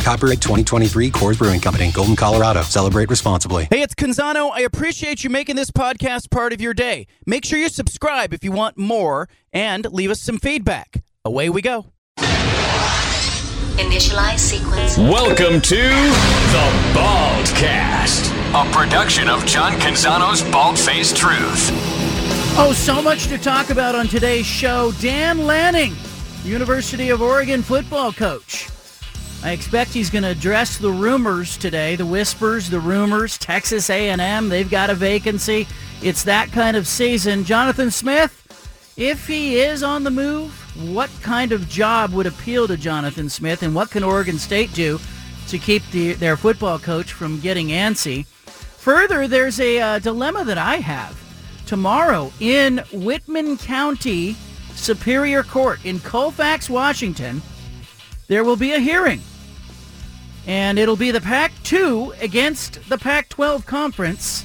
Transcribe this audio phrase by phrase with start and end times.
[0.00, 2.62] Copyright 2023 Coors Brewing Company, Golden, Colorado.
[2.62, 3.68] Celebrate responsibly.
[3.70, 4.50] Hey, it's Canzano.
[4.52, 7.06] I appreciate you making this podcast part of your day.
[7.26, 11.02] Make sure you subscribe if you want more and leave us some feedback.
[11.24, 11.86] Away we go.
[13.76, 14.98] Initialize sequence.
[14.98, 21.70] Welcome to the Baldcast, a production of John Canzano's Bald Faced Truth.
[22.58, 24.92] Oh, so much to talk about on today's show.
[25.00, 25.94] Dan Lanning,
[26.44, 28.68] University of Oregon football coach.
[29.42, 33.38] I expect he's going to address the rumors today, the whispers, the rumors.
[33.38, 35.66] Texas A&M, they've got a vacancy.
[36.02, 37.44] It's that kind of season.
[37.44, 40.52] Jonathan Smith, if he is on the move,
[40.92, 45.00] what kind of job would appeal to Jonathan Smith, and what can Oregon State do
[45.48, 48.26] to keep the, their football coach from getting antsy?
[48.26, 51.18] Further, there's a uh, dilemma that I have.
[51.66, 54.36] Tomorrow in Whitman County
[54.74, 57.40] Superior Court in Colfax, Washington,
[58.30, 59.20] there will be a hearing
[60.46, 64.44] and it'll be the Pac-2 against the Pac-12 conference.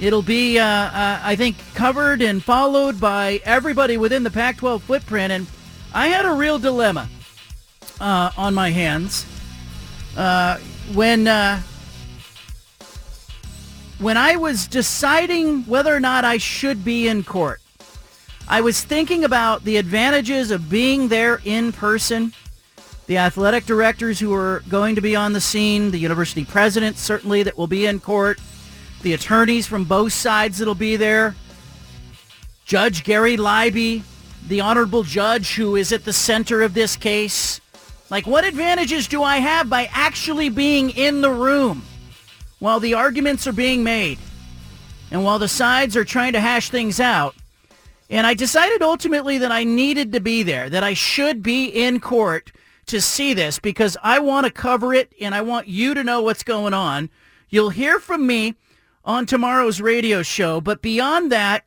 [0.00, 5.32] It'll be, uh, uh, I think, covered and followed by everybody within the Pac-12 footprint,
[5.32, 5.46] and
[5.92, 7.10] I had a real dilemma
[8.00, 9.26] uh, on my hands
[10.16, 10.58] uh,
[10.94, 11.60] when uh,
[13.98, 17.60] when I was deciding whether or not I should be in court.
[18.48, 22.32] I was thinking about the advantages of being there in person
[23.06, 27.42] the athletic directors who are going to be on the scene, the university president certainly
[27.42, 28.38] that will be in court,
[29.02, 31.34] the attorneys from both sides that'll be there,
[32.64, 34.02] Judge Gary Libey,
[34.48, 37.60] the honorable judge who is at the center of this case.
[38.10, 41.82] Like, what advantages do I have by actually being in the room
[42.58, 44.18] while the arguments are being made
[45.10, 47.34] and while the sides are trying to hash things out?
[48.10, 51.98] And I decided ultimately that I needed to be there, that I should be in
[51.98, 52.52] court
[52.86, 56.22] to see this because I want to cover it and I want you to know
[56.22, 57.10] what's going on.
[57.48, 58.54] You'll hear from me
[59.04, 61.64] on tomorrow's radio show, but beyond that,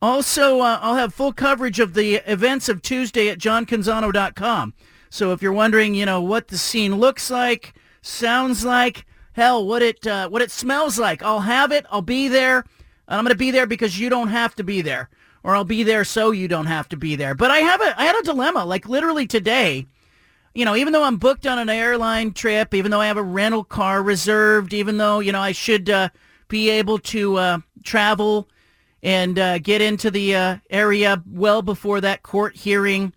[0.00, 4.74] also uh, I'll have full coverage of the events of Tuesday at johncanzano.com.
[5.10, 9.82] So if you're wondering, you know, what the scene looks like, sounds like, hell, what
[9.82, 11.86] it uh, what it smells like, I'll have it.
[11.90, 12.64] I'll be there.
[13.08, 15.08] I'm going to be there because you don't have to be there,
[15.42, 17.34] or I'll be there so you don't have to be there.
[17.34, 18.64] But I have a I had a dilemma.
[18.64, 19.86] Like literally today,
[20.56, 23.22] you know, even though I'm booked on an airline trip, even though I have a
[23.22, 26.08] rental car reserved, even though, you know, I should uh,
[26.48, 28.48] be able to uh, travel
[29.02, 33.12] and uh, get into the uh, area well before that court hearing,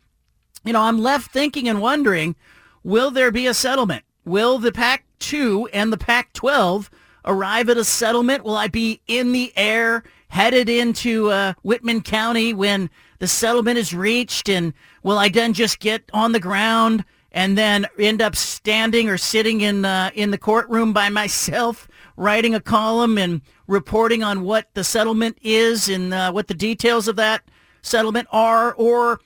[0.66, 2.36] you know, I'm left thinking and wondering,
[2.84, 4.04] will there be a settlement?
[4.26, 6.90] Will the Pac-2 and the Pac-12
[7.24, 8.44] arrive at a settlement?
[8.44, 12.90] Will I be in the air headed into uh, Whitman County when
[13.20, 14.50] the settlement is reached?
[14.50, 14.74] And
[15.04, 19.62] will I then just get on the ground and then end up standing or sitting
[19.62, 24.84] in uh, in the courtroom by myself, writing a column and reporting on what the
[24.84, 27.44] settlement is and uh, what the details of that
[27.82, 29.20] settlement are, or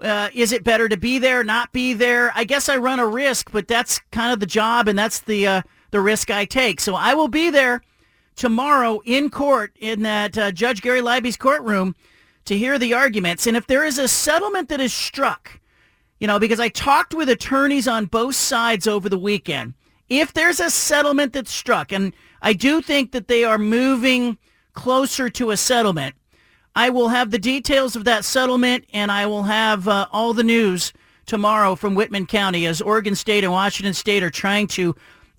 [0.00, 2.32] uh, is it better to be there, not be there?
[2.34, 5.46] I guess I run a risk, but that's kind of the job, and that's the
[5.46, 6.80] uh, the risk I take.
[6.80, 7.82] So I will be there
[8.34, 11.94] tomorrow in court in that uh, Judge Gary Libey's courtroom
[12.46, 15.60] to hear the arguments, and if there is a settlement that is struck
[16.22, 19.74] you know, because I talked with attorneys on both sides over the weekend.
[20.08, 24.38] If there's a settlement that's struck, and I do think that they are moving
[24.72, 26.14] closer to a settlement,
[26.76, 30.44] I will have the details of that settlement and I will have uh, all the
[30.44, 30.92] news
[31.26, 34.94] tomorrow from Whitman County as Oregon State and Washington State are trying to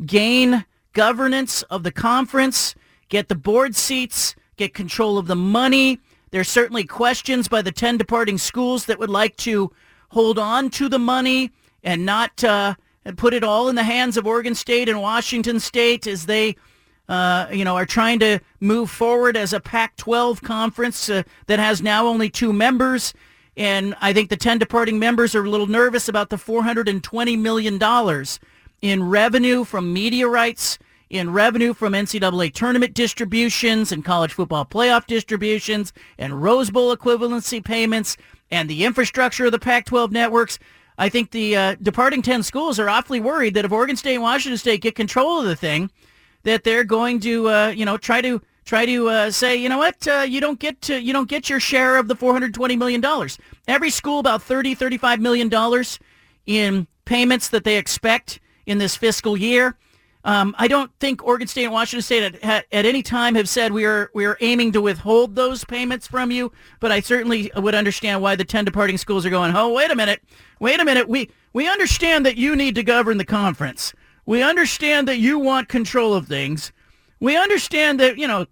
[0.06, 2.76] gain governance of the conference,
[3.08, 6.02] get the board seats, get control of the money.
[6.32, 9.72] There's certainly questions by the 10 departing schools that would like to
[10.14, 11.52] hold on to the money
[11.84, 12.76] and not uh,
[13.18, 16.56] put it all in the hands of Oregon State and Washington State as they,
[17.10, 21.82] uh, you know, are trying to move forward as a Pac-12 conference uh, that has
[21.82, 23.14] now only two members.
[23.58, 28.26] And I think the 10 departing members are a little nervous about the $420 million
[28.82, 30.78] in revenue from media rights,
[31.10, 37.64] in revenue from NCAA tournament distributions and college football playoff distributions and Rose Bowl equivalency
[37.64, 38.18] payments
[38.54, 40.60] and the infrastructure of the Pac-12 networks.
[41.00, 44.22] I think the uh, departing 10 schools are awfully worried that if Oregon State and
[44.22, 45.90] Washington State get control of the thing,
[46.44, 49.80] that they're going to, uh, you know, try to try to uh, say, you know
[49.80, 53.02] what, uh, you don't get to, you don't get your share of the 420 million
[53.02, 53.40] dollars.
[53.68, 56.00] Every school about 30, 35 million dollars
[56.46, 59.76] in payments that they expect in this fiscal year.
[60.26, 63.74] Um, I don't think Oregon State and Washington State at, at, any time have said
[63.74, 66.52] we are we are aiming to withhold those payments from you.
[66.80, 69.54] But I certainly would understand why the ten departing schools are going.
[69.56, 70.24] Oh, wait a minute,
[70.60, 71.10] wait a minute.
[71.10, 73.94] We we understand that you need to govern the conference.
[74.26, 76.72] We understand that you want control of things.
[77.20, 78.46] We understand that you know,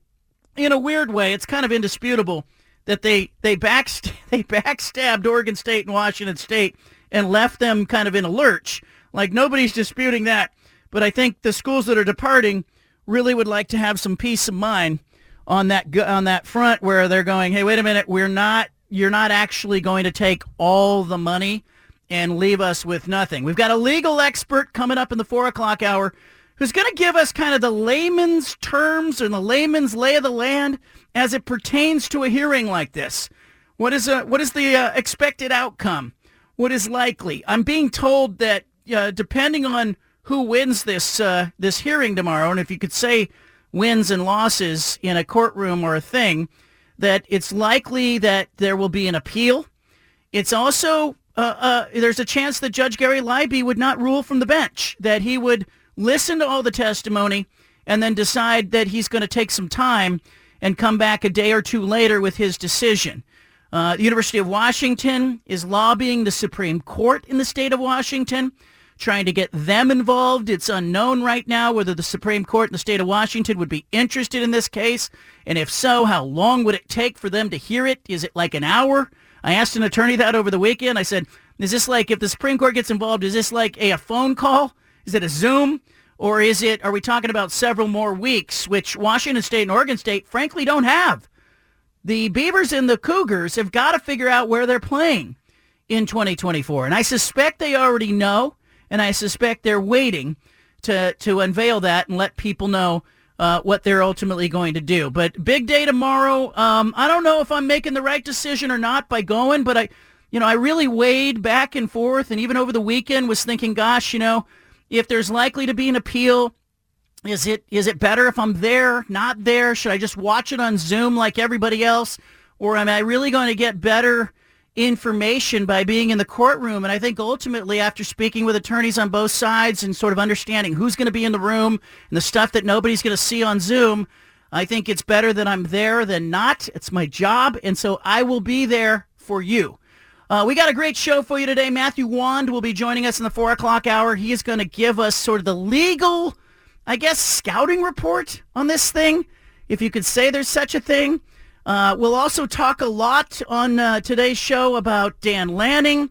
[0.57, 2.45] in a weird way, it's kind of indisputable
[2.83, 6.75] that they they backst- they backstabbed Oregon State and Washington State
[7.13, 8.81] and left them kind of in a lurch.
[9.13, 10.51] Like nobody's disputing that.
[10.91, 12.65] But I think the schools that are departing
[13.07, 14.99] really would like to have some peace of mind
[15.47, 19.09] on that on that front where they're going, hey, wait a minute, we're not you're
[19.09, 21.63] not actually going to take all the money
[22.09, 23.45] and leave us with nothing.
[23.45, 26.13] We've got a legal expert coming up in the four o'clock hour
[26.57, 30.23] who's going to give us kind of the layman's terms and the layman's lay of
[30.23, 30.77] the land
[31.15, 33.29] as it pertains to a hearing like this.
[33.77, 36.13] What is a, what is the uh, expected outcome?
[36.57, 37.43] What is likely?
[37.47, 42.59] I'm being told that uh, depending on who wins this uh, this hearing tomorrow, and
[42.59, 43.29] if you could say
[43.71, 46.49] wins and losses in a courtroom or a thing,
[46.97, 49.65] that it's likely that there will be an appeal.
[50.31, 54.39] It's also uh, uh, there's a chance that Judge Gary Libey would not rule from
[54.39, 55.65] the bench, that he would
[55.95, 57.47] listen to all the testimony
[57.87, 60.21] and then decide that he's going to take some time
[60.61, 63.23] and come back a day or two later with his decision.
[63.73, 68.51] Uh, the University of Washington is lobbying the Supreme Court in the state of Washington
[69.01, 70.49] trying to get them involved.
[70.49, 73.85] It's unknown right now whether the Supreme Court in the state of Washington would be
[73.91, 75.09] interested in this case.
[75.45, 77.99] And if so, how long would it take for them to hear it?
[78.07, 79.09] Is it like an hour?
[79.43, 80.99] I asked an attorney that over the weekend.
[80.99, 81.25] I said,
[81.57, 84.35] is this like, if the Supreme Court gets involved, is this like a, a phone
[84.35, 84.73] call?
[85.05, 85.81] Is it a Zoom?
[86.17, 89.97] Or is it, are we talking about several more weeks, which Washington State and Oregon
[89.97, 91.27] State frankly don't have?
[92.03, 95.35] The Beavers and the Cougars have got to figure out where they're playing
[95.89, 96.85] in 2024.
[96.85, 98.55] And I suspect they already know
[98.91, 100.35] and I suspect they're waiting
[100.83, 103.03] to to unveil that and let people know
[103.39, 105.09] uh, what they're ultimately going to do.
[105.09, 106.55] But big day tomorrow.
[106.55, 109.77] Um, I don't know if I'm making the right decision or not by going, but
[109.77, 109.89] I,
[110.29, 113.73] you know, I really weighed back and forth, and even over the weekend was thinking,
[113.73, 114.45] gosh, you know,
[114.91, 116.53] if there's likely to be an appeal.
[117.23, 119.75] Is it is it better if I'm there, not there?
[119.75, 122.17] Should I just watch it on Zoom like everybody else?
[122.57, 124.33] Or am I really going to get better
[124.75, 126.83] information by being in the courtroom.
[126.83, 130.73] And I think ultimately, after speaking with attorneys on both sides and sort of understanding
[130.73, 131.79] who's going to be in the room
[132.09, 134.07] and the stuff that nobody's going to see on Zoom,
[134.51, 136.69] I think it's better that I'm there than not.
[136.73, 137.57] It's my job.
[137.63, 139.77] And so I will be there for you.
[140.29, 141.69] Uh, we got a great show for you today.
[141.69, 144.15] Matthew Wand will be joining us in the 4 o'clock hour.
[144.15, 146.37] He is going to give us sort of the legal,
[146.87, 149.25] I guess, scouting report on this thing,
[149.67, 151.19] if you could say there's such a thing.
[151.65, 156.09] Uh, we'll also talk a lot on uh, today's show about Dan Lanning,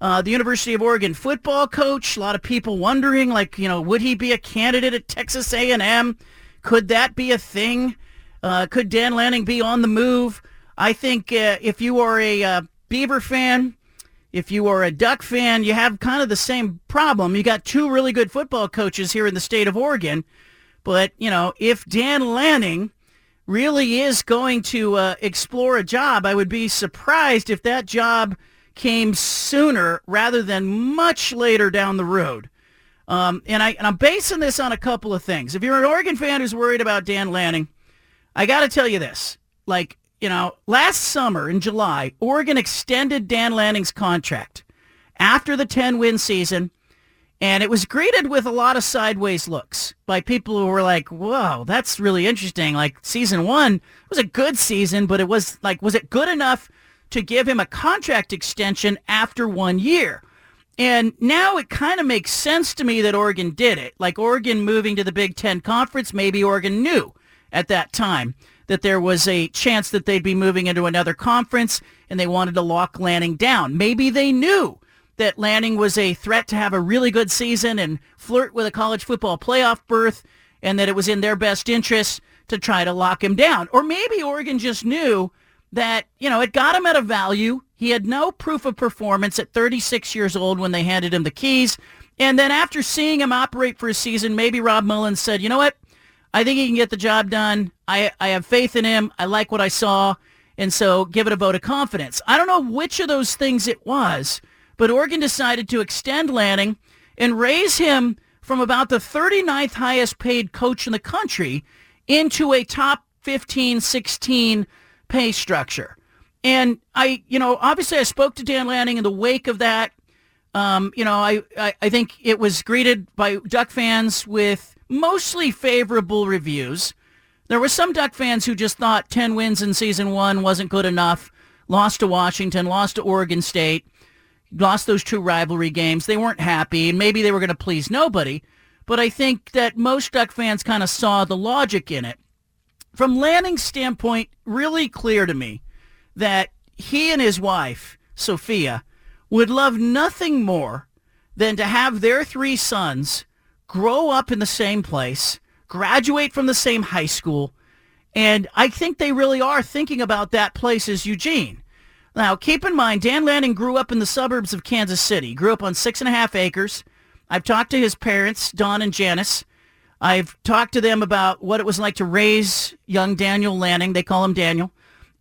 [0.00, 2.16] uh, the University of Oregon football coach.
[2.16, 5.52] A lot of people wondering, like, you know, would he be a candidate at Texas
[5.52, 6.16] A&M?
[6.62, 7.96] Could that be a thing?
[8.42, 10.40] Uh, could Dan Lanning be on the move?
[10.78, 13.76] I think uh, if you are a uh, Beaver fan,
[14.32, 17.34] if you are a Duck fan, you have kind of the same problem.
[17.36, 20.24] You got two really good football coaches here in the state of Oregon.
[20.84, 22.90] But, you know, if Dan Lanning
[23.46, 28.36] really is going to uh, explore a job, I would be surprised if that job
[28.74, 32.48] came sooner rather than much later down the road.
[33.08, 35.54] Um, and, I, and I'm basing this on a couple of things.
[35.54, 37.68] If you're an Oregon fan who's worried about Dan Lanning,
[38.34, 39.36] I got to tell you this.
[39.66, 44.64] Like, you know, last summer in July, Oregon extended Dan Lanning's contract
[45.18, 46.70] after the 10-win season
[47.42, 51.08] and it was greeted with a lot of sideways looks by people who were like,
[51.08, 52.72] whoa, that's really interesting.
[52.72, 56.70] Like season one was a good season, but it was like, was it good enough
[57.10, 60.22] to give him a contract extension after one year?
[60.78, 63.94] And now it kind of makes sense to me that Oregon did it.
[63.98, 67.12] Like Oregon moving to the Big Ten Conference, maybe Oregon knew
[67.50, 68.36] at that time
[68.68, 72.54] that there was a chance that they'd be moving into another conference and they wanted
[72.54, 73.76] to lock Lanning down.
[73.76, 74.78] Maybe they knew
[75.22, 78.72] that Lanning was a threat to have a really good season and flirt with a
[78.72, 80.24] college football playoff berth
[80.60, 83.68] and that it was in their best interest to try to lock him down.
[83.72, 85.30] Or maybe Oregon just knew
[85.72, 87.60] that, you know, it got him at a value.
[87.76, 91.30] He had no proof of performance at 36 years old when they handed him the
[91.30, 91.78] keys.
[92.18, 95.58] And then after seeing him operate for a season, maybe Rob Mullens said, you know
[95.58, 95.76] what?
[96.34, 97.70] I think he can get the job done.
[97.86, 99.12] I, I have faith in him.
[99.20, 100.16] I like what I saw.
[100.58, 102.20] And so give it a vote of confidence.
[102.26, 104.40] I don't know which of those things it was,
[104.82, 106.76] but Oregon decided to extend Lanning
[107.16, 111.62] and raise him from about the 39th highest paid coach in the country
[112.08, 114.66] into a top 15, 16
[115.06, 115.96] pay structure.
[116.42, 119.92] And I, you know, obviously I spoke to Dan Lanning in the wake of that.
[120.52, 125.52] Um, you know, I, I, I think it was greeted by Duck fans with mostly
[125.52, 126.92] favorable reviews.
[127.46, 130.86] There were some Duck fans who just thought 10 wins in season one wasn't good
[130.86, 131.30] enough.
[131.68, 133.86] Lost to Washington, lost to Oregon State,
[134.56, 136.06] lost those two rivalry games.
[136.06, 138.42] They weren't happy, and maybe they were going to please nobody.
[138.86, 142.18] But I think that most Duck fans kind of saw the logic in it.
[142.94, 145.62] From Lanning's standpoint, really clear to me
[146.16, 148.84] that he and his wife, Sophia,
[149.30, 150.88] would love nothing more
[151.36, 153.24] than to have their three sons
[153.66, 157.54] grow up in the same place, graduate from the same high school,
[158.14, 161.61] and I think they really are thinking about that place as Eugene.
[162.14, 165.52] Now, keep in mind, Dan Lanning grew up in the suburbs of Kansas City, grew
[165.52, 166.84] up on six and a half acres.
[167.30, 169.44] I've talked to his parents, Don and Janice.
[170.00, 173.92] I've talked to them about what it was like to raise young Daniel Lanning.
[173.92, 174.72] They call him Daniel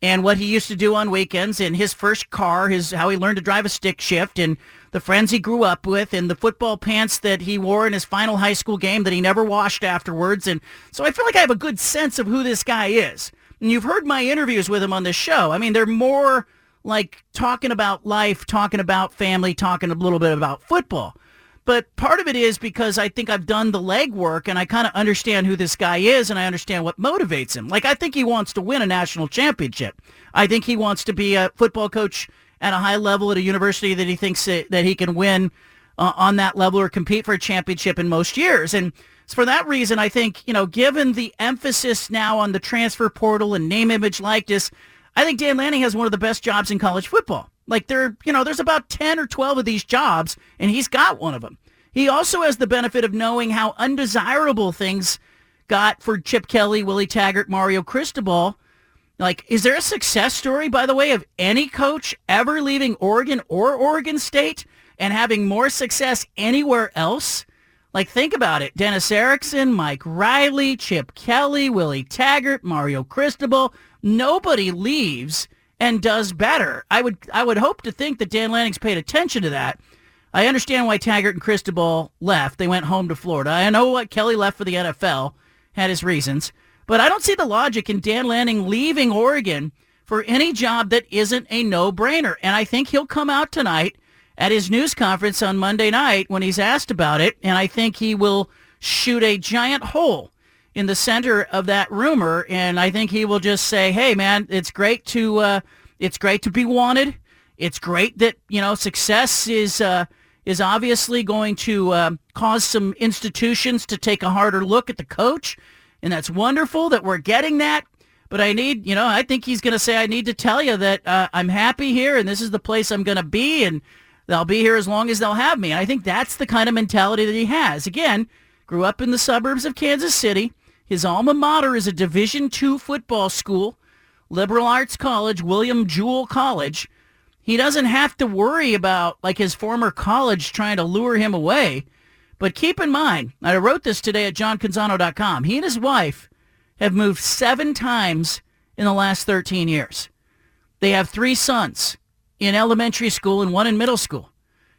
[0.01, 3.17] and what he used to do on weekends and his first car, his how he
[3.17, 4.57] learned to drive a stick shift and
[4.91, 8.03] the friends he grew up with and the football pants that he wore in his
[8.03, 10.48] final high school game that he never washed afterwards.
[10.48, 10.60] And
[10.91, 13.31] so I feel like I have a good sense of who this guy is.
[13.62, 15.51] And you've heard my interviews with him on this show.
[15.51, 16.48] I mean, they're more
[16.84, 21.16] like talking about life, talking about family, talking a little bit about football.
[21.64, 24.88] But part of it is because I think I've done the legwork and I kind
[24.88, 27.68] of understand who this guy is and I understand what motivates him.
[27.68, 30.02] Like I think he wants to win a national championship.
[30.34, 32.28] I think he wants to be a football coach
[32.62, 35.52] at a high level at a university that he thinks that he can win
[35.98, 38.74] uh, on that level or compete for a championship in most years.
[38.74, 38.92] And
[39.28, 43.54] for that reason, I think, you know, given the emphasis now on the transfer portal
[43.54, 44.72] and name, image, likeness,
[45.15, 47.50] I think Dan Lanning has one of the best jobs in college football.
[47.68, 51.20] Like there, you know, there's about 10 or 12 of these jobs and he's got
[51.20, 51.58] one of them.
[51.91, 55.20] He also has the benefit of knowing how undesirable things
[55.68, 58.58] got for Chip Kelly, Willie Taggart, Mario Cristobal.
[59.20, 63.41] Like, is there a success story, by the way, of any coach ever leaving Oregon
[63.50, 64.65] or Oregon State
[64.98, 67.46] and having more success anywhere else?
[67.94, 68.75] Like, think about it.
[68.75, 73.74] Dennis Erickson, Mike Riley, Chip Kelly, Willie Taggart, Mario Cristobal.
[74.03, 75.48] Nobody leaves
[75.79, 76.86] and does better.
[76.91, 79.79] I would I would hope to think that Dan Lanning's paid attention to that.
[80.34, 82.58] I understand why Taggart and Cristobal left.
[82.58, 83.50] They went home to Florida.
[83.50, 85.34] I know what Kelly left for the NFL,
[85.74, 86.53] had his reasons,
[86.88, 89.72] but I don't see the logic in Dan Lanning leaving Oregon
[90.05, 92.36] for any job that isn't a no-brainer.
[92.41, 93.98] And I think he'll come out tonight
[94.38, 97.98] at his news conference on Monday night when he's asked about it, and I think
[97.98, 100.31] he will shoot a giant hole
[100.74, 104.48] in the center of that rumor, and I think he will just say, "Hey, man,
[104.50, 105.60] it's great to uh,
[106.00, 107.16] it's great to be wanted.
[107.58, 110.06] It's great that you know success is uh,
[110.46, 115.06] is obviously going to uh, cause some institutions to take a harder look at the
[115.06, 115.58] coach,
[116.01, 117.86] and that's wonderful that we're getting that.
[118.30, 120.63] But I need, you know, I think he's going to say, I need to tell
[120.63, 123.66] you that uh, I'm happy here, and this is the place I'm going to be,
[123.66, 123.82] and
[124.28, 125.72] they'll be here as long as they'll have me.
[125.74, 127.86] And I think that's the kind of mentality that he has.
[127.86, 128.30] Again,
[128.68, 130.54] grew up in the suburbs of Kansas City
[130.91, 133.77] his alma mater is a Division II football school,
[134.29, 136.89] liberal arts college, William Jewell College.
[137.41, 141.86] He doesn't have to worry about like his former college trying to lure him away.
[142.39, 145.45] But keep in mind, I wrote this today at johncanzano.com.
[145.45, 146.29] He and his wife
[146.81, 148.41] have moved seven times
[148.75, 150.10] in the last 13 years.
[150.81, 151.95] They have three sons
[152.38, 154.33] in elementary school and one in middle school.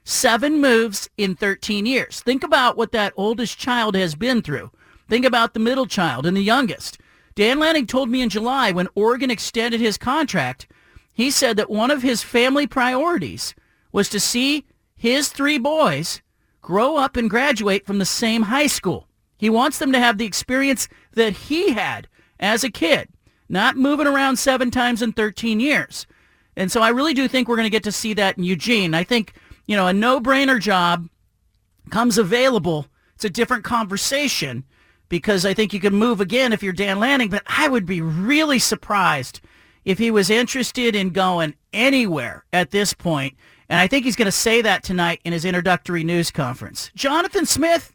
[0.04, 2.21] Seven moves in 13 years.
[2.21, 4.71] Think about what that oldest child has been through.
[5.12, 6.97] Think about the middle child and the youngest.
[7.35, 10.66] Dan Lanning told me in July when Oregon extended his contract,
[11.12, 13.54] he said that one of his family priorities
[13.92, 14.64] was to see
[14.97, 16.23] his three boys
[16.62, 19.07] grow up and graduate from the same high school.
[19.37, 22.09] He wants them to have the experience that he had
[22.40, 23.11] as a kid,
[23.50, 26.07] not moving around seven times in 13 years.
[26.57, 28.95] And so I really do think we're going to get to see that in Eugene.
[28.95, 29.35] I think,
[29.66, 31.07] you know, a no-brainer job
[31.90, 32.87] comes available.
[33.14, 34.64] It's a different conversation
[35.12, 38.00] because I think you can move again if you're Dan Lanning, but I would be
[38.00, 39.42] really surprised
[39.85, 43.37] if he was interested in going anywhere at this point.
[43.69, 46.90] And I think he's going to say that tonight in his introductory news conference.
[46.95, 47.95] Jonathan Smith,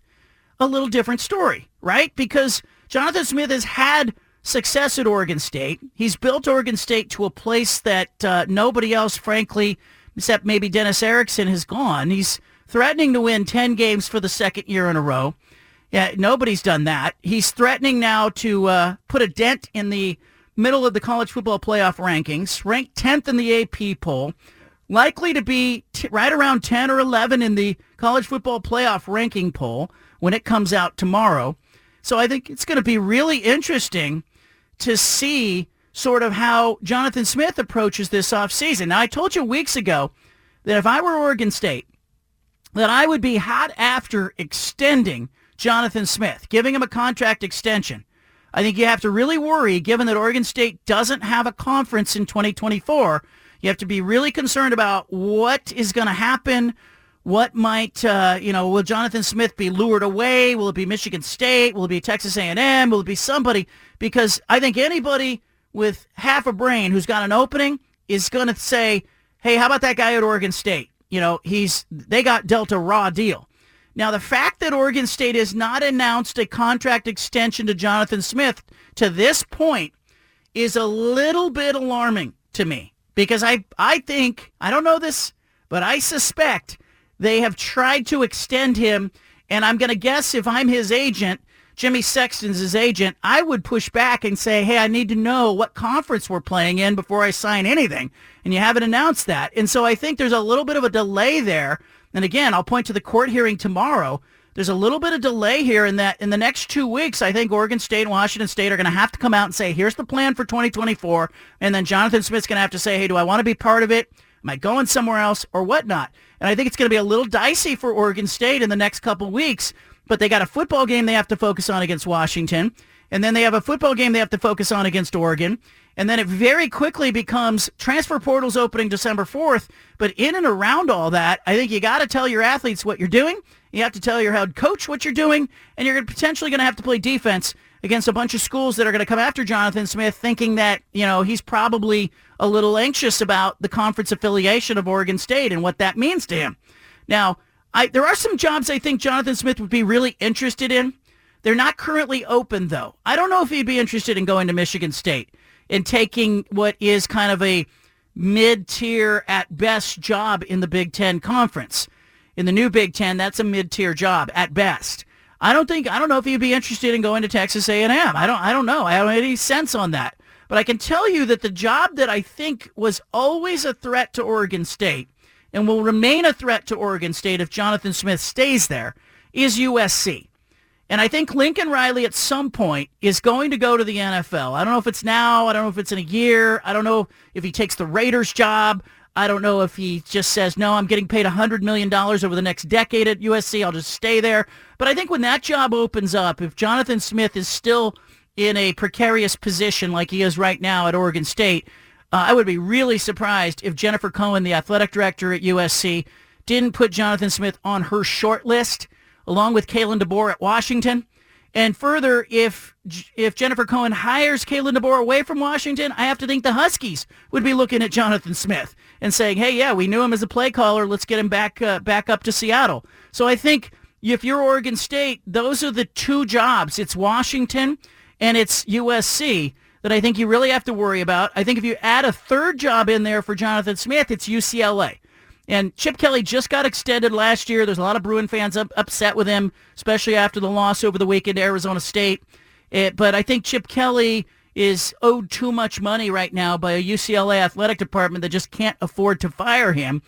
[0.59, 2.15] a little different story, right?
[2.15, 5.79] Because Jonathan Smith has had success at Oregon State.
[5.95, 9.79] He's built Oregon State to a place that uh, nobody else, frankly,
[10.15, 12.12] except maybe Dennis Erickson, has gone.
[12.12, 15.33] He's threatening to win 10 games for the second year in a row.
[15.91, 17.15] Yeah, nobody's done that.
[17.24, 20.20] He's threatening now to uh, put a dent in the
[20.56, 24.34] middle of the college football playoff rankings, ranked 10th in the AP poll,
[24.89, 29.51] likely to be t- right around 10 or 11 in the college football playoff ranking
[29.51, 29.89] poll,
[30.20, 31.56] when it comes out tomorrow.
[32.01, 34.24] So I think it's going to be really interesting
[34.79, 38.89] to see sort of how Jonathan Smith approaches this offseason.
[38.89, 40.12] Now, I told you weeks ago
[40.63, 41.88] that if I were Oregon State,
[42.74, 48.06] that I would be hot after extending Jonathan Smith, giving him a contract extension.
[48.54, 52.16] I think you have to really worry, given that Oregon State doesn't have a conference
[52.16, 53.24] in 2024.
[53.62, 56.74] You have to be really concerned about what is going to happen.
[57.24, 60.56] What might, uh, you know, will Jonathan Smith be lured away?
[60.56, 61.76] Will it be Michigan State?
[61.76, 62.90] Will it be Texas A&M?
[62.90, 63.68] Will it be somebody?
[64.00, 65.42] Because I think anybody
[65.74, 69.04] with half a brain who's got an opening is going to say,
[69.42, 70.90] hey, how about that guy at Oregon State?
[71.10, 73.47] You know, he's they got dealt a raw deal.
[73.98, 78.63] Now, the fact that Oregon State has not announced a contract extension to Jonathan Smith
[78.94, 79.92] to this point
[80.54, 85.34] is a little bit alarming to me because I, I think, I don't know this,
[85.68, 86.77] but I suspect
[87.20, 89.12] they have tried to extend him.
[89.50, 91.42] And I'm going to guess if I'm his agent,
[91.75, 95.54] Jimmy Sexton's his agent, I would push back and say, hey, I need to know
[95.54, 98.12] what conference we're playing in before I sign anything.
[98.46, 99.54] And you haven't announced that.
[99.56, 101.80] And so I think there's a little bit of a delay there
[102.14, 104.22] and again, I'll point to the court hearing tomorrow.
[104.54, 107.32] There's a little bit of delay here in that in the next two weeks, I
[107.32, 109.72] think Oregon State and Washington State are going to have to come out and say,
[109.72, 111.30] here's the plan for 2024.
[111.62, 113.54] And then Jonathan Smith's going to have to say, hey, do I want to be
[113.54, 114.12] part of it?
[114.44, 116.12] Am I going somewhere else or whatnot?
[116.40, 118.76] And I think it's going to be a little dicey for Oregon State in the
[118.76, 119.74] next couple weeks.
[120.08, 122.74] But they got a football game they have to focus on against Washington.
[123.12, 125.60] And then they have a football game they have to focus on against Oregon.
[125.98, 129.68] And then it very quickly becomes transfer portals opening December 4th.
[129.98, 133.00] But in and around all that, I think you got to tell your athletes what
[133.00, 133.42] you're doing.
[133.72, 135.50] You have to tell your head coach what you're doing.
[135.75, 138.86] And you're potentially going to have to play defense against a bunch of schools that
[138.86, 142.77] are going to come after Jonathan Smith thinking that, you know, he's probably a little
[142.77, 146.58] anxious about the conference affiliation of Oregon State and what that means to him.
[147.08, 147.38] Now,
[147.74, 150.94] I, there are some jobs I think Jonathan Smith would be really interested in.
[151.42, 152.96] They're not currently open, though.
[153.06, 155.30] I don't know if he'd be interested in going to Michigan State
[155.69, 157.65] in taking what is kind of a
[158.15, 161.88] mid-tier at best job in the Big Ten Conference.
[162.36, 165.06] In the new Big Ten, that's a mid-tier job at best.
[165.39, 167.91] I don't think I don't know if he'd be interested in going to Texas A&M.
[167.91, 168.86] I don't I don't know.
[168.86, 170.17] I don't have any sense on that.
[170.47, 174.13] But I can tell you that the job that I think was always a threat
[174.13, 175.10] to Oregon State
[175.53, 178.95] and will remain a threat to Oregon State if Jonathan Smith stays there
[179.34, 180.27] is USC.
[180.89, 184.54] And I think Lincoln Riley at some point is going to go to the NFL.
[184.54, 185.47] I don't know if it's now.
[185.47, 186.62] I don't know if it's in a year.
[186.63, 188.84] I don't know if he takes the Raiders job.
[189.17, 192.41] I don't know if he just says, no, I'm getting paid $100 million over the
[192.41, 193.65] next decade at USC.
[193.65, 194.47] I'll just stay there.
[194.78, 197.95] But I think when that job opens up, if Jonathan Smith is still
[198.38, 201.67] in a precarious position like he is right now at Oregon State,
[202.13, 206.06] uh, I would be really surprised if Jennifer Cohen, the athletic director at USC,
[206.45, 208.88] didn't put Jonathan Smith on her short list
[209.28, 211.06] along with Kalen DeBoer at Washington.
[211.54, 212.76] And further, if
[213.16, 217.08] if Jennifer Cohen hires Kalen DeBoer away from Washington, I have to think the Huskies
[217.32, 220.28] would be looking at Jonathan Smith and saying, "Hey, yeah, we knew him as a
[220.28, 220.86] play caller.
[220.86, 224.76] Let's get him back uh, back up to Seattle." So I think if you're Oregon
[224.76, 226.80] State, those are the two jobs.
[226.80, 227.78] It's Washington
[228.20, 231.32] and it's USC that I think you really have to worry about.
[231.36, 234.98] I think if you add a third job in there for Jonathan Smith, it's UCLA.
[235.47, 237.65] And Chip Kelly just got extended last year.
[237.65, 240.97] There's a lot of Bruin fans up, upset with him, especially after the loss over
[240.97, 242.21] the weekend to Arizona State.
[242.69, 246.83] It, but I think Chip Kelly is owed too much money right now by a
[246.83, 250.01] UCLA athletic department that just can't afford to fire him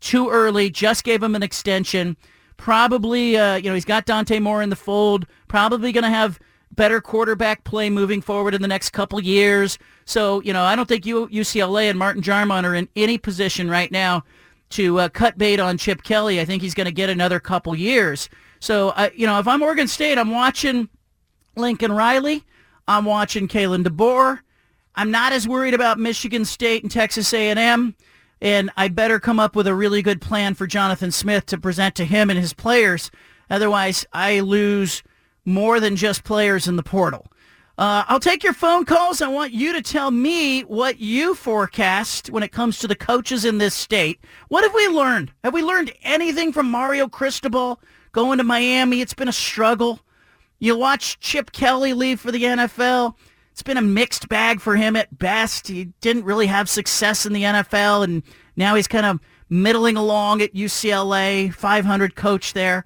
[0.00, 0.70] too early.
[0.70, 2.16] Just gave him an extension.
[2.56, 5.26] Probably, uh, you know, he's got Dante Moore in the fold.
[5.48, 6.38] Probably going to have
[6.74, 9.78] better quarterback play moving forward in the next couple years.
[10.04, 13.90] So, you know, I don't think UCLA and Martin Jarmond are in any position right
[13.90, 14.24] now
[14.70, 16.40] to uh, cut bait on Chip Kelly.
[16.40, 18.28] I think he's going to get another couple years.
[18.60, 20.88] So, uh, you know, if I'm Oregon State, I'm watching
[21.56, 22.44] Lincoln Riley.
[22.88, 24.40] I'm watching Kalen DeBoer.
[24.94, 27.94] I'm not as worried about Michigan State and Texas A&M.
[28.40, 31.94] And I better come up with a really good plan for Jonathan Smith to present
[31.96, 33.10] to him and his players.
[33.48, 35.02] Otherwise, I lose
[35.44, 37.26] more than just players in the portal.
[37.78, 39.20] Uh, I'll take your phone calls.
[39.20, 43.44] I want you to tell me what you forecast when it comes to the coaches
[43.44, 44.18] in this state.
[44.48, 45.32] What have we learned?
[45.44, 47.78] Have we learned anything from Mario Cristobal
[48.12, 49.02] going to Miami?
[49.02, 50.00] It's been a struggle.
[50.58, 53.14] You watch Chip Kelly leave for the NFL.
[53.52, 55.68] It's been a mixed bag for him at best.
[55.68, 58.22] He didn't really have success in the NFL, and
[58.56, 62.84] now he's kind of middling along at UCLA, 500 coach there.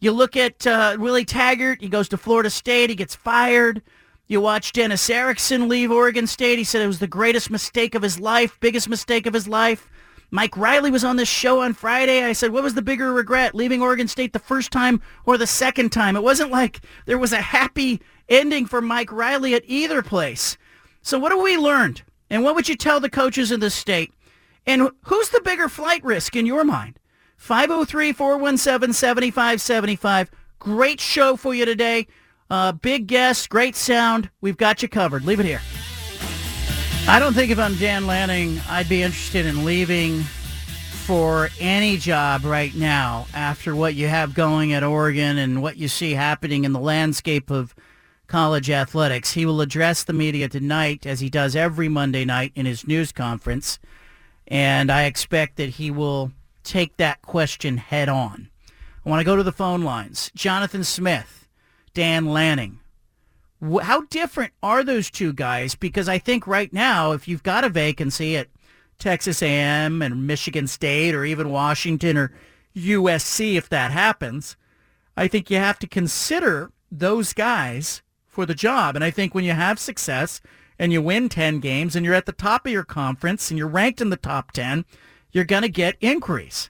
[0.00, 1.80] You look at uh, Willie Taggart.
[1.80, 2.90] He goes to Florida State.
[2.90, 3.82] He gets fired.
[4.28, 6.58] You watch Dennis Erickson leave Oregon State.
[6.58, 9.88] He said it was the greatest mistake of his life, biggest mistake of his life.
[10.32, 12.24] Mike Riley was on this show on Friday.
[12.24, 15.46] I said, what was the bigger regret, leaving Oregon State the first time or the
[15.46, 16.16] second time?
[16.16, 20.58] It wasn't like there was a happy ending for Mike Riley at either place.
[21.02, 22.02] So what have we learned?
[22.28, 24.12] And what would you tell the coaches in the state?
[24.66, 26.98] And who's the bigger flight risk in your mind?
[27.40, 30.28] 503-417-7575.
[30.58, 32.08] Great show for you today.
[32.48, 34.30] Uh, big guest, great sound.
[34.40, 35.24] We've got you covered.
[35.24, 35.60] Leave it here.
[37.08, 40.22] I don't think if I'm Dan Lanning, I'd be interested in leaving
[41.06, 45.86] for any job right now after what you have going at Oregon and what you
[45.86, 47.74] see happening in the landscape of
[48.26, 49.32] college athletics.
[49.32, 53.12] He will address the media tonight, as he does every Monday night in his news
[53.12, 53.78] conference,
[54.48, 56.32] and I expect that he will
[56.64, 58.50] take that question head on.
[59.04, 60.32] I want to go to the phone lines.
[60.34, 61.45] Jonathan Smith,
[61.96, 62.78] Dan Lanning.
[63.80, 65.74] How different are those two guys?
[65.74, 68.48] Because I think right now, if you've got a vacancy at
[68.98, 72.32] Texas A&M and Michigan State or even Washington or
[72.76, 74.58] USC, if that happens,
[75.16, 78.94] I think you have to consider those guys for the job.
[78.94, 80.42] And I think when you have success
[80.78, 83.68] and you win 10 games and you're at the top of your conference and you're
[83.68, 84.84] ranked in the top 10,
[85.32, 86.68] you're going to get inquiries.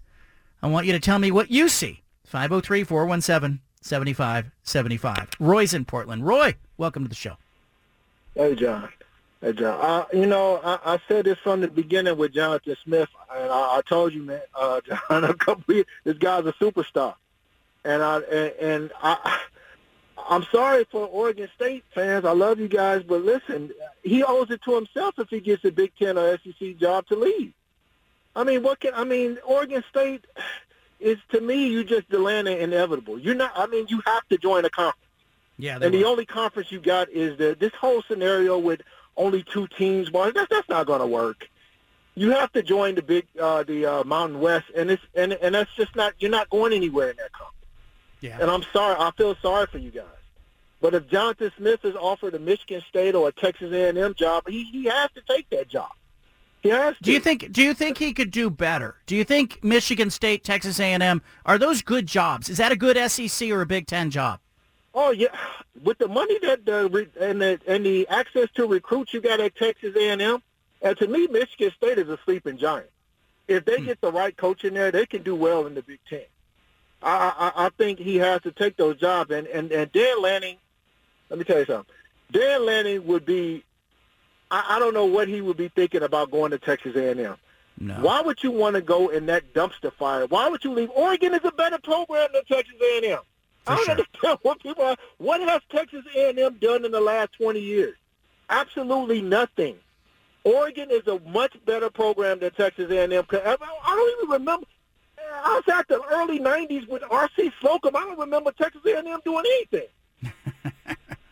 [0.63, 2.05] I want you to tell me what you see.
[2.33, 5.35] Oh 503-417-7575.
[5.39, 6.27] Roy's in Portland.
[6.27, 7.37] Roy, welcome to the show.
[8.35, 8.89] Hey, John.
[9.41, 9.81] Hey, John.
[9.81, 13.79] Uh, you know, I, I said this from the beginning with Jonathan Smith, and I,
[13.79, 17.15] I told you, man, uh, John, a couple years, this guy's a superstar.
[17.85, 19.41] And I and, and I
[20.29, 22.25] I'm sorry for Oregon State fans.
[22.25, 23.71] I love you guys, but listen,
[24.03, 27.17] he owes it to himself if he gets a Big Ten or SEC job to
[27.17, 27.53] leave.
[28.35, 29.39] I mean, what can I mean?
[29.47, 30.25] Oregon State
[31.01, 33.19] is to me, you just delaying it inevitable.
[33.19, 33.53] You're not.
[33.55, 35.03] I mean, you have to join a conference.
[35.59, 35.91] Yeah, and were.
[35.91, 38.83] the only conference you got is the this whole scenario with
[39.17, 40.11] only two teams.
[40.11, 41.49] Well, that's that's not going to work.
[42.15, 45.55] You have to join the big uh, the uh, Mountain West, and it's and and
[45.55, 46.15] that's just not.
[46.19, 47.53] You're not going anywhere in that conference.
[48.21, 48.39] Yeah.
[48.41, 48.97] And I'm sorry.
[48.99, 50.05] I feel sorry for you guys.
[50.81, 54.65] But if Jonathan Smith is offered a Michigan State or a Texas A&M job, he
[54.65, 55.91] he has to take that job.
[56.63, 56.97] To.
[57.01, 58.97] Do you think do you think he could do better?
[59.07, 62.49] Do you think Michigan State, Texas A&M are those good jobs?
[62.49, 64.41] Is that a good SEC or a Big 10 job?
[64.95, 65.29] Oh yeah,
[65.85, 69.55] with the money that the and the and the access to recruits you got at
[69.55, 70.43] Texas A&M,
[70.83, 72.91] and to me Michigan State is a sleeping giant.
[73.47, 73.85] If they hmm.
[73.85, 76.25] get the right coach in there, they can do well in the Big Ten.
[77.03, 79.31] I, I, I think he has to take those jobs.
[79.31, 80.57] And, and, and Dan Lanning,
[81.31, 81.95] let me tell you something.
[82.33, 83.65] Dan Lanning would be,
[84.51, 87.37] I, I don't know what he would be thinking about going to Texas A&M.
[87.79, 87.95] No.
[88.01, 90.27] Why would you want to go in that dumpster fire?
[90.27, 90.91] Why would you leave?
[90.91, 93.19] Oregon is a better program than Texas A&M.
[93.65, 93.91] For I don't sure.
[93.93, 94.97] understand what people are.
[95.19, 97.97] What has Texas A&M done in the last 20 years?
[98.49, 99.77] Absolutely nothing.
[100.45, 103.13] Oregon is a much better program than Texas A&M.
[103.13, 104.67] I don't even remember.
[105.45, 107.51] I was at the early '90s with R.C.
[107.61, 107.97] Slocum.
[107.97, 109.89] I don't remember Texas A&M doing anything.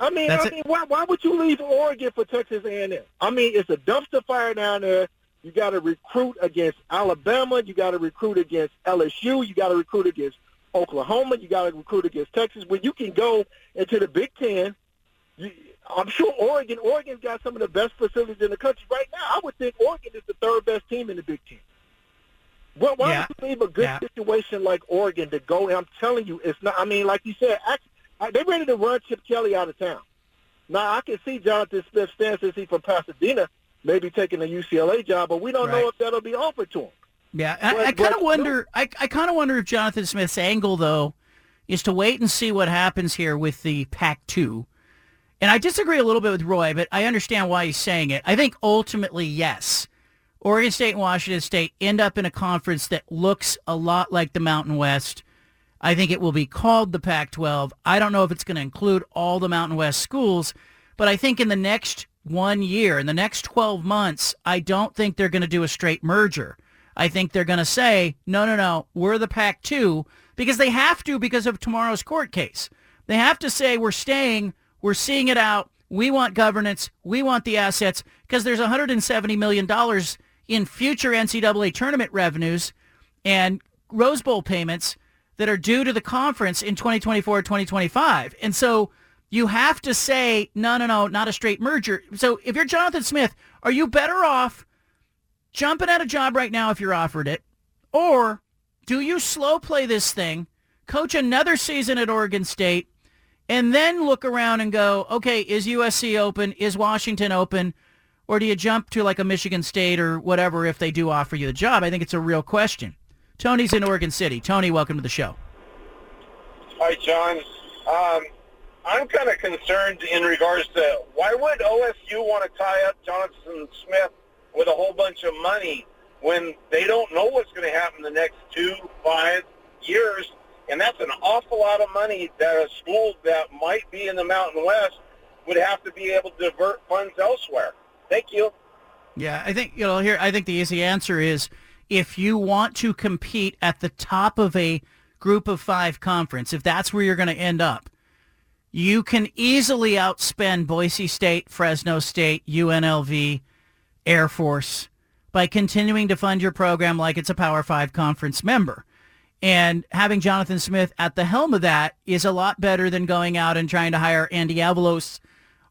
[0.01, 2.93] I mean, That's I mean, why, why would you leave Oregon for Texas A&M?
[3.21, 5.09] I mean, it's a dumpster fire down there.
[5.43, 7.63] You got to recruit against Alabama.
[7.65, 9.47] You got to recruit against LSU.
[9.47, 10.39] You got to recruit against
[10.75, 11.37] Oklahoma.
[11.37, 12.65] You got to recruit against Texas.
[12.67, 14.75] When you can go into the Big Ten,
[15.37, 15.53] you,
[15.95, 16.79] I'm sure Oregon.
[16.79, 19.21] Oregon's got some of the best facilities in the country right now.
[19.23, 21.59] I would think Oregon is the third best team in the Big Ten.
[22.77, 23.27] Well, why Yeah.
[23.29, 23.99] would you leave a good Yeah.
[24.01, 25.69] situation like Oregon to go?
[25.69, 26.75] And I'm telling you, it's not.
[26.79, 27.59] I mean, like you said,
[28.33, 30.01] they're ready to run Chip Kelly out of town.
[30.69, 33.49] Now I can see Jonathan Smith stand since he's from Pasadena,
[33.85, 36.91] maybe taking a UCLA job, but we don't know if that'll be offered to him.
[37.33, 38.25] Yeah, I, But- I kind but of no.
[38.25, 38.67] wonder.
[38.75, 41.15] I, I kind of wonder if Jonathan Smith's angle, though,
[41.69, 44.65] is to wait and see what happens here with the Pac-2.
[45.41, 48.23] And I disagree a little bit with Roy, but I understand why he's saying it.
[48.25, 49.89] I think ultimately, yes,
[50.41, 54.33] Oregon State and Washington State end up in a conference that looks a lot like
[54.33, 55.23] the Mountain West.
[55.85, 57.71] I think it will be called the Pac-12.
[57.85, 60.55] I don't know if it's going to include all the Mountain West schools,
[60.97, 64.95] but I think in the next one year, in the next 12 months, I don't
[64.95, 66.57] think they're going to do a straight merger.
[66.97, 71.05] I think they're going to say, no, no, no, we're the Pac-2 because they have
[71.05, 72.71] to because of tomorrow's court case.
[73.07, 77.45] They have to say we're staying, we're seeing it out, we want governance, we want
[77.45, 79.69] the assets because there's $170 million
[80.49, 82.73] in future NCAA tournament revenues
[83.23, 83.61] and
[83.93, 84.97] Rose Bowl payments
[85.37, 88.35] that are due to the conference in 2024 2025.
[88.43, 88.91] And so
[89.31, 92.03] you have to say, no, no, no, not a straight merger.
[92.15, 94.67] So if you're Jonathan Smith, are you better off
[95.53, 97.43] jumping at a job right now if you're offered it?
[97.93, 98.43] Or
[98.87, 100.47] do you slow play this thing,
[100.87, 102.89] coach another season at Oregon State,
[103.49, 106.53] and then look around and go, okay, is USC open?
[106.53, 107.75] Is Washington open?
[108.27, 111.37] or do you jump to like a Michigan State or whatever if they do offer
[111.37, 111.83] you the job?
[111.83, 112.97] I think it's a real question.
[113.39, 114.41] Tony's in Oregon City.
[114.41, 115.37] Tony, welcome to the show.
[116.79, 117.39] Hi, John.
[117.87, 118.27] Um,
[118.87, 123.69] I'm kind of concerned in regards to why would OSU want to tie up Jonathan
[123.85, 124.11] Smith
[124.55, 125.87] with a whole bunch of money
[126.21, 129.43] when they don't know what's going to happen the next two, five
[129.83, 130.33] years,
[130.71, 134.25] and that's an awful lot of money that a school that might be in the
[134.25, 135.01] Mountain West
[135.47, 137.73] would have to be able to divert funds elsewhere.
[138.09, 138.53] Thank you.
[139.17, 140.17] Yeah, I think you know here.
[140.21, 141.49] I think the easy answer is
[141.89, 144.83] if you want to compete at the top of a
[145.19, 147.89] group of five conference, if that's where you're going to end up,
[148.71, 153.41] you can easily outspend Boise State, Fresno State, UNLV,
[154.05, 154.89] Air Force
[155.33, 158.85] by continuing to fund your program like it's a Power Five conference member.
[159.43, 163.37] And having Jonathan Smith at the helm of that is a lot better than going
[163.37, 165.21] out and trying to hire Andy Avalos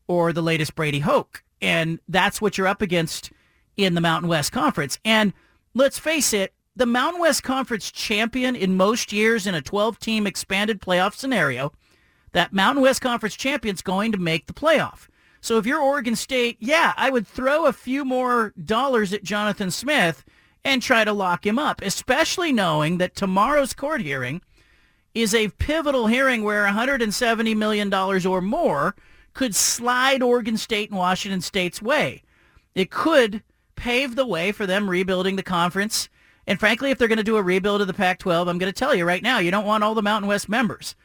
[0.08, 1.43] or the latest Brady Hoke.
[1.62, 3.32] And that's what you're up against
[3.78, 4.99] in the Mountain West Conference.
[5.04, 5.34] And
[5.73, 10.81] let's face it, the Mountain West Conference champion in most years in a 12-team expanded
[10.81, 11.71] playoff scenario,
[12.31, 15.07] that Mountain West Conference champion's going to make the playoff.
[15.39, 19.71] So if you're Oregon State, yeah, I would throw a few more dollars at Jonathan
[19.71, 20.23] Smith
[20.63, 24.41] and try to lock him up, especially knowing that tomorrow's court hearing
[25.13, 28.95] is a pivotal hearing where $170 million or more
[29.33, 32.23] could slide Oregon State and Washington State's way.
[32.73, 33.43] It could
[33.83, 36.07] pave the way for them rebuilding the conference.
[36.47, 38.79] And frankly, if they're going to do a rebuild of the Pac-12, I'm going to
[38.79, 40.95] tell you right now, you don't want all the Mountain West members.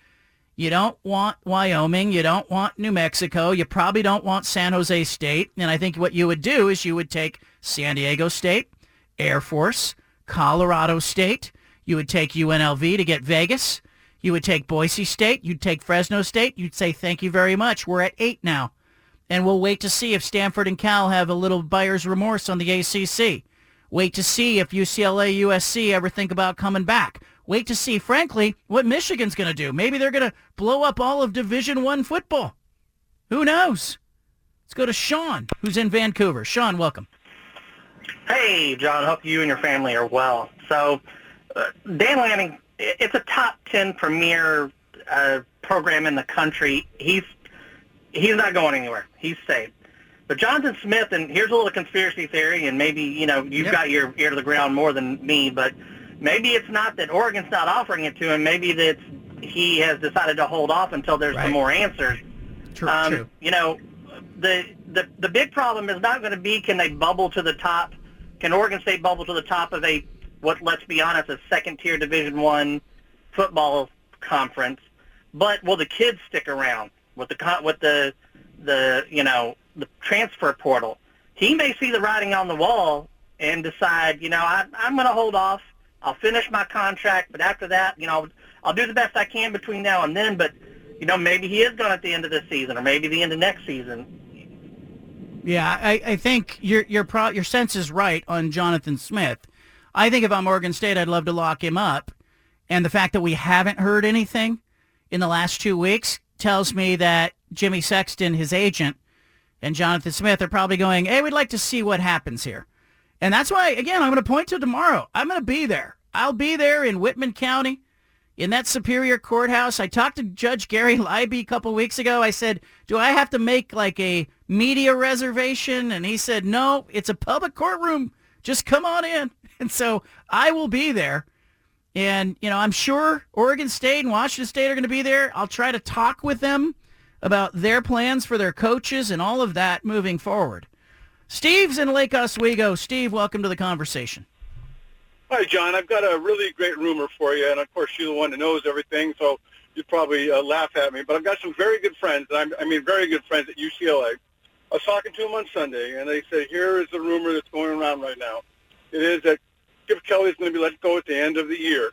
[0.54, 2.12] You don't want Wyoming.
[2.12, 3.50] You don't want New Mexico.
[3.50, 5.50] You probably don't want San Jose State.
[5.56, 8.70] And I think what you would do is you would take San Diego State,
[9.18, 11.50] Air Force, Colorado State.
[11.84, 13.82] You would take UNLV to get Vegas.
[14.20, 15.44] You would take Boise State.
[15.44, 16.56] You'd take Fresno State.
[16.56, 17.88] You'd say, thank you very much.
[17.88, 18.70] We're at eight now.
[19.30, 22.58] And we'll wait to see if Stanford and Cal have a little buyer's remorse on
[22.58, 23.44] the ACC.
[23.90, 27.22] Wait to see if UCLA, USC ever think about coming back.
[27.46, 29.72] Wait to see, frankly, what Michigan's going to do.
[29.72, 32.54] Maybe they're going to blow up all of Division One football.
[33.30, 33.98] Who knows?
[34.64, 36.44] Let's go to Sean, who's in Vancouver.
[36.44, 37.08] Sean, welcome.
[38.26, 39.04] Hey, John.
[39.04, 40.50] Hope you and your family are well.
[40.68, 41.00] So,
[41.56, 44.70] uh, Dan Lanning, it's a top ten premier
[45.10, 46.86] uh, program in the country.
[46.98, 47.22] He's
[48.20, 49.06] he's not going anywhere.
[49.16, 49.70] He's safe.
[50.26, 53.72] But Jonathan Smith, and here's a little conspiracy theory, and maybe you know you've yep.
[53.72, 55.72] got your ear to the ground more than me, but
[56.20, 58.44] maybe it's not that Oregon's not offering it to him.
[58.44, 58.98] Maybe that
[59.42, 61.44] he has decided to hold off until there's right.
[61.44, 62.18] some more answers.
[62.74, 63.28] True, um, true.
[63.40, 63.78] You know,
[64.38, 67.54] the the the big problem is not going to be can they bubble to the
[67.54, 67.94] top?
[68.38, 70.06] Can Oregon State bubble to the top of a
[70.42, 70.60] what?
[70.60, 72.82] Let's be honest, a second tier Division One
[73.32, 73.88] football
[74.20, 74.80] conference.
[75.32, 78.14] But will the kids stick around with the with the
[78.58, 80.98] the you know the transfer portal?
[81.34, 85.06] He may see the writing on the wall and decide, you know, I, I'm going
[85.06, 85.60] to hold off.
[86.02, 88.28] I'll finish my contract, but after that, you know,
[88.64, 90.36] I'll do the best I can between now and then.
[90.36, 90.52] But
[91.00, 93.22] you know, maybe he is gone at the end of this season, or maybe the
[93.22, 94.14] end of next season.
[95.44, 99.38] Yeah, I, I think your your pro, your sense is right on Jonathan Smith.
[99.94, 102.12] I think if I'm Oregon State, I'd love to lock him up,
[102.68, 104.58] and the fact that we haven't heard anything
[105.10, 108.96] in the last two weeks tells me that Jimmy Sexton, his agent,
[109.60, 112.66] and Jonathan Smith are probably going, "Hey, we'd like to see what happens here,"
[113.20, 115.08] and that's why again I'm going to point to tomorrow.
[115.14, 115.96] I'm going to be there.
[116.14, 117.82] I'll be there in Whitman County
[118.38, 119.80] in that Superior Courthouse.
[119.80, 122.22] I talked to Judge Gary Libey a couple weeks ago.
[122.22, 125.92] I said, do I have to make like a media reservation?
[125.92, 128.12] And he said, no, it's a public courtroom.
[128.42, 129.30] Just come on in.
[129.60, 131.26] And so I will be there.
[131.98, 135.32] And, you know, I'm sure Oregon State and Washington State are going to be there.
[135.34, 136.76] I'll try to talk with them
[137.22, 140.68] about their plans for their coaches and all of that moving forward.
[141.26, 142.76] Steve's in Lake Oswego.
[142.76, 144.26] Steve, welcome to the conversation.
[145.32, 145.74] Hi, John.
[145.74, 148.38] I've got a really great rumor for you, and of course, you're the one that
[148.38, 149.40] knows everything, so
[149.74, 151.02] you'd probably uh, laugh at me.
[151.02, 153.56] But I've got some very good friends, and I'm, I mean very good friends at
[153.56, 154.12] UCLA.
[154.70, 157.48] I was talking to them on Sunday, and they said, here is the rumor that's
[157.48, 158.42] going around right now.
[158.92, 159.40] It is that
[159.88, 161.92] Chip Kelly is going to be let go at the end of the year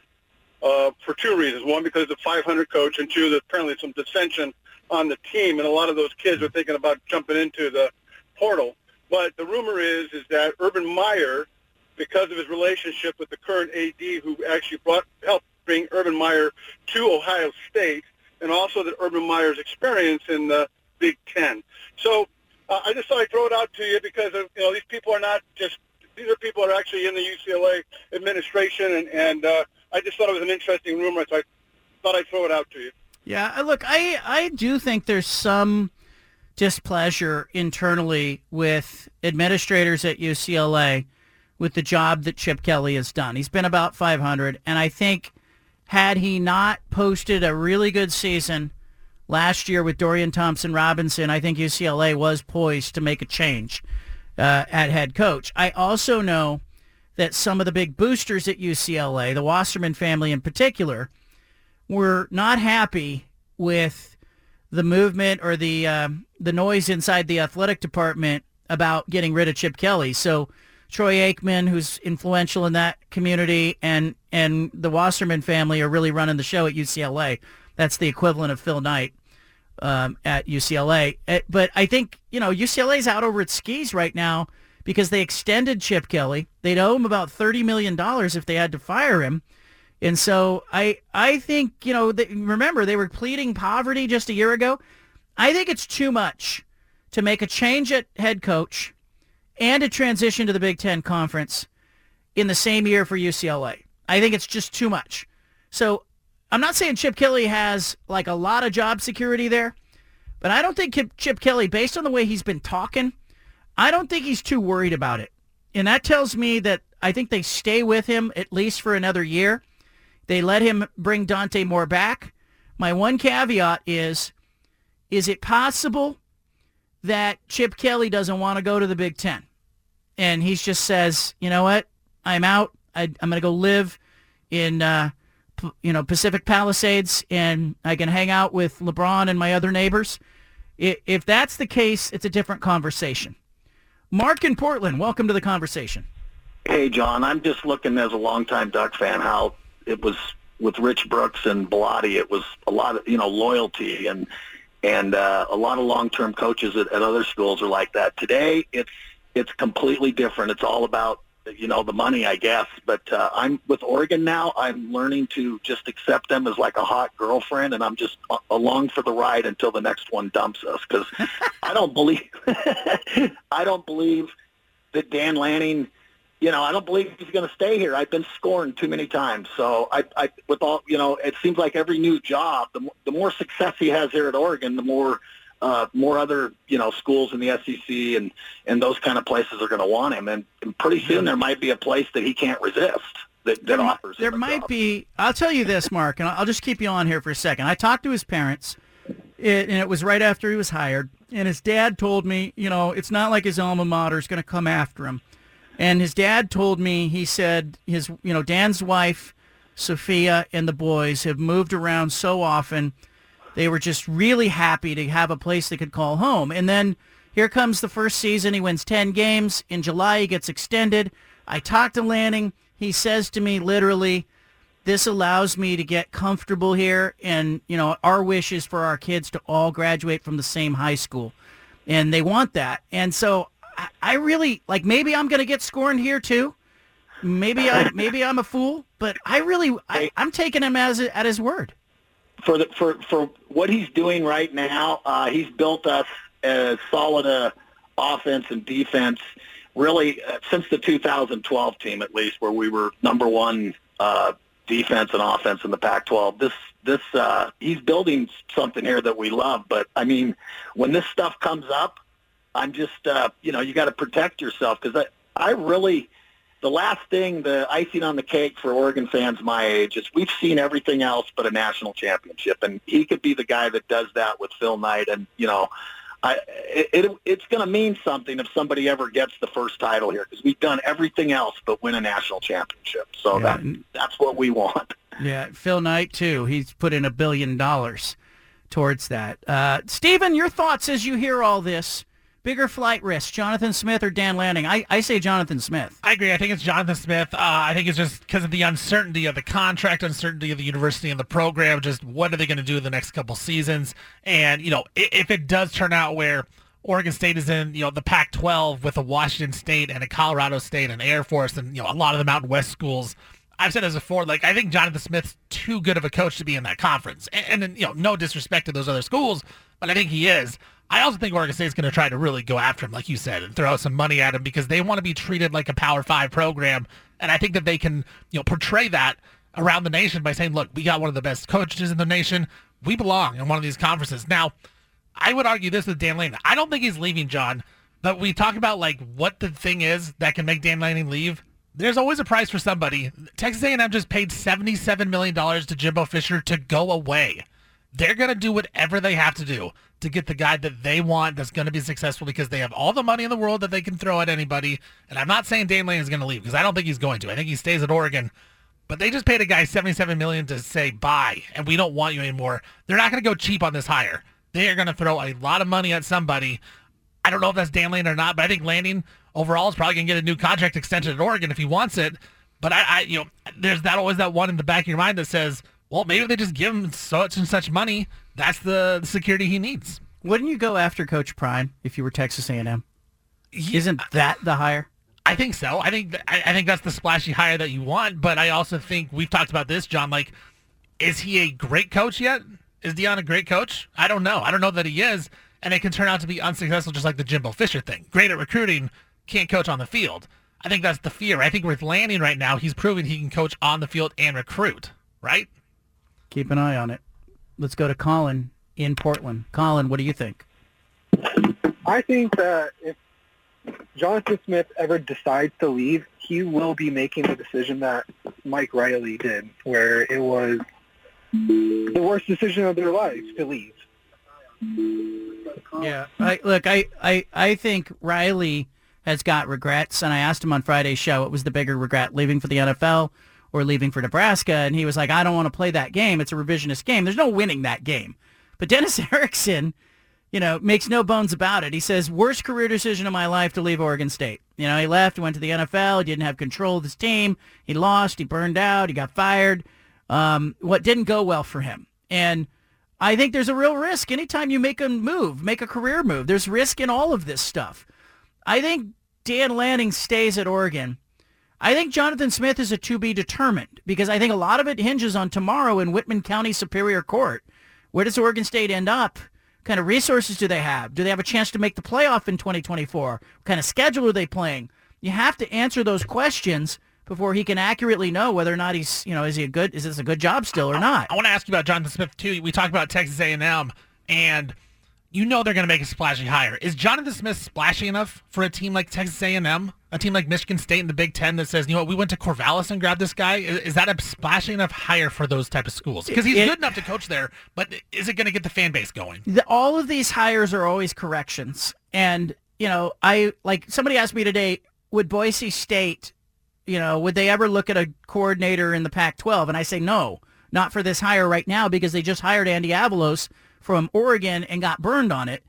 [0.61, 1.63] uh, for two reasons.
[1.65, 4.53] One, because of 500 coach, and two, there's apparently some dissension
[4.89, 7.89] on the team, and a lot of those kids are thinking about jumping into the
[8.37, 8.75] portal.
[9.09, 11.47] But the rumor is is that Urban Meyer
[11.95, 16.51] because of his relationship with the current AD who actually brought helped bring Urban Meyer
[16.87, 18.03] to Ohio State,
[18.41, 20.67] and also that Urban Meyer's experience in the
[20.99, 21.63] Big Ten.
[21.95, 22.27] So
[22.67, 25.13] uh, I just thought I'd throw it out to you because you know these people
[25.13, 25.77] are not just
[26.15, 30.17] these are people that are actually in the UCLA administration, and and uh, I just
[30.17, 31.43] thought it was an interesting rumor, so I
[32.01, 32.91] thought I'd throw it out to you.
[33.23, 35.91] Yeah, look, I I do think there's some
[36.55, 41.05] displeasure internally with administrators at UCLA
[41.57, 43.35] with the job that Chip Kelly has done.
[43.35, 45.31] He's been about 500, and I think
[45.87, 48.71] had he not posted a really good season
[49.27, 53.83] last year with Dorian Thompson Robinson, I think UCLA was poised to make a change
[54.37, 55.51] uh, at head coach.
[55.55, 56.61] I also know
[57.15, 61.09] that some of the big boosters at UCLA, the Wasserman family in particular,
[61.87, 63.25] were not happy
[63.57, 64.17] with
[64.71, 69.55] the movement or the um, the noise inside the athletic department about getting rid of
[69.55, 70.11] Chip Kelly.
[70.11, 70.49] So
[70.89, 76.37] Troy Aikman, who's influential in that community, and and the Wasserman family are really running
[76.37, 77.39] the show at UCLA.
[77.75, 79.13] That's the equivalent of Phil Knight
[79.81, 81.17] um, at UCLA.
[81.27, 84.47] Uh, but I think you know UCLA's out over its skis right now
[84.83, 86.47] because they extended Chip Kelly.
[86.61, 89.41] They'd owe him about thirty million dollars if they had to fire him.
[90.01, 94.33] And so I I think you know they, remember they were pleading poverty just a
[94.33, 94.79] year ago.
[95.37, 96.65] I think it's too much
[97.11, 98.93] to make a change at head coach
[99.57, 101.67] and a transition to the Big Ten Conference
[102.35, 103.83] in the same year for UCLA.
[104.07, 105.27] I think it's just too much.
[105.69, 106.04] So
[106.51, 109.75] I'm not saying Chip Kelly has like a lot of job security there,
[110.39, 113.13] but I don't think Chip Kelly, based on the way he's been talking,
[113.77, 115.31] I don't think he's too worried about it.
[115.73, 119.23] And that tells me that I think they stay with him at least for another
[119.23, 119.63] year.
[120.27, 122.33] They let him bring Dante Moore back.
[122.77, 124.31] My one caveat is,
[125.11, 126.17] is it possible
[127.03, 129.43] that Chip Kelly doesn't want to go to the Big Ten?
[130.17, 131.87] And he just says, you know what?
[132.23, 132.71] I'm out.
[132.95, 133.99] I, am going to go live
[134.49, 135.09] in, uh,
[135.81, 140.19] you know, Pacific Palisades, and I can hang out with LeBron and my other neighbors.
[140.77, 143.35] If that's the case, it's a different conversation.
[144.11, 146.05] Mark in Portland, welcome to the conversation.
[146.65, 147.23] Hey, John.
[147.23, 150.17] I'm just looking as a longtime Duck fan how it was
[150.59, 152.15] with Rich Brooks and Bellotti.
[152.15, 154.27] It was a lot of you know loyalty and
[154.83, 158.15] and uh, a lot of long-term coaches at, at other schools are like that.
[158.17, 158.91] Today, it's
[159.33, 160.51] it's completely different.
[160.51, 161.21] It's all about
[161.57, 162.67] you know the money, I guess.
[162.85, 164.53] But uh, I'm with Oregon now.
[164.57, 168.37] I'm learning to just accept them as like a hot girlfriend, and I'm just uh,
[168.49, 171.05] along for the ride until the next one dumps us because
[171.63, 174.29] I don't believe I don't believe
[174.93, 175.87] that Dan Lanning
[176.41, 177.95] you know, I don't believe he's going to stay here.
[177.95, 179.47] I've been scorned too many times.
[179.55, 183.11] So I, I, with all, you know, it seems like every new job, the, the
[183.11, 185.21] more success he has here at Oregon, the more,
[185.61, 188.31] uh, more other, you know, schools in the SEC and,
[188.65, 190.27] and those kind of places are going to want him.
[190.27, 192.99] And, and pretty soon there might be a place that he can't resist
[193.45, 194.17] that, that there, offers.
[194.17, 194.69] There might job.
[194.69, 197.35] be, I'll tell you this, Mark, and I'll just keep you on here for a
[197.35, 197.67] second.
[197.67, 198.77] I talked to his parents
[199.37, 201.09] it, and it was right after he was hired.
[201.31, 204.41] And his dad told me, you know, it's not like his alma mater is going
[204.41, 205.21] to come after him.
[205.77, 209.35] And his dad told me, he said his, you know, Dan's wife,
[209.75, 212.93] Sophia, and the boys have moved around so often.
[213.55, 216.51] They were just really happy to have a place they could call home.
[216.51, 216.95] And then
[217.33, 218.53] here comes the first season.
[218.53, 219.63] He wins 10 games.
[219.69, 221.11] In July, he gets extended.
[221.47, 222.53] I talk to Lanning.
[222.75, 224.27] He says to me literally,
[224.83, 227.15] this allows me to get comfortable here.
[227.23, 230.75] And, you know, our wish is for our kids to all graduate from the same
[230.75, 231.33] high school.
[231.87, 232.83] And they want that.
[232.91, 233.49] And so
[234.01, 234.85] I, really like.
[234.85, 236.55] Maybe I'm going to get scorned here too.
[237.23, 241.25] Maybe I maybe I'm a fool, but I really I, am taking him as at
[241.25, 241.73] his word.
[242.45, 246.07] For the for for what he's doing right now, uh, he's built us
[246.43, 247.53] as solid a
[247.97, 249.19] offense and defense.
[249.73, 254.33] Really, uh, since the 2012 team, at least, where we were number one uh,
[254.67, 256.39] defense and offense in the Pac-12.
[256.39, 256.53] This
[256.83, 259.65] this uh, he's building something here that we love.
[259.67, 260.35] But I mean,
[260.75, 261.99] when this stuff comes up,
[262.55, 265.05] I'm just, uh, you know, you got to protect yourself because
[265.35, 266.09] I, I really,
[266.65, 270.31] the last thing, the icing on the cake for Oregon fans my age is we've
[270.41, 274.07] seen everything else but a national championship, and he could be the guy that does
[274.15, 275.67] that with Phil Knight, and you know,
[276.23, 280.09] I, it, it it's going to mean something if somebody ever gets the first title
[280.09, 283.09] here because we've done everything else but win a national championship.
[283.15, 283.57] So yeah.
[283.57, 284.95] that that's what we want.
[285.21, 286.45] Yeah, Phil Knight too.
[286.45, 288.17] He's put in a billion dollars
[288.71, 289.37] towards that.
[289.47, 292.05] Uh, Stephen, your thoughts as you hear all this?
[292.45, 294.67] Bigger flight risk, Jonathan Smith or Dan Lanning?
[294.67, 295.99] I, I say Jonathan Smith.
[296.03, 296.31] I agree.
[296.31, 297.33] I think it's Jonathan Smith.
[297.33, 300.63] Uh, I think it's just because of the uncertainty of the contract, uncertainty of the
[300.63, 301.81] university and the program.
[301.81, 303.95] Just what are they going to do in the next couple seasons?
[304.25, 306.45] And you know, if, if it does turn out where
[306.83, 310.59] Oregon State is in, you know, the Pac-12 with a Washington State and a Colorado
[310.59, 313.15] State and Air Force and you know a lot of the Mountain West schools.
[313.57, 316.45] I've said as before, like I think Jonathan Smith's too good of a coach to
[316.45, 317.27] be in that conference.
[317.33, 319.43] And, and you know, no disrespect to those other schools,
[319.79, 320.59] but I think he is.
[320.89, 323.09] I also think Oregon State is going to try to really go after him, like
[323.09, 325.67] you said, and throw some money at him because they want to be treated like
[325.69, 326.87] a Power Five program,
[327.19, 329.15] and I think that they can, you know, portray that
[329.57, 332.05] around the nation by saying, "Look, we got one of the best coaches in the
[332.05, 332.47] nation.
[332.83, 334.53] We belong in one of these conferences." Now,
[335.15, 336.39] I would argue this with Dan Lanning.
[336.45, 337.63] I don't think he's leaving, John.
[338.01, 341.43] But we talk about like what the thing is that can make Dan Lanning leave.
[341.73, 343.11] There's always a price for somebody.
[343.35, 347.43] Texas A&M just paid $77 million to Jimbo Fisher to go away.
[347.91, 349.71] They're going to do whatever they have to do
[350.05, 352.71] to get the guy that they want that's going to be successful because they have
[352.71, 354.79] all the money in the world that they can throw at anybody.
[355.09, 356.97] And I'm not saying Dan Lanning is going to leave because I don't think he's
[356.97, 357.31] going to.
[357.31, 358.31] I think he stays at Oregon.
[358.87, 362.13] But they just paid a guy 77 million to say bye and we don't want
[362.13, 362.61] you anymore.
[362.85, 364.23] They're not going to go cheap on this hire.
[364.53, 366.61] They are going to throw a lot of money at somebody.
[367.25, 369.03] I don't know if that's Dan Lanning or not, but I think Lanning
[369.33, 371.97] overall is probably going to get a new contract extension at Oregon if he wants
[371.97, 372.15] it.
[372.61, 373.25] But I, I, you know,
[373.57, 376.27] there's that always that one in the back of your mind that says, well, maybe
[376.27, 378.07] they just give him such and such money.
[378.35, 380.01] That's the security he needs.
[380.23, 382.83] Wouldn't you go after Coach Prime if you were Texas A&M?
[383.51, 384.89] Isn't that the hire?
[385.25, 385.79] I think so.
[385.79, 388.21] I think I, I think that's the splashy hire that you want.
[388.21, 390.09] But I also think we've talked about this, John.
[390.09, 390.31] Like,
[390.99, 392.41] is he a great coach yet?
[392.83, 393.89] Is Deion a great coach?
[393.97, 394.41] I don't know.
[394.41, 395.29] I don't know that he is,
[395.63, 398.05] and it can turn out to be unsuccessful, just like the Jimbo Fisher thing.
[398.11, 398.91] Great at recruiting,
[399.25, 400.27] can't coach on the field.
[400.61, 401.41] I think that's the fear.
[401.41, 404.35] I think with Lanning right now, he's proving he can coach on the field and
[404.35, 404.91] recruit.
[405.21, 405.47] Right?
[406.29, 407.01] Keep an eye on it.
[407.57, 409.45] Let's go to Colin in Portland.
[409.51, 410.45] Colin, what do you think?
[411.85, 412.95] I think that if
[413.95, 418.05] Jonathan Smith ever decides to leave, he will be making the decision that
[418.43, 420.59] Mike Riley did, where it was
[421.31, 423.73] the worst decision of their lives to leave.
[425.81, 428.67] Yeah, I, look, I, I, I think Riley
[429.05, 432.15] has got regrets, and I asked him on Friday's show, what was the bigger regret,
[432.15, 433.11] leaving for the NFL
[433.55, 434.51] or leaving for Nebraska?
[434.51, 436.19] And he was like, I don't want to play that game.
[436.19, 437.05] It's a revisionist game.
[437.05, 438.15] There's no winning that game.
[438.57, 439.73] But Dennis Erickson,
[440.29, 441.71] you know, makes no bones about it.
[441.71, 444.41] He says, worst career decision of my life to leave Oregon State.
[444.57, 447.37] You know, he left, went to the NFL, he didn't have control of his team.
[447.63, 449.63] He lost, he burned out, he got fired.
[450.09, 451.87] Um, what didn't go well for him.
[452.09, 452.47] And
[452.99, 456.27] I think there's a real risk anytime you make a move, make a career move.
[456.27, 457.87] There's risk in all of this stuff.
[458.45, 458.87] I think
[459.23, 460.97] Dan Lanning stays at Oregon.
[461.61, 464.67] I think Jonathan Smith is a to be determined because I think a lot of
[464.67, 467.43] it hinges on tomorrow in Whitman County Superior Court.
[467.91, 469.17] Where does Oregon State end up?
[469.17, 470.93] What kind of resources do they have?
[470.93, 473.11] Do they have a chance to make the playoff in 2024?
[473.11, 474.69] What kind of schedule are they playing?
[475.01, 479.05] You have to answer those questions before he can accurately know whether or not he's,
[479.05, 481.07] you know, is he a good, is this a good job still or not?
[481.09, 482.41] I want to ask you about Jonathan Smith too.
[482.41, 483.71] We talked about Texas A&M,
[484.09, 484.55] and
[485.11, 486.57] you know they're going to make a splashy hire.
[486.57, 490.57] Is Jonathan Smith splashy enough for a team like Texas A&M, a team like Michigan
[490.57, 492.79] State in the Big Ten that says, you know what, we went to Corvallis and
[492.79, 493.37] grabbed this guy?
[493.37, 496.05] Is, is that a splashing enough hire for those type of schools?
[496.07, 498.49] Because he's It- good enough to coach there, but is it going to get the
[498.49, 499.21] fan base going?
[499.25, 501.73] the, all of these hires are always corrections.
[501.93, 506.13] And, you know, I like somebody asked me today, would Boise State,
[506.67, 509.47] you know, would they ever look at a coordinator in the Pac-12?
[509.47, 510.19] And I say no,
[510.51, 513.29] not for this hire right now because they just hired Andy Avalos
[513.61, 515.43] from Oregon and got burned on it.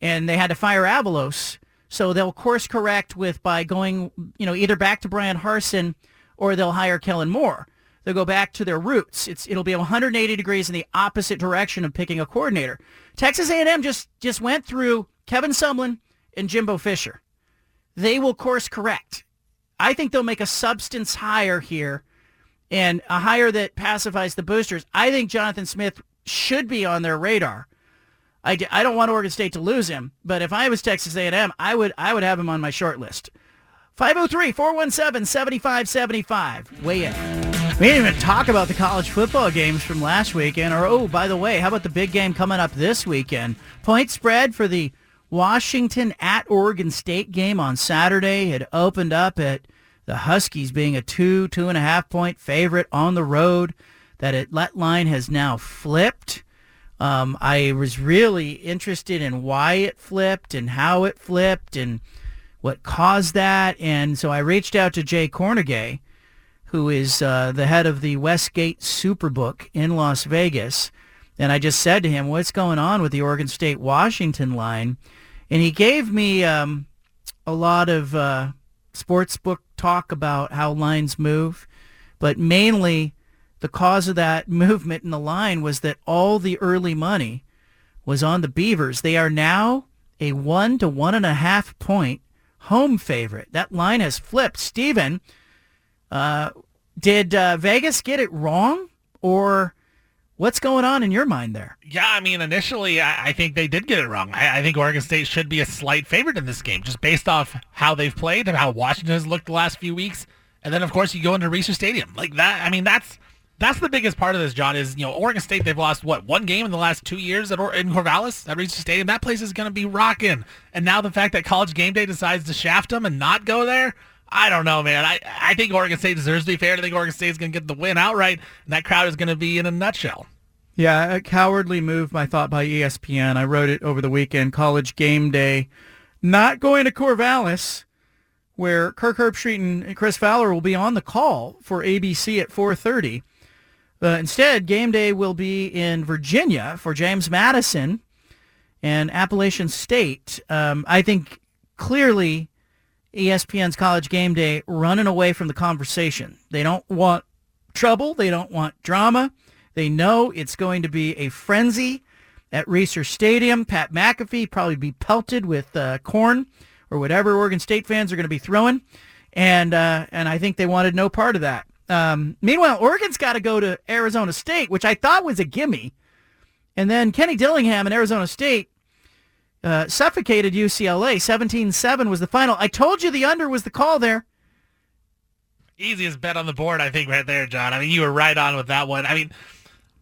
[0.00, 1.58] And they had to fire Avalos.
[1.90, 5.96] So they'll course correct with by going, you know, either back to Bryan Harsin
[6.36, 7.66] or they'll hire Kellen Moore.
[8.04, 9.28] They'll go back to their roots.
[9.28, 12.78] It's it'll be 180 degrees in the opposite direction of picking a coordinator.
[13.16, 15.98] Texas A&M just just went through Kevin Sumlin
[16.36, 17.20] and Jimbo Fisher.
[17.96, 19.24] They will course correct.
[19.78, 22.04] I think they'll make a substance hire here
[22.70, 24.86] and a hire that pacifies the boosters.
[24.94, 27.66] I think Jonathan Smith should be on their radar.
[28.42, 31.16] I, d- I don't want Oregon State to lose him, but if I was Texas
[31.16, 33.30] A&M, I would I would have him on my short list.
[33.98, 36.82] 503-417-7575.
[36.82, 37.12] Weigh in.
[37.78, 40.74] We didn't even talk about the college football games from last weekend.
[40.74, 43.56] Or, oh, by the way, how about the big game coming up this weekend?
[43.82, 44.92] Point spread for the
[45.30, 48.52] Washington at Oregon State game on Saturday.
[48.52, 49.62] It opened up at
[50.06, 53.74] the Huskies being a two, two and a half point favorite on the road.
[54.18, 56.42] That it, line has now flipped.
[57.00, 62.00] Um, I was really interested in why it flipped and how it flipped and
[62.60, 63.80] what caused that.
[63.80, 66.00] And so I reached out to Jay Kornegay,
[66.66, 70.92] who is uh, the head of the Westgate Superbook in Las Vegas.
[71.38, 74.98] And I just said to him, what's going on with the Oregon State-Washington line?
[75.48, 76.86] And he gave me um,
[77.46, 78.52] a lot of uh,
[78.92, 81.66] sports book talk about how lines move,
[82.18, 83.14] but mainly
[83.60, 87.44] the cause of that movement in the line was that all the early money
[88.04, 89.02] was on the Beavers.
[89.02, 89.86] They are now
[90.18, 92.20] a one to one and a half point
[92.64, 93.48] home favorite.
[93.52, 94.58] That line has flipped.
[94.58, 95.20] Steven,
[96.10, 96.50] uh,
[96.98, 98.88] did uh, Vegas get it wrong
[99.22, 99.74] or
[100.36, 101.78] what's going on in your mind there?
[101.84, 104.30] Yeah, I mean, initially, I, I think they did get it wrong.
[104.32, 107.28] I, I think Oregon State should be a slight favorite in this game, just based
[107.28, 110.26] off how they've played and how Washington has looked the last few weeks.
[110.62, 112.64] And then, of course, you go into Reser Stadium like that.
[112.64, 113.18] I mean, that's
[113.60, 114.74] That's the biggest part of this, John.
[114.74, 117.52] Is you know Oregon State they've lost what one game in the last two years
[117.52, 119.06] at or- in Corvallis at Regency Stadium.
[119.06, 120.44] That place is going to be rocking.
[120.72, 123.66] And now the fact that College Game Day decides to shaft them and not go
[123.66, 123.94] there,
[124.30, 125.04] I don't know, man.
[125.04, 126.76] I I think Oregon State deserves to be fair.
[126.76, 129.16] I think Oregon State is going to get the win outright, and that crowd is
[129.16, 130.26] going to be in a nutshell.
[130.74, 133.36] Yeah, a cowardly move, I thought, by ESPN.
[133.36, 134.54] I wrote it over the weekend.
[134.54, 135.68] College game day,
[136.22, 137.84] not going to Corvallis,
[138.56, 143.22] where Kirk Herbstreit and Chris Fowler will be on the call for ABC at 4:30.
[144.02, 148.00] Uh, instead, game day will be in Virginia for James Madison
[148.82, 150.40] and Appalachian State.
[150.48, 151.40] Um, I think
[151.76, 152.48] clearly
[153.14, 156.38] ESPN's College Game Day running away from the conversation.
[156.50, 157.24] They don't want
[157.74, 158.14] trouble.
[158.14, 159.32] They don't want drama.
[159.74, 162.02] They know it's going to be a frenzy
[162.52, 163.64] at Reser Stadium.
[163.64, 166.46] Pat McAfee probably be pelted with uh, corn
[166.90, 168.82] or whatever Oregon State fans are going to be throwing,
[169.32, 171.66] and uh, and I think they wanted no part of that.
[171.90, 175.92] Um, meanwhile, Oregon's got to go to Arizona State, which I thought was a gimme,
[176.76, 178.70] and then Kenny Dillingham and Arizona State
[179.64, 181.16] uh, suffocated UCLA.
[181.16, 182.56] 17-7 was the final.
[182.58, 184.24] I told you the under was the call there.
[185.78, 187.72] Easiest bet on the board, I think, right there, John.
[187.74, 189.04] I mean, you were right on with that one.
[189.04, 189.32] I mean,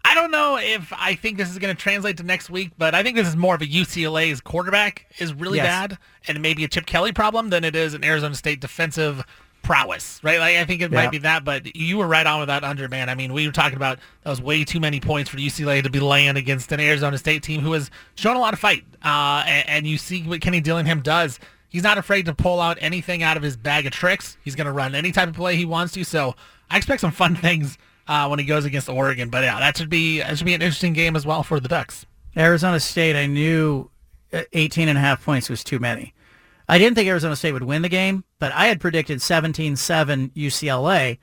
[0.05, 2.95] I don't know if I think this is going to translate to next week, but
[2.95, 5.67] I think this is more of a UCLA's quarterback is really Yes.
[5.67, 9.25] bad, and maybe a Chip Kelly problem than it is an Arizona State defensive
[9.69, 10.39] prowess, right?
[10.41, 10.97] Like I think it Yeah.
[11.03, 13.11] might be that, but you were right on with that under, man.
[13.11, 15.91] I mean, we were talking about that was way too many points for UCLA to
[15.91, 19.45] be laying against an Arizona State team who has shown a lot of fight, uh,
[19.47, 21.39] and, and you see what Kenny Dillingham does.
[21.69, 24.39] He's not afraid to pull out anything out of his bag of tricks.
[24.43, 26.05] He's going to run any type of play he wants to.
[26.05, 26.35] So
[26.71, 27.77] I expect some fun things
[28.09, 29.29] uh, when he goes against Oregon.
[29.29, 31.69] But yeah, that should be that should be an interesting game as well for the
[31.69, 32.07] Ducks.
[32.39, 33.91] Arizona State, I knew
[34.33, 36.15] uh, 18 and a half points was too many.
[36.69, 41.19] I didn't think Arizona State would win the game, but I had predicted 17-7 UCLA.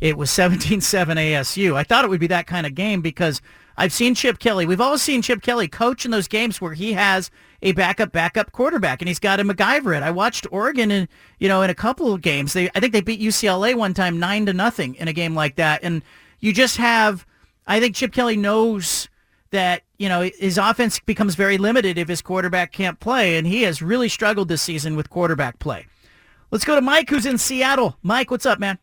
[0.00, 0.80] It was 17-7
[1.16, 1.74] ASU.
[1.74, 3.40] I thought it would be that kind of game because
[3.76, 4.66] I've seen Chip Kelly.
[4.66, 7.30] We've all seen Chip Kelly coach in those games where he has
[7.62, 10.02] a backup backup quarterback and he's got to MacGyver it.
[10.02, 12.52] I watched Oregon in you know in a couple of games.
[12.52, 15.56] They I think they beat UCLA one time nine to nothing in a game like
[15.56, 15.80] that.
[15.82, 16.02] And
[16.40, 17.26] you just have
[17.66, 19.08] I think Chip Kelly knows
[19.50, 23.62] that you know his offense becomes very limited if his quarterback can't play, and he
[23.62, 25.86] has really struggled this season with quarterback play.
[26.50, 27.98] Let's go to Mike, who's in Seattle.
[28.02, 28.78] Mike, what's up, man?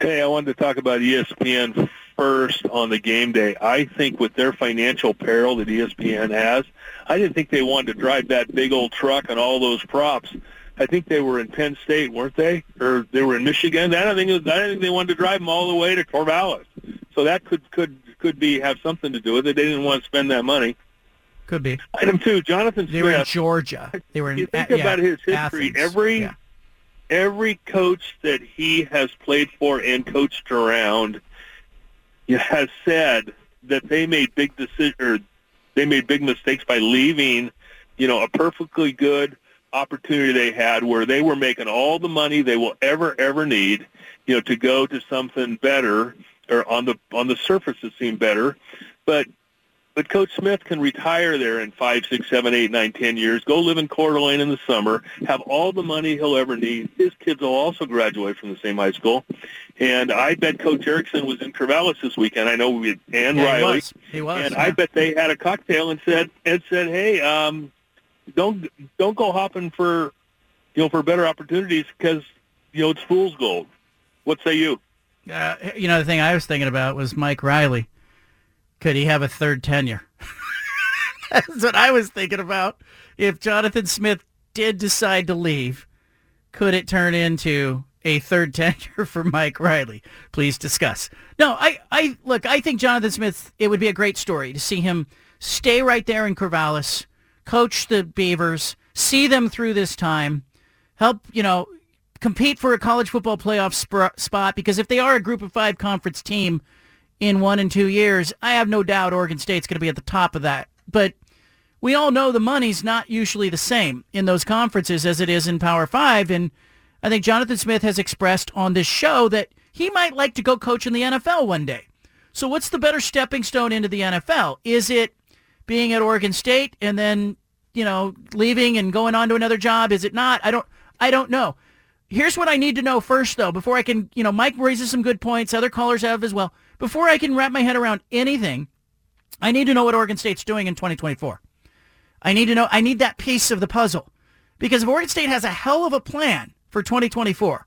[0.00, 3.54] Hey, I wanted to talk about ESPN first on the game day.
[3.60, 6.64] I think with their financial peril that ESPN has,
[7.06, 10.34] I didn't think they wanted to drive that big old truck and all those props.
[10.76, 12.64] I think they were in Penn State, weren't they?
[12.80, 13.94] Or they were in Michigan.
[13.94, 15.94] I don't think was, I don't think they wanted to drive them all the way
[15.94, 16.64] to Corvallis.
[17.14, 19.56] So that could could could be have something to do with it.
[19.56, 20.76] They didn't want to spend that money.
[21.46, 21.78] Could be.
[21.94, 22.92] Item two, Jonathan Smith.
[22.92, 23.90] They were in Georgia.
[24.12, 24.38] They were in.
[24.38, 25.70] You think uh, yeah, about his history.
[25.70, 25.76] Athens.
[25.76, 26.34] Every Yeah.
[27.08, 31.20] every coach that he has played for and coached around
[32.28, 33.32] has said
[33.64, 35.18] that they made big decision or
[35.74, 37.50] they made big mistakes by leaving,
[37.96, 39.36] you know, a perfectly good
[39.72, 43.86] opportunity they had where they were making all the money they will ever ever need,
[44.26, 46.14] you know, to go to something better
[46.50, 48.56] or on the on the surface it seemed better,
[49.06, 49.26] but
[49.94, 53.60] but Coach Smith can retire there in five, six, seven, eight, nine, ten years, go
[53.60, 56.88] live in Coeur d'Alene in the summer, have all the money he'll ever need.
[56.96, 59.24] His kids will also graduate from the same high school.
[59.80, 62.48] And I bet Coach Erickson was in Corvallis this weekend.
[62.48, 63.94] I know we had and Yeah, he was.
[64.12, 64.62] He was, And yeah.
[64.62, 67.72] I bet they had a cocktail and said and said, Hey, um,
[68.36, 70.12] don't don't go hopping for
[70.74, 72.22] you know, for better opportunities because,
[72.72, 73.66] you know, it's fool's gold.
[74.24, 74.80] What say you?
[75.30, 77.88] Uh, you know, the thing I was thinking about was Mike Riley.
[78.80, 80.02] Could he have a third tenure?
[81.30, 82.80] That's what I was thinking about.
[83.18, 85.86] If Jonathan Smith did decide to leave,
[86.52, 90.02] could it turn into a third tenure for Mike Riley?
[90.32, 91.10] Please discuss.
[91.38, 92.46] No, I, I look.
[92.46, 93.52] I think Jonathan Smith.
[93.58, 95.06] It would be a great story to see him
[95.38, 97.06] stay right there in Corvallis,
[97.44, 100.44] coach the Beavers, see them through this time,
[100.96, 101.66] help you know
[102.20, 104.54] compete for a college football playoff sp- spot.
[104.54, 106.62] Because if they are a Group of Five conference team
[107.18, 109.96] in one and two years, I have no doubt Oregon State's going to be at
[109.96, 110.68] the top of that.
[110.90, 111.14] But
[111.80, 115.46] we all know the money's not usually the same in those conferences as it is
[115.46, 116.30] in Power Five.
[116.30, 116.50] And
[117.02, 120.56] I think Jonathan Smith has expressed on this show that he might like to go
[120.56, 121.86] coach in the NFL one day.
[122.32, 124.58] So what's the better stepping stone into the NFL?
[124.64, 125.14] Is it
[125.66, 127.36] being at Oregon State and then,
[127.74, 129.92] you know, leaving and going on to another job?
[129.92, 130.40] Is it not?
[130.44, 130.66] I don't
[131.00, 131.56] I don't know.
[132.10, 134.90] Here's what I need to know first though, before I can, you know, Mike raises
[134.90, 136.52] some good points, other callers have as well.
[136.78, 138.66] Before I can wrap my head around anything,
[139.40, 141.40] I need to know what Oregon State's doing in 2024.
[142.22, 144.10] I need to know I need that piece of the puzzle.
[144.58, 147.66] Because if Oregon State has a hell of a plan for 2024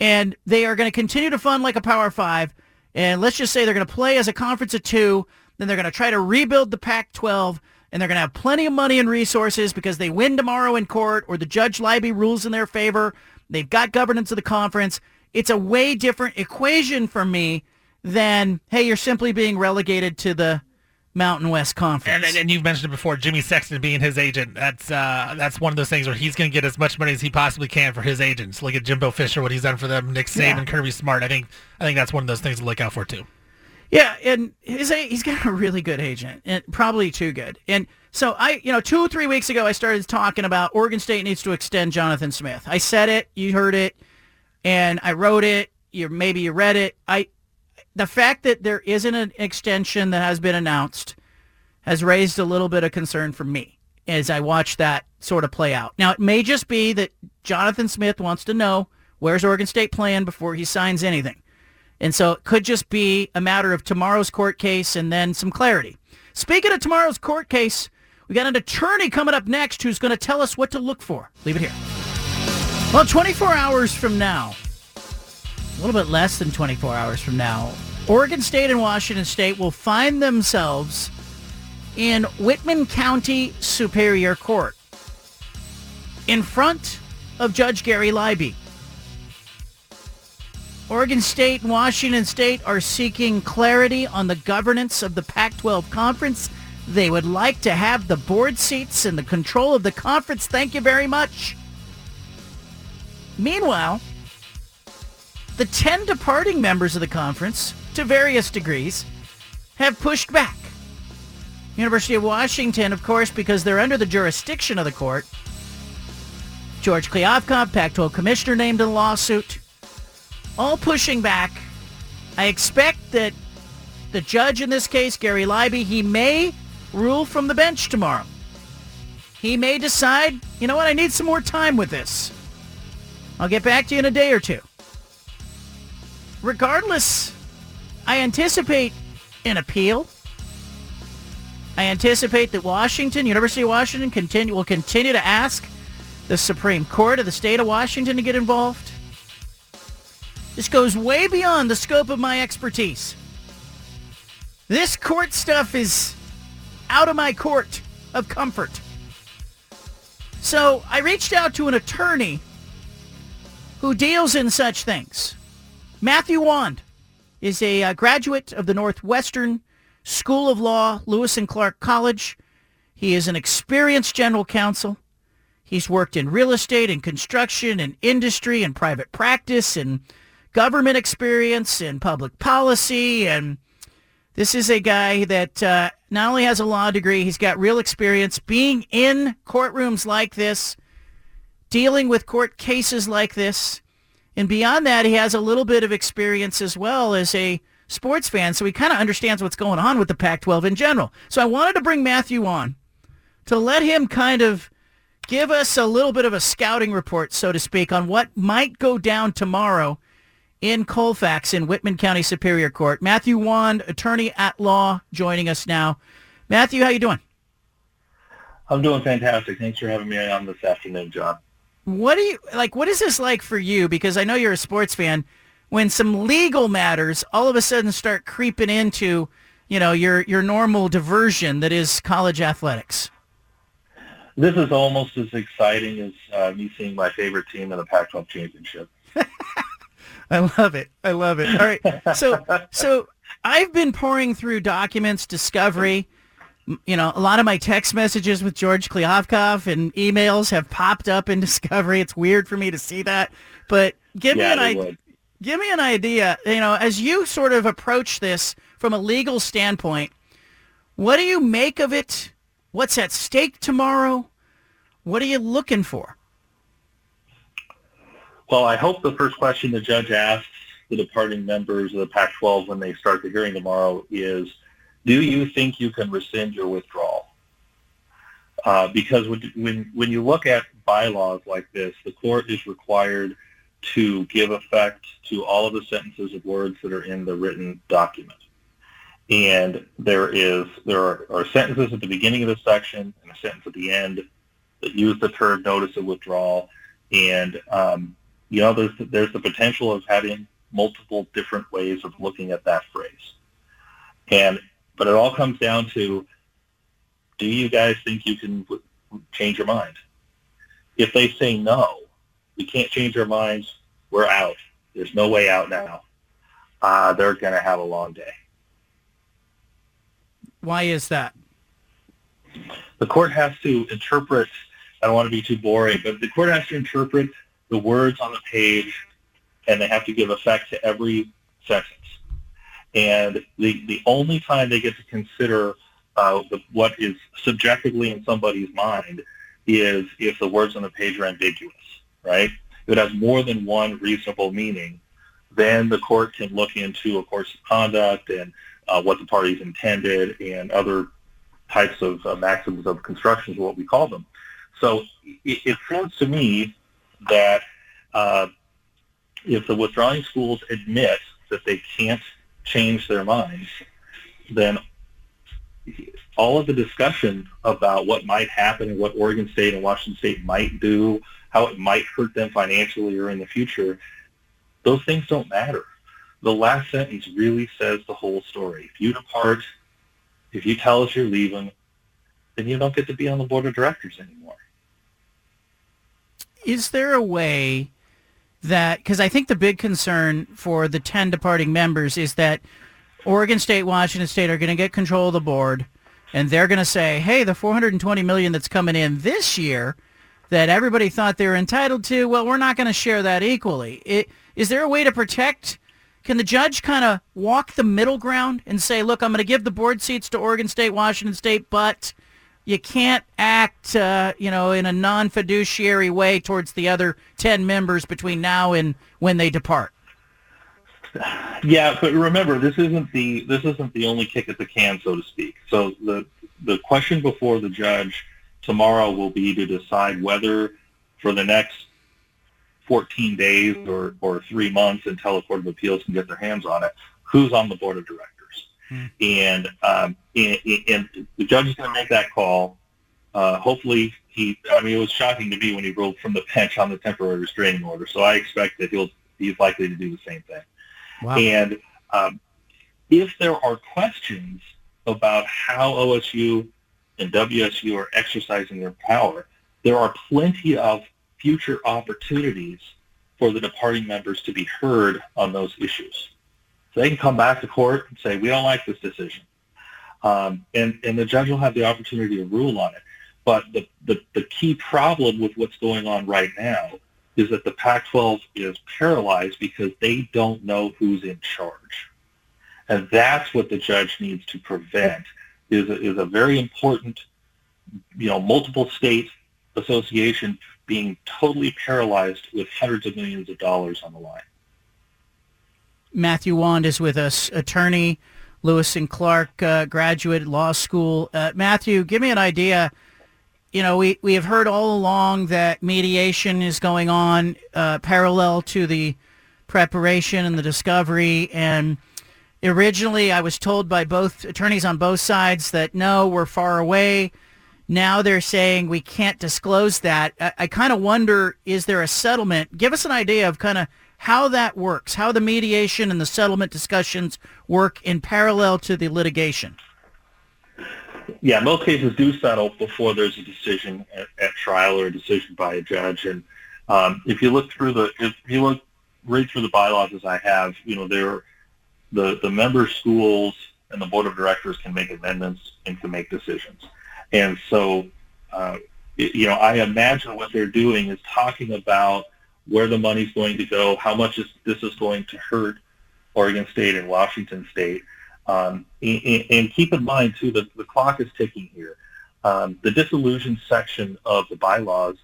[0.00, 2.54] and they are going to continue to fund like a Power 5
[2.94, 5.26] And let's just say they're going to play as a conference of two.
[5.58, 7.58] Then they're going to try to rebuild the Pac-12
[7.92, 10.86] and they're going to have plenty of money and resources because they win tomorrow in
[10.86, 13.14] court or the Judge Libey rules in their favor.
[13.52, 15.00] They've got governance of the conference.
[15.32, 17.62] It's a way different equation for me
[18.02, 20.62] than, hey, you're simply being relegated to the
[21.14, 22.14] Mountain West Conference.
[22.14, 24.54] And, and, and you've mentioned it before, Jimmy Sexton being his agent.
[24.54, 27.12] That's uh, that's one of those things where he's going to get as much money
[27.12, 28.62] as he possibly can for his agents.
[28.62, 30.12] Look at Jimbo Fisher, what he's done for them.
[30.12, 30.64] Nick Saban, Yeah.
[30.64, 31.22] Kirby Smart.
[31.22, 31.46] I think
[31.80, 33.24] I think that's one of those things to look out for too.
[33.90, 37.58] Yeah, and his he's got a really good agent, and probably too good.
[37.68, 41.00] And so I, you know, two or three weeks ago, I started talking about Oregon
[41.00, 42.62] State needs to extend Jonathan Smith.
[42.66, 43.96] I said it, you heard it,
[44.64, 45.70] and I wrote it.
[45.92, 46.96] You maybe you read it.
[47.08, 47.28] I,
[47.96, 51.16] the fact that there isn't an extension that has been announced
[51.82, 55.50] has raised a little bit of concern for me as I watch that sort of
[55.50, 55.92] play out.
[55.98, 57.10] Now, it may just be that
[57.44, 58.88] Jonathan Smith wants to know
[59.18, 61.42] where's Oregon State playing before he signs anything.
[62.00, 65.50] And so it could just be a matter of tomorrow's court case and then some
[65.50, 65.96] clarity.
[66.32, 67.88] Speaking of tomorrow's court case,
[68.32, 71.02] we got an attorney coming up next who's going to tell us what to look
[71.02, 71.30] for.
[71.44, 71.72] Leave it here.
[72.90, 74.54] Well, 24 hours from now,
[74.96, 77.70] a little bit less than 24 hours from now,
[78.08, 81.10] Oregon State and Washington State will find themselves
[81.98, 84.76] in Whitman County Superior Court
[86.26, 87.00] in front
[87.38, 88.54] of Judge Gary Libey.
[90.88, 96.48] Oregon State and Washington State are seeking clarity on the governance of the Pac-12 conference.
[96.92, 100.46] They would like to have the board seats and the control of the conference.
[100.46, 101.56] Thank you very much.
[103.38, 103.98] Meanwhile,
[105.56, 109.06] the 10 departing members of the conference, to various degrees,
[109.76, 110.54] have pushed back.
[111.76, 115.24] University of Washington, of course, because they're under the jurisdiction of the court.
[116.82, 119.60] George Kliavkoff, Pac-12 commissioner, named in the lawsuit.
[120.58, 121.52] All pushing back.
[122.36, 123.32] I expect that
[124.10, 126.52] the judge in this case, Gary Libey, he may
[126.92, 128.24] rule from the bench tomorrow.
[129.40, 132.32] He may decide, you know what, I need some more time with this.
[133.40, 134.60] I'll get back to you in a day or two.
[136.42, 137.34] Regardless,
[138.06, 138.92] I anticipate
[139.44, 140.06] an appeal.
[141.76, 145.66] I anticipate that Washington, University of Washington, continue, will continue to ask
[146.28, 148.92] the Supreme Court of the state of Washington to get involved.
[150.54, 153.16] This goes way beyond the scope of my expertise.
[154.68, 156.14] This court stuff is
[156.92, 157.80] out of my court
[158.12, 158.80] of comfort.
[160.42, 162.38] So I reached out to an attorney
[163.80, 165.34] who deals in such things.
[166.02, 166.82] Matthew Wand
[167.40, 169.62] is a uh, graduate of the Northwestern
[170.04, 172.36] School of Law, Lewis and Clark College.
[172.94, 174.98] He is an experienced general counsel.
[175.64, 180.00] He's worked in real estate and construction and industry and private practice and
[180.52, 183.26] government experience and public policy.
[183.26, 183.56] And
[184.34, 187.78] this is a guy that uh, not only has a law degree, he's got real
[187.78, 190.76] experience being in courtrooms like this,
[191.70, 193.80] dealing with court cases like this.
[194.36, 198.28] And beyond that, he has a little bit of experience as well as a sports
[198.28, 201.12] fan, so he kind of understands what's going on with the Pac-12 in general.
[201.30, 202.76] So I wanted to bring Matthew on
[203.46, 204.70] to let him kind of
[205.28, 208.78] give us a little bit of a scouting report, so to speak, on what might
[208.78, 209.98] go down tomorrow
[210.62, 213.02] in Colfax in Whitman County Superior Court.
[213.02, 215.98] Matthew Wand, attorney at law, joining us now.
[216.48, 217.18] Matthew, how you doing?
[218.70, 219.58] I'm doing fantastic.
[219.58, 221.36] Thanks for having me on this afternoon, John.
[221.84, 222.76] What do you like?
[222.76, 223.88] What is this like for you?
[223.88, 225.24] Because I know you're a sports fan.
[225.68, 229.28] When some legal matters all of a sudden start creeping into,
[229.68, 233.10] you know, your your normal diversion that is college athletics.
[234.36, 238.28] This is almost as exciting as uh, me seeing my favorite team in the Pac-12
[238.28, 238.88] championship.
[240.32, 240.88] I love it.
[241.04, 241.52] I love it.
[241.60, 241.82] All right.
[242.12, 242.40] So
[242.72, 243.08] so
[243.44, 246.08] I've been pouring through documents, discovery.
[246.86, 251.08] You know, a lot of my text messages with George Kliavkoff and emails have popped
[251.08, 252.00] up in Discovery.
[252.00, 253.32] It's weird for me to see that,
[253.68, 254.98] but give Yeah, me an idea.
[255.42, 256.38] Give me an idea.
[256.46, 260.12] You know, as you sort of approach this from a legal standpoint,
[260.96, 262.32] what do you make of it?
[262.72, 264.30] What's at stake tomorrow?
[265.04, 266.16] What are you looking for?
[268.52, 270.46] Well, I hope the first question the judge asks
[270.90, 274.46] the departing members of the Pac-12 when they start the hearing tomorrow is,
[275.06, 277.28] do you think you can rescind your withdrawal?
[278.66, 283.38] Uh, because when, when, when you look at bylaws like this, the court is required
[283.94, 287.80] to give effect to all of the sentences of words that are in the written
[287.88, 288.38] document.
[289.30, 293.36] And there is there are, are sentences at the beginning of the section and a
[293.36, 294.20] sentence at the end
[294.82, 296.68] that use the term notice of withdrawal.
[297.12, 298.14] And um,
[298.52, 302.82] you know, there's there's the potential of having multiple different ways of looking at that
[302.92, 303.32] phrase.
[304.28, 304.60] And
[304.98, 306.26] but it all comes down to
[307.38, 308.82] do you guys think you can w-
[309.32, 309.94] change your mind?
[310.98, 312.00] If they say no,
[312.56, 313.74] we can't change our minds,
[314.10, 314.56] we're out.
[314.94, 316.02] There's no way out now.
[316.82, 318.34] Uh, they're going to have a long day.
[320.60, 321.34] Why is that?
[322.98, 324.48] The court has to interpret,
[325.02, 327.30] I don't want to be too boring, but the court has to interpret
[327.72, 329.06] the words on the page
[329.66, 331.32] and they have to give effect to every
[331.66, 331.88] sentence.
[332.94, 335.74] And the, the only time they get to consider
[336.18, 339.22] uh, the, what is subjectively in somebody's mind
[339.66, 341.72] is if the words on the page are ambiguous,
[342.22, 342.50] right?
[342.86, 345.00] If it has more than one reasonable meaning,
[345.50, 348.52] then the court can look into a course of conduct and
[348.86, 351.06] uh, what the parties intended and other
[351.70, 354.26] types of uh, maxims of construction is what we call them.
[354.78, 356.74] So it, it seems to me
[357.28, 357.62] that
[358.14, 358.46] uh,
[359.44, 361.18] if the withdrawing schools admit
[361.50, 362.22] that they can't
[362.64, 363.68] change their minds,
[364.50, 364.78] then
[366.36, 370.44] all of the discussion about what might happen and what Oregon State and Washington State
[370.44, 371.20] might do,
[371.50, 373.98] how it might hurt them financially or in the future,
[374.82, 375.84] those things don't matter.
[376.42, 378.90] The last sentence really says the whole story.
[378.92, 379.60] If you depart,
[380.52, 381.70] if you tell us you're leaving,
[382.56, 384.56] then you don't get to be on the board of directors anymore.
[386.64, 387.90] Is there a way
[388.62, 392.60] that, because I think the big concern for the 10 departing members is that
[393.24, 395.86] Oregon State, Washington State are going to get control of the board,
[396.32, 399.96] and they're going to say, hey, the 420 million that's coming in this year
[400.48, 404.02] that everybody thought they were entitled to, well, we're not going to share that equally.
[404.04, 405.78] It, is there a way to protect?
[406.24, 409.44] Can the judge kind of walk the middle ground and say, look, I'm going to
[409.44, 412.12] give the board seats to Oregon State, Washington State, but
[412.64, 418.04] you can't act, uh, you know, in a non-fiduciary way towards the other 10 members
[418.04, 419.92] between now and when they depart?
[421.64, 425.14] Yeah, but remember, this isn't the this isn't the only kick at the can, so
[425.14, 425.54] to speak.
[425.68, 426.26] So the
[426.64, 428.24] the question before the judge
[428.62, 430.72] tomorrow will be to decide whether
[431.20, 431.86] for the next
[432.86, 436.66] 14 days or, or three months until a court of appeals can get their hands
[436.66, 436.92] on it,
[437.22, 438.31] who's on the board of directors.
[438.92, 439.06] Hmm.
[439.20, 442.76] And, um, and, and the judge is going to make that call.
[443.34, 446.42] Uh, hopefully he, I mean, it was shocking to me when he ruled from the
[446.54, 448.06] bench on the temporary restraining order.
[448.06, 450.60] So I expect that he'll, he's likely to do the same thing.
[451.22, 451.36] Wow.
[451.36, 451.78] And
[452.10, 452.40] um,
[453.08, 454.60] if there are questions
[455.06, 456.68] about how OSU
[457.18, 459.46] and WSU are exercising their power,
[459.84, 461.02] there are plenty of
[461.38, 462.80] future opportunities
[463.38, 466.31] for the departing members to be heard on those issues.
[466.94, 469.44] So they can come back to court and say, we don't like this decision.
[470.22, 473.02] Um, and, and the judge will have the opportunity to rule on it.
[473.44, 476.92] But the, the, the key problem with what's going on right now
[477.36, 482.10] is that the Pac-12 is paralyzed because they don't know who's in charge.
[482.88, 485.24] And that's what the judge needs to prevent
[485.70, 487.18] is a, is a very important,
[488.16, 489.30] you know, multiple state
[489.76, 494.42] association being totally paralyzed with hundreds of millions of dollars on the line.
[496.12, 498.18] Matthew Wand is with us, attorney,
[498.62, 501.30] Lewis and Clark uh, graduate law school.
[501.34, 502.92] Uh, Matthew, give me an idea.
[503.72, 508.62] You know, we, we have heard all along that mediation is going on uh, parallel
[508.62, 509.16] to the
[509.66, 511.48] preparation and the discovery.
[511.52, 511.96] And
[512.62, 517.32] originally I was told by both attorneys on both sides that no, we're far away.
[517.88, 520.34] Now they're saying we can't disclose that.
[520.40, 522.76] I, I kind of wonder, is there a settlement?
[522.76, 523.88] Give us an idea of kind of
[524.22, 529.08] how that works, how the mediation and the settlement discussions work in parallel to the
[529.08, 529.76] litigation.
[531.40, 535.56] Yeah, most cases do settle before there's a decision at, at trial or a decision
[535.56, 536.24] by a judge.
[536.24, 536.44] And
[536.88, 538.80] um, if you look through the, if you look
[539.26, 541.42] read through the bylaws as I have, you know, there,
[542.12, 543.56] the the member schools
[543.90, 546.80] and the board of directors can make amendments and can make decisions.
[547.32, 548.06] And so,
[548.52, 548.76] uh,
[549.16, 552.26] you know, I imagine what they're doing is talking about
[552.68, 555.76] where the money's going to go, how much is, this is going to hurt
[556.34, 558.02] Oregon State and Washington State.
[558.46, 561.96] Um, and, and, keep in mind, too, that the clock is ticking here.
[562.44, 565.16] Um, the dissolution section of the bylaws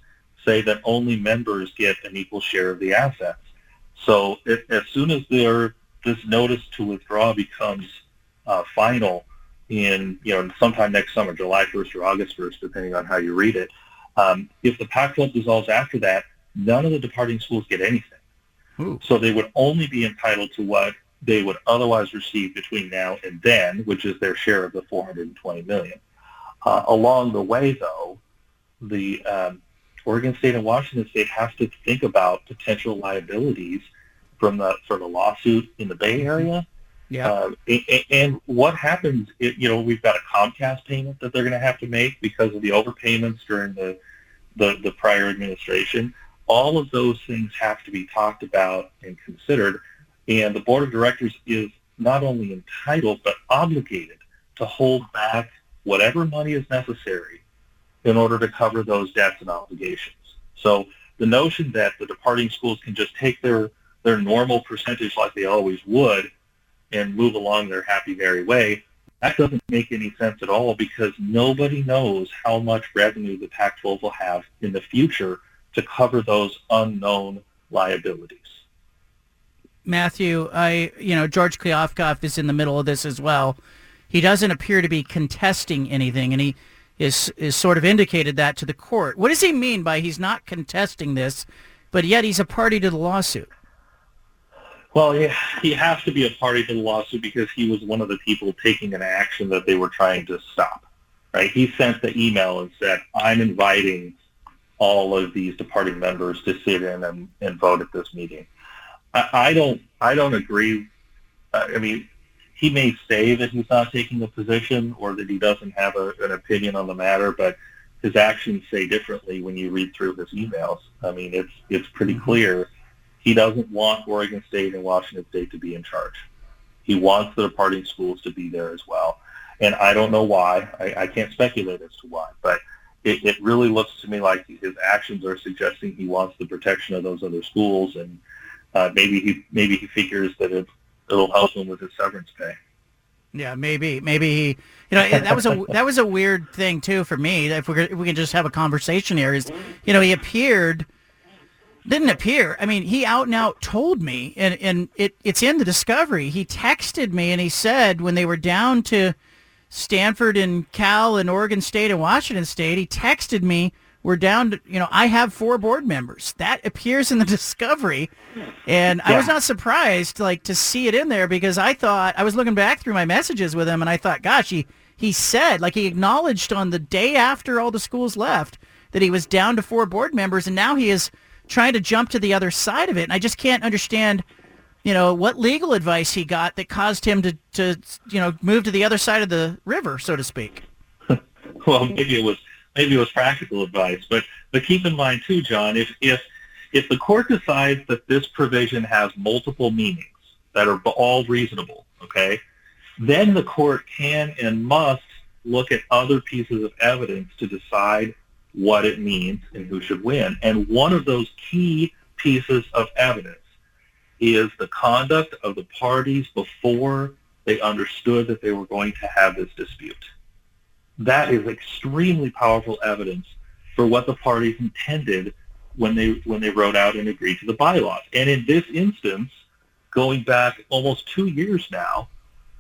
[0.45, 3.41] say that only members get an equal share of the assets.
[4.05, 7.86] So if, as soon as this notice to withdraw becomes
[8.47, 9.24] uh, final,
[9.68, 13.34] in you know sometime next summer, July 1st or August 1st, depending on how you
[13.34, 13.70] read it.
[14.16, 16.24] Um, if the Pac-12 dissolves after that,
[16.59, 18.19] none of the departing schools get anything.
[18.81, 19.01] Ooh.
[19.03, 23.41] So they would only be entitled to what they would otherwise receive between now and
[23.43, 25.99] then, which is their share of the 420 million.
[26.65, 28.19] Uh, along the way, though,
[28.83, 29.63] the um,
[30.05, 33.81] Oregon State and Washington State have to think about potential liabilities
[34.39, 36.67] from the for the lawsuit in the Bay Area.
[37.09, 37.31] Yeah.
[37.31, 39.29] Uh, and, and what happens?
[39.39, 42.21] If, you know, we've got a Comcast payment that they're going to have to make
[42.21, 43.99] because of the overpayments during the,
[44.57, 46.15] the the prior administration.
[46.49, 49.81] All of those things have to be talked about and considered,
[50.27, 54.19] and the board of directors is not only entitled but obligated
[54.57, 55.51] to hold back
[55.85, 57.41] whatever money is necessary
[58.05, 60.15] in order to cover those debts and obligations.
[60.55, 60.87] So
[61.19, 63.71] the notion that the departing schools can just take their
[64.05, 66.31] their normal percentage like they always would
[66.93, 68.85] and move along their happy merry way,
[69.21, 74.01] that doesn't make any sense at all because nobody knows how much revenue the Pac-12
[74.01, 75.41] will have in the future
[75.79, 78.39] to cover those unknown liabilities.
[79.85, 83.57] Matthew, I you know George Kliavkoff is in the middle of this as well.
[84.09, 86.57] He doesn't appear to be contesting anything, and he
[86.99, 89.16] is is sort of indicated that to the court.
[89.16, 91.47] What does he mean by he's not contesting this,
[91.91, 93.49] but yet he's a party to the lawsuit?
[94.95, 95.29] Well, he,
[95.62, 98.18] he has to be a party to the lawsuit because he was one of the
[98.18, 100.85] people taking an action that they were trying to stop.
[101.33, 101.51] Right?
[101.51, 104.14] He sent the email and said, "I'm inviting
[104.79, 108.47] all of these departing members to sit in and, and vote at this meeting."
[109.14, 110.87] I, I don't I don't agree.
[111.53, 112.09] I mean,
[112.55, 116.12] he may say that he's not taking a position or that he doesn't have a,
[116.20, 117.57] an opinion on the matter, but
[118.03, 120.81] his actions say differently when you read through his emails.
[121.03, 122.24] I mean, it's it's pretty Mm-hmm.
[122.24, 122.68] clear
[123.18, 126.14] he doesn't want Oregon State and Washington State to be in charge.
[126.83, 129.18] He wants the departing schools to be there as well.
[129.61, 130.68] And I don't know why.
[130.79, 132.61] I, I can't speculate as to why, but
[133.05, 136.95] it, it really looks to me like his actions are suggesting he wants the protection
[136.97, 138.19] of those other schools, and
[138.75, 140.67] uh, maybe he maybe he figures that it,
[141.11, 142.55] it'll help him with his severance pay.
[143.35, 144.49] Yeah, maybe, maybe he,
[144.91, 147.49] you know, that was a that was a weird thing too for me.
[147.49, 149.51] If we if we can just have a conversation here, is
[149.85, 150.85] you know he appeared,
[151.87, 152.57] didn't appear.
[152.59, 156.31] I mean, he out and out told me, and and it it's in the discovery.
[156.31, 159.15] He texted me and he said when they were down to
[159.69, 163.73] Stanford and Cal and Oregon State and Washington State, he texted me.
[164.03, 166.33] We're down to, you know, I have four board members.
[166.39, 168.09] That appears in the discovery.
[168.66, 172.25] And I was not surprised, like, to see it in there because I thought, I
[172.25, 174.66] was looking back through my messages with him and I thought, gosh, he,
[174.97, 178.59] he said, like, he acknowledged on the day after all the schools left
[178.93, 181.11] that he was down to four board members and now he is
[181.49, 183.05] trying to jump to the other side of it.
[183.05, 184.23] And I just can't understand,
[184.83, 187.76] you know, what legal advice he got that caused him to, to
[188.11, 190.62] you know, move to the other side of the river, so to speak.
[191.66, 192.39] well, maybe it was
[192.76, 196.20] maybe it was practical advice, but but keep in mind too, John, if if
[196.72, 200.07] if the court decides that this provision has multiple meanings
[200.55, 202.41] that are all reasonable, okay,
[202.99, 205.03] then the court can and must
[205.45, 208.14] look at other pieces of evidence to decide
[208.55, 210.37] what it means and who should win.
[210.43, 213.39] And one of those key pieces of evidence
[214.21, 217.12] is the conduct of the parties before
[217.45, 220.05] they understood that they were going to have this dispute
[220.99, 223.27] that is extremely powerful evidence
[223.77, 225.33] for what the parties intended
[225.77, 228.03] when they when they wrote out and agreed to the bylaws.
[228.12, 229.31] And in this instance,
[229.91, 232.09] going back almost two years now,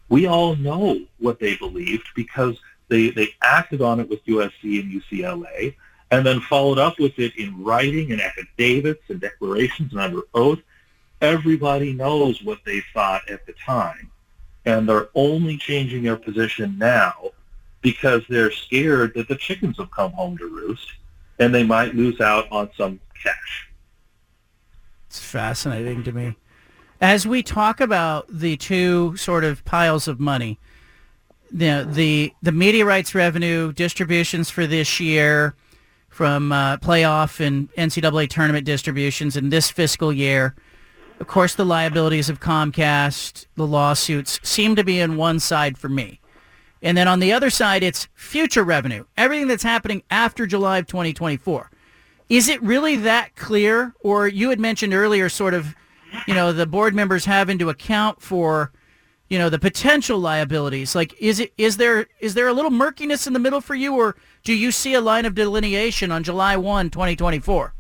[0.08, 2.56] we all know what they believed because
[2.88, 5.74] they, they acted on it with USC and UCLA
[6.10, 10.60] and then followed up with it in writing and affidavits and declarations and under oath.
[11.20, 14.10] Everybody knows what they thought at the time.
[14.64, 17.30] And they're only changing their position now
[17.80, 20.92] because they're scared that the chickens have come home to roost
[21.38, 23.68] and they might lose out on some cash.
[25.06, 26.36] It's fascinating to me.
[27.00, 30.58] As we talk about the two sort of piles of money,
[31.50, 35.54] the the the media rights revenue distributions for this year
[36.08, 40.56] from uh, playoff and NCAA tournament distributions in this fiscal year,
[41.20, 45.88] of course, the liabilities of Comcast, the lawsuits seem to be in one side for
[45.88, 46.20] me.
[46.80, 50.86] And then on the other side, it's future revenue, everything that's happening after July of
[50.86, 51.70] 2024.
[52.28, 53.94] Is it really that clear?
[54.00, 55.74] Or you had mentioned earlier sort of,
[56.26, 58.70] you know, the board members having to account for,
[59.28, 60.94] you know, the potential liabilities.
[60.94, 63.96] Like, is it is there is there a little murkiness in the middle for you,
[63.96, 64.14] or
[64.44, 67.74] do you see a line of delineation on July 1, 2024?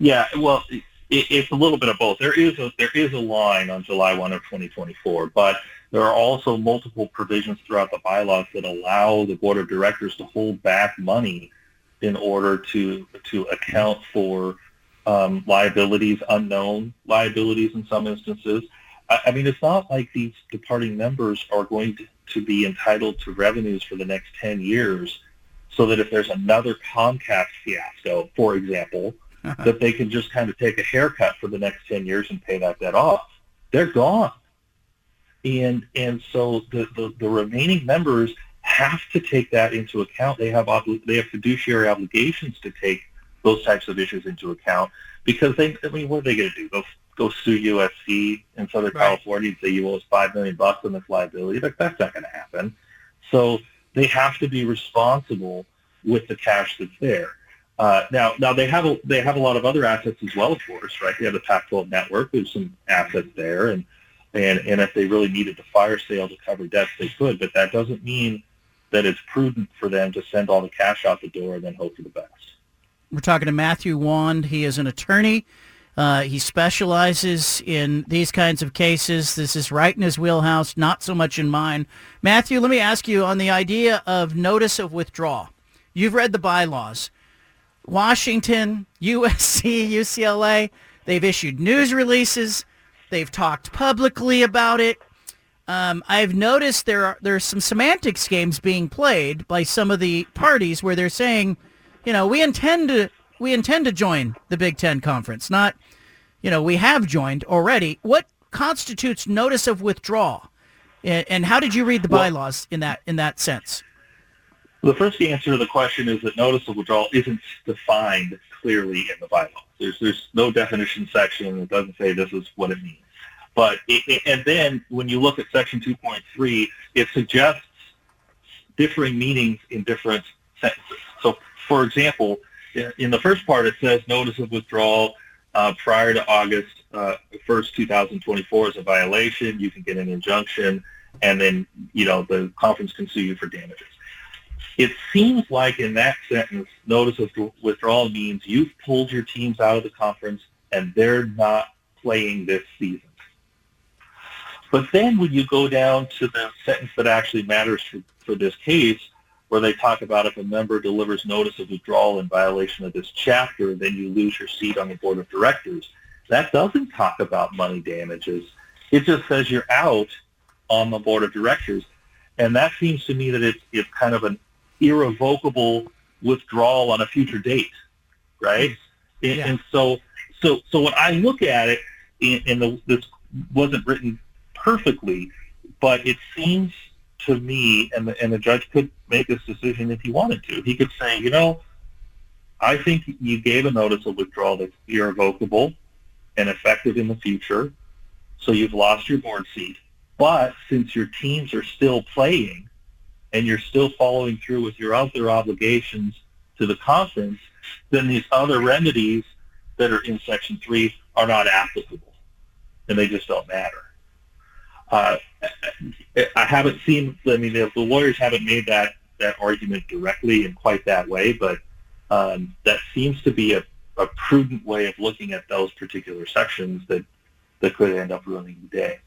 [0.00, 0.64] Yeah, well,
[1.10, 2.18] it, it's a little bit of both.
[2.18, 5.56] There is a there is a line on July 1 of 2024, but
[5.90, 10.24] there are also multiple provisions throughout the bylaws that allow the board of directors to
[10.24, 11.50] hold back money
[12.02, 14.56] in order to to account for
[15.06, 18.62] um, liabilities, unknown liabilities in some instances.
[19.08, 23.18] I, I mean, it's not like these departing members are going to, to be entitled
[23.20, 25.20] to revenues for the next 10 years
[25.70, 29.14] so that if there's another Comcast fiasco, for example,
[29.64, 32.42] that they can just kind of take a haircut for the next 10 years and
[32.42, 33.28] pay that debt off.
[33.72, 34.32] They're gone.
[35.44, 40.38] And, and so the, the, the remaining members have to take that into account.
[40.38, 43.02] They have, obli- they have fiduciary obligations to take
[43.42, 44.90] those types of issues into account
[45.24, 46.68] because they, I mean, what are they going to do?
[46.68, 46.82] Go,
[47.16, 49.02] go sue USC in Southern right.
[49.02, 51.60] California and say you owe us five million bucks on this liability?
[51.60, 52.76] Like, that's not going to happen.
[53.30, 53.58] So
[53.94, 55.66] they have to be responsible
[56.04, 57.30] with the cash that's there.
[57.78, 60.52] Uh, now, now they have a they have a lot of other assets as well,
[60.52, 61.14] of course, right?
[61.18, 62.32] They have the Pac-12 network.
[62.32, 63.84] There's some assets there, and
[64.34, 67.38] and and if they really needed to fire sale to cover debts, they could.
[67.38, 68.42] But that doesn't mean
[68.90, 71.74] that it's prudent for them to send all the cash out the door and then
[71.74, 72.32] hope for the best.
[73.12, 74.46] We're talking to Matthew Wand.
[74.46, 75.46] He is an attorney.
[75.96, 79.34] Uh, he specializes in these kinds of cases.
[79.34, 81.86] This is right in his wheelhouse, not so much in mine.
[82.22, 85.48] Matthew, let me ask you on the idea of notice of withdrawal.
[85.94, 87.10] You've read the bylaws.
[87.88, 90.70] Washington, USC, UCLA,
[91.06, 92.64] they've issued news releases.
[93.10, 94.98] They've talked publicly about it.
[95.66, 100.24] Um, I've noticed there are there's some semantics games being played by some of the
[100.34, 101.58] parties where they're saying,
[102.04, 105.50] you know, we intend to we intend to join the Big Ten conference.
[105.50, 105.74] Not,
[106.42, 107.98] you know, we have joined already.
[108.02, 110.50] What constitutes notice of withdrawal,
[111.04, 113.82] and, and how did you read the bylaws in that in that sense?
[114.88, 119.16] The first answer to the question is that notice of withdrawal isn't defined clearly in
[119.20, 119.50] the bylaws.
[119.78, 122.96] There's there's no definition section that doesn't say this is what it means.
[123.54, 127.60] But it, and then when you look at section 2.3, it suggests
[128.78, 130.24] differing meanings in different
[130.58, 130.96] sentences.
[131.20, 131.36] So,
[131.66, 132.38] for example,
[132.96, 135.16] in the first part, it says notice of withdrawal
[135.54, 137.16] uh, prior to August uh,
[137.46, 139.60] 1st, 2024 is a violation.
[139.60, 140.82] You can get an injunction,
[141.20, 143.84] and then you know the conference can sue you for damages.
[144.78, 147.30] It seems like in that sentence, notice of
[147.62, 151.66] withdrawal means you've pulled your teams out of the conference and they're not
[152.00, 153.02] playing this season.
[154.70, 158.54] But then when you go down to the sentence that actually matters for, for this
[158.56, 159.00] case,
[159.48, 163.10] where they talk about if a member delivers notice of withdrawal in violation of this
[163.10, 165.90] chapter, then you lose your seat on the board of directors.
[166.28, 168.44] That doesn't talk about money damages.
[168.90, 170.08] It just says you're out
[170.68, 171.84] on the board of directors.
[172.36, 174.38] And that seems to me that it's, it's kind of an
[174.80, 175.86] irrevocable
[176.22, 177.70] withdrawal on a future date,
[178.40, 178.70] right?
[179.22, 179.38] Mm-hmm.
[179.38, 179.46] Yeah.
[179.46, 179.98] And, so,
[180.40, 181.80] so, so when I look at it,
[182.20, 183.04] and the, this
[183.54, 184.18] wasn't written
[184.54, 185.30] perfectly,
[185.80, 186.72] but it seems
[187.26, 190.62] to me, and the, and the judge could make this decision if he wanted to.
[190.62, 191.60] He could say, you know,
[192.60, 195.72] I think you gave a notice of withdrawal that's irrevocable
[196.36, 197.72] and effective in the future,
[198.40, 199.76] so you've lost your board seat.
[200.16, 202.67] But since your teams are still playing
[203.32, 206.14] and you're still following through with your other obligations
[206.58, 207.38] to the conference,
[207.90, 209.24] then these other remedies
[209.76, 212.12] that are in Section 3 are not applicable,
[212.88, 213.82] and they just don't matter.
[214.90, 215.16] Uh,
[216.16, 217.18] I haven't seen.
[217.26, 221.58] I mean, the, lawyers haven't made that that argument directly in quite that way, but
[222.10, 223.64] um, that seems to be a,
[223.98, 227.04] a prudent way of looking at those particular sections that
[227.60, 228.98] that could end up ruining the day.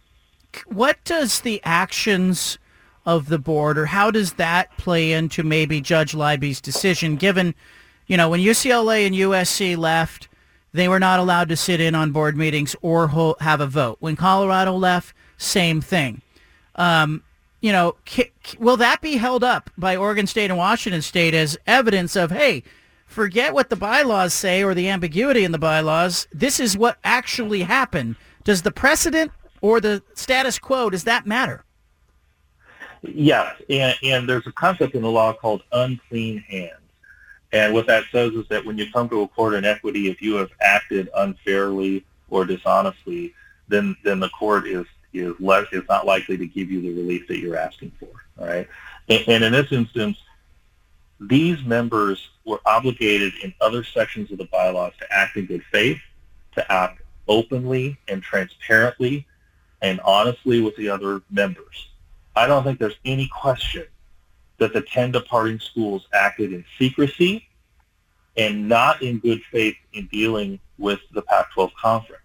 [0.68, 2.60] What does the actions
[3.06, 7.16] of the board, or how does that play into maybe Judge Libey's decision?
[7.16, 7.56] Given,
[8.08, 10.28] you know, when UCLA and USC left,
[10.74, 13.98] they were not allowed to sit in on board meetings or ho- have a vote.
[14.00, 16.22] When Colorado left same thing.
[16.76, 17.24] Um,
[17.62, 17.96] you know,
[18.60, 22.64] will that be held up by Oregon State and Washington State as evidence of, hey,
[23.06, 26.28] forget what the bylaws say or the ambiguity in the bylaws.
[26.32, 28.16] This is what actually happened.
[28.44, 29.32] Does the precedent
[29.62, 31.64] or the status quo, does that matter?
[33.04, 36.76] Yes, and, and there's a concept in the law called unclean hands.
[37.52, 40.22] And what that says is that when you come to a court in equity, if
[40.22, 43.34] you have acted unfairly or dishonestly,
[43.68, 47.28] then then the court is is less is not likely to give you the relief
[47.28, 48.08] that you're asking for.
[48.40, 48.68] All right,
[49.10, 50.18] and, and in this instance,
[51.20, 56.00] these members were obligated in other sections of the bylaws to act in good faith,
[56.54, 59.26] to act openly and transparently
[59.82, 61.90] and honestly with the other members.
[62.36, 63.86] I don't think there's any question
[64.58, 67.48] that the 10 departing schools acted in secrecy
[68.38, 72.22] and not in good faith in dealing with the Pac-12 conference.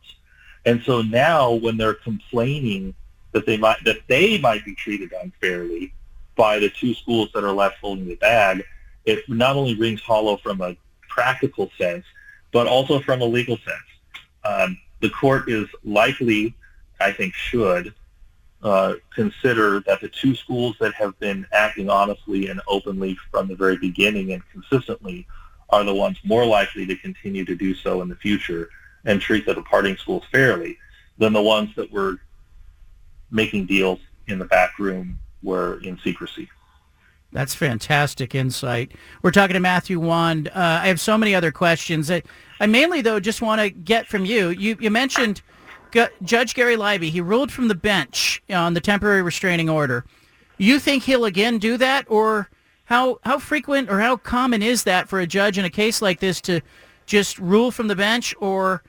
[0.65, 2.95] And so now when they're complaining
[3.33, 5.93] that they might that they might be treated unfairly
[6.37, 8.65] by the two schools that are left holding the bag,
[9.05, 10.77] it not only rings hollow from a
[11.09, 12.05] practical sense,
[12.53, 13.89] but also from a legal sense.
[14.45, 16.55] Um, the court is likely,
[17.01, 17.95] I think, should
[18.63, 23.55] uh, consider that the two schools that have been acting honestly and openly from the
[23.55, 25.27] very beginning and consistently
[25.71, 28.69] are the ones more likely to continue to do so in the future
[29.05, 30.79] and treat the departing schools fairly
[31.19, 32.17] than the ones that were
[33.31, 36.49] making deals in the back room were in secrecy.
[37.33, 38.93] That's fantastic insight.
[39.23, 40.49] We're talking to Matthew Wand.
[40.49, 42.11] Uh, I have so many other questions.
[42.11, 42.23] I,
[42.61, 44.49] I mainly, though, just want to get from you.
[44.51, 45.43] You, you mentioned
[45.97, 47.09] G- Judge Gary Libey.
[47.09, 50.05] He ruled from the bench on the temporary restraining order.
[50.59, 52.51] You think he'll again do that, or
[52.85, 56.21] how how frequent or how common is that for a judge in a case like
[56.21, 56.61] this to
[57.07, 58.83] just rule from the bench, or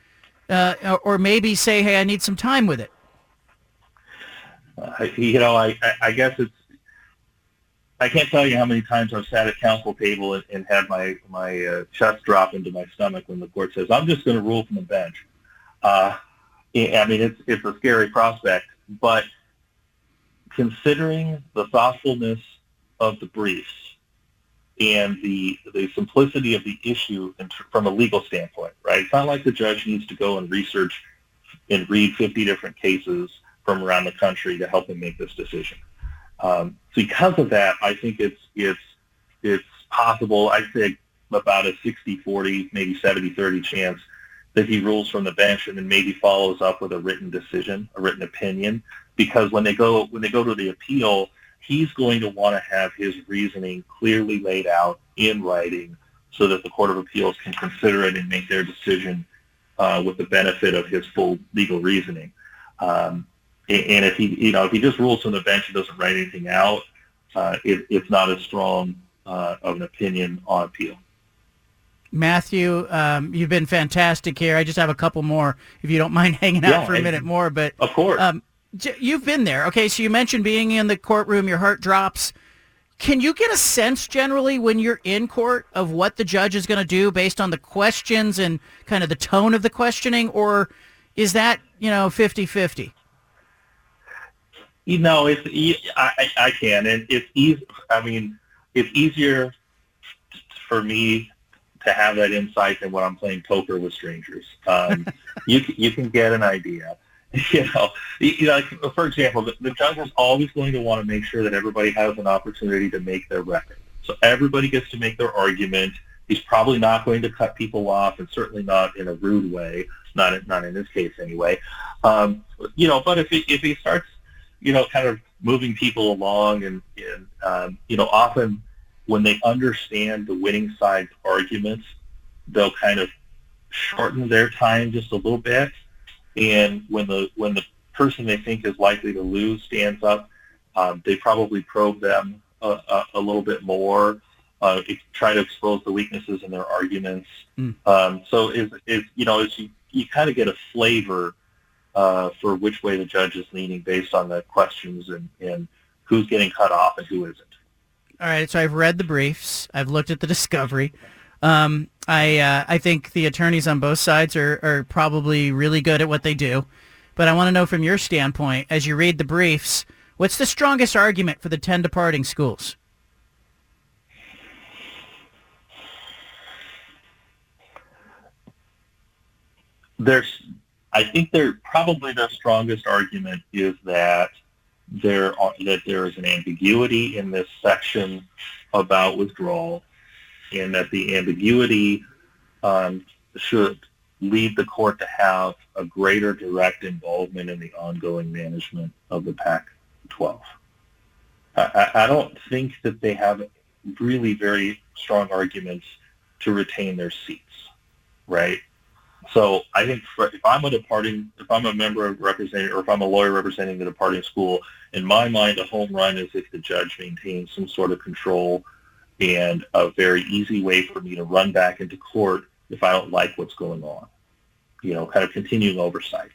[0.49, 2.91] uh, or maybe say, "Hey, I need some time with it."
[4.77, 6.51] Uh, you know, I, I, I guess it's
[8.01, 10.89] I can't tell you how many times I've sat at counsel table and, and had
[10.89, 14.35] my my uh, chest drop into my stomach when the court says, "I'm just going
[14.35, 15.25] to rule from the bench."
[15.81, 16.17] Uh,
[16.77, 18.65] I mean, it's it's a scary prospect,
[19.01, 19.23] but
[20.55, 22.39] considering the thoughtfulness
[22.99, 23.71] of the briefs
[24.79, 27.33] and the the simplicity of the issue
[27.71, 28.99] from a legal standpoint, right?
[28.99, 31.03] It's not like the judge needs to go and research
[31.69, 33.29] and read 50 different cases
[33.65, 35.77] from around the country to help him make this decision.
[36.39, 38.79] Um, because of that, I think it's it's
[39.41, 40.49] it's possible.
[40.49, 40.97] I'd say
[41.31, 43.99] about a 60-40, maybe 70-30 chance
[44.57, 47.87] that he rules from the bench and then maybe follows up with a written decision,
[47.95, 48.81] a written opinion.
[49.15, 51.29] Because when they go when they go to the appeal,
[51.59, 55.95] he's going to want to have his reasoning clearly laid out in writing
[56.31, 59.27] so that the Court of Appeals can consider it and make their decision
[59.77, 62.33] uh, with the benefit of his full legal reasoning.
[62.79, 63.27] Um,
[63.69, 66.15] and if he, you know, if he just rules from the bench and doesn't write
[66.15, 66.81] anything out,
[67.35, 68.95] uh, it, it's not as strong
[69.27, 70.97] uh, of an opinion on appeal.
[72.17, 74.57] Matthew, um, you've been fantastic here.
[74.57, 77.01] I just have a couple more, if you don't mind hanging out Yeah, for a
[77.01, 77.49] minute more.
[77.49, 78.19] But Of course.
[78.19, 78.41] um,
[78.75, 79.65] j- you've been there.
[79.67, 82.33] Okay, so you mentioned being in the courtroom, your heart drops.
[82.99, 86.65] Can you get a sense generally when you're in court of what the judge is
[86.65, 90.29] going to do based on the questions and kind of the tone of the questioning,
[90.29, 90.69] or
[91.15, 92.91] is that you know 50-50?
[94.85, 95.41] You know, it's
[95.95, 97.63] I, I I can, and it's easy.
[97.91, 98.39] I mean,
[98.73, 99.53] it's easier
[100.67, 101.29] for me
[101.85, 104.45] to have that insight than when I'm playing poker with strangers.
[104.65, 105.07] Um,
[105.47, 106.97] you you can get an idea.
[107.51, 111.01] You know, you know, like, for example, the, the judge is always going to want
[111.01, 113.77] to make sure that everybody has an opportunity to make their record.
[114.03, 115.93] So everybody gets to make their argument.
[116.27, 119.87] He's probably not going to cut people off, and certainly not in a rude way.
[120.15, 121.59] Not in, not in this case, anyway.
[122.03, 122.43] Um,
[122.75, 124.07] you know, but if he, if he starts,
[124.61, 128.63] you know, kind of moving people along, and, and um, you know, often
[129.07, 131.85] when they understand the winning side's arguments,
[132.47, 133.09] they'll kind of
[133.69, 135.71] shorten their time just a little bit.
[136.35, 140.29] And when the when the person they think is likely to lose stands up,
[140.75, 144.21] um, they probably probe them a, a, a little bit more,
[144.61, 144.81] uh,
[145.13, 147.27] try to expose the weaknesses in their arguments.
[147.57, 147.75] Mm.
[147.85, 151.33] Um, so is is you know you you kind of get a flavor
[151.95, 155.67] uh, for which way the judge is leaning based on the questions and, and
[156.03, 157.47] who's getting cut off and who isn't.
[158.19, 159.67] All right, so I've read the briefs.
[159.73, 160.93] I've looked at the discovery.
[161.41, 166.01] Um, I uh, I think the attorneys on both sides are, are probably really good
[166.01, 166.65] at what they do.
[167.15, 169.85] But I want to know from your standpoint, as you read the briefs,
[170.17, 172.75] what's the strongest argument for the 10 departing schools?
[179.99, 180.43] there's
[180.93, 184.29] I think their probably their strongest argument is that
[184.89, 188.27] there are, that there is an ambiguity in this section
[188.73, 189.83] about withdrawal,
[190.53, 192.03] and that the ambiguity
[192.63, 193.79] um, should
[194.21, 199.33] lead the court to have a greater direct involvement in the ongoing management of the
[199.33, 200.39] Pac-12.
[201.55, 203.47] I, I I don't think that they have
[203.99, 205.85] really very strong arguments
[206.39, 207.69] to retain their seats,
[208.27, 208.59] right?
[209.33, 212.89] So I think for, if I'm a departing, if I'm a member representing, or if
[212.89, 214.59] I'm a lawyer representing the departing school,
[214.93, 218.63] in my mind, a home run is if the judge maintains some sort of control
[219.19, 223.11] and a very easy way for me to run back into court if I don't
[223.11, 224.07] like what's going on.
[224.83, 226.31] You know, kind of continuing oversight.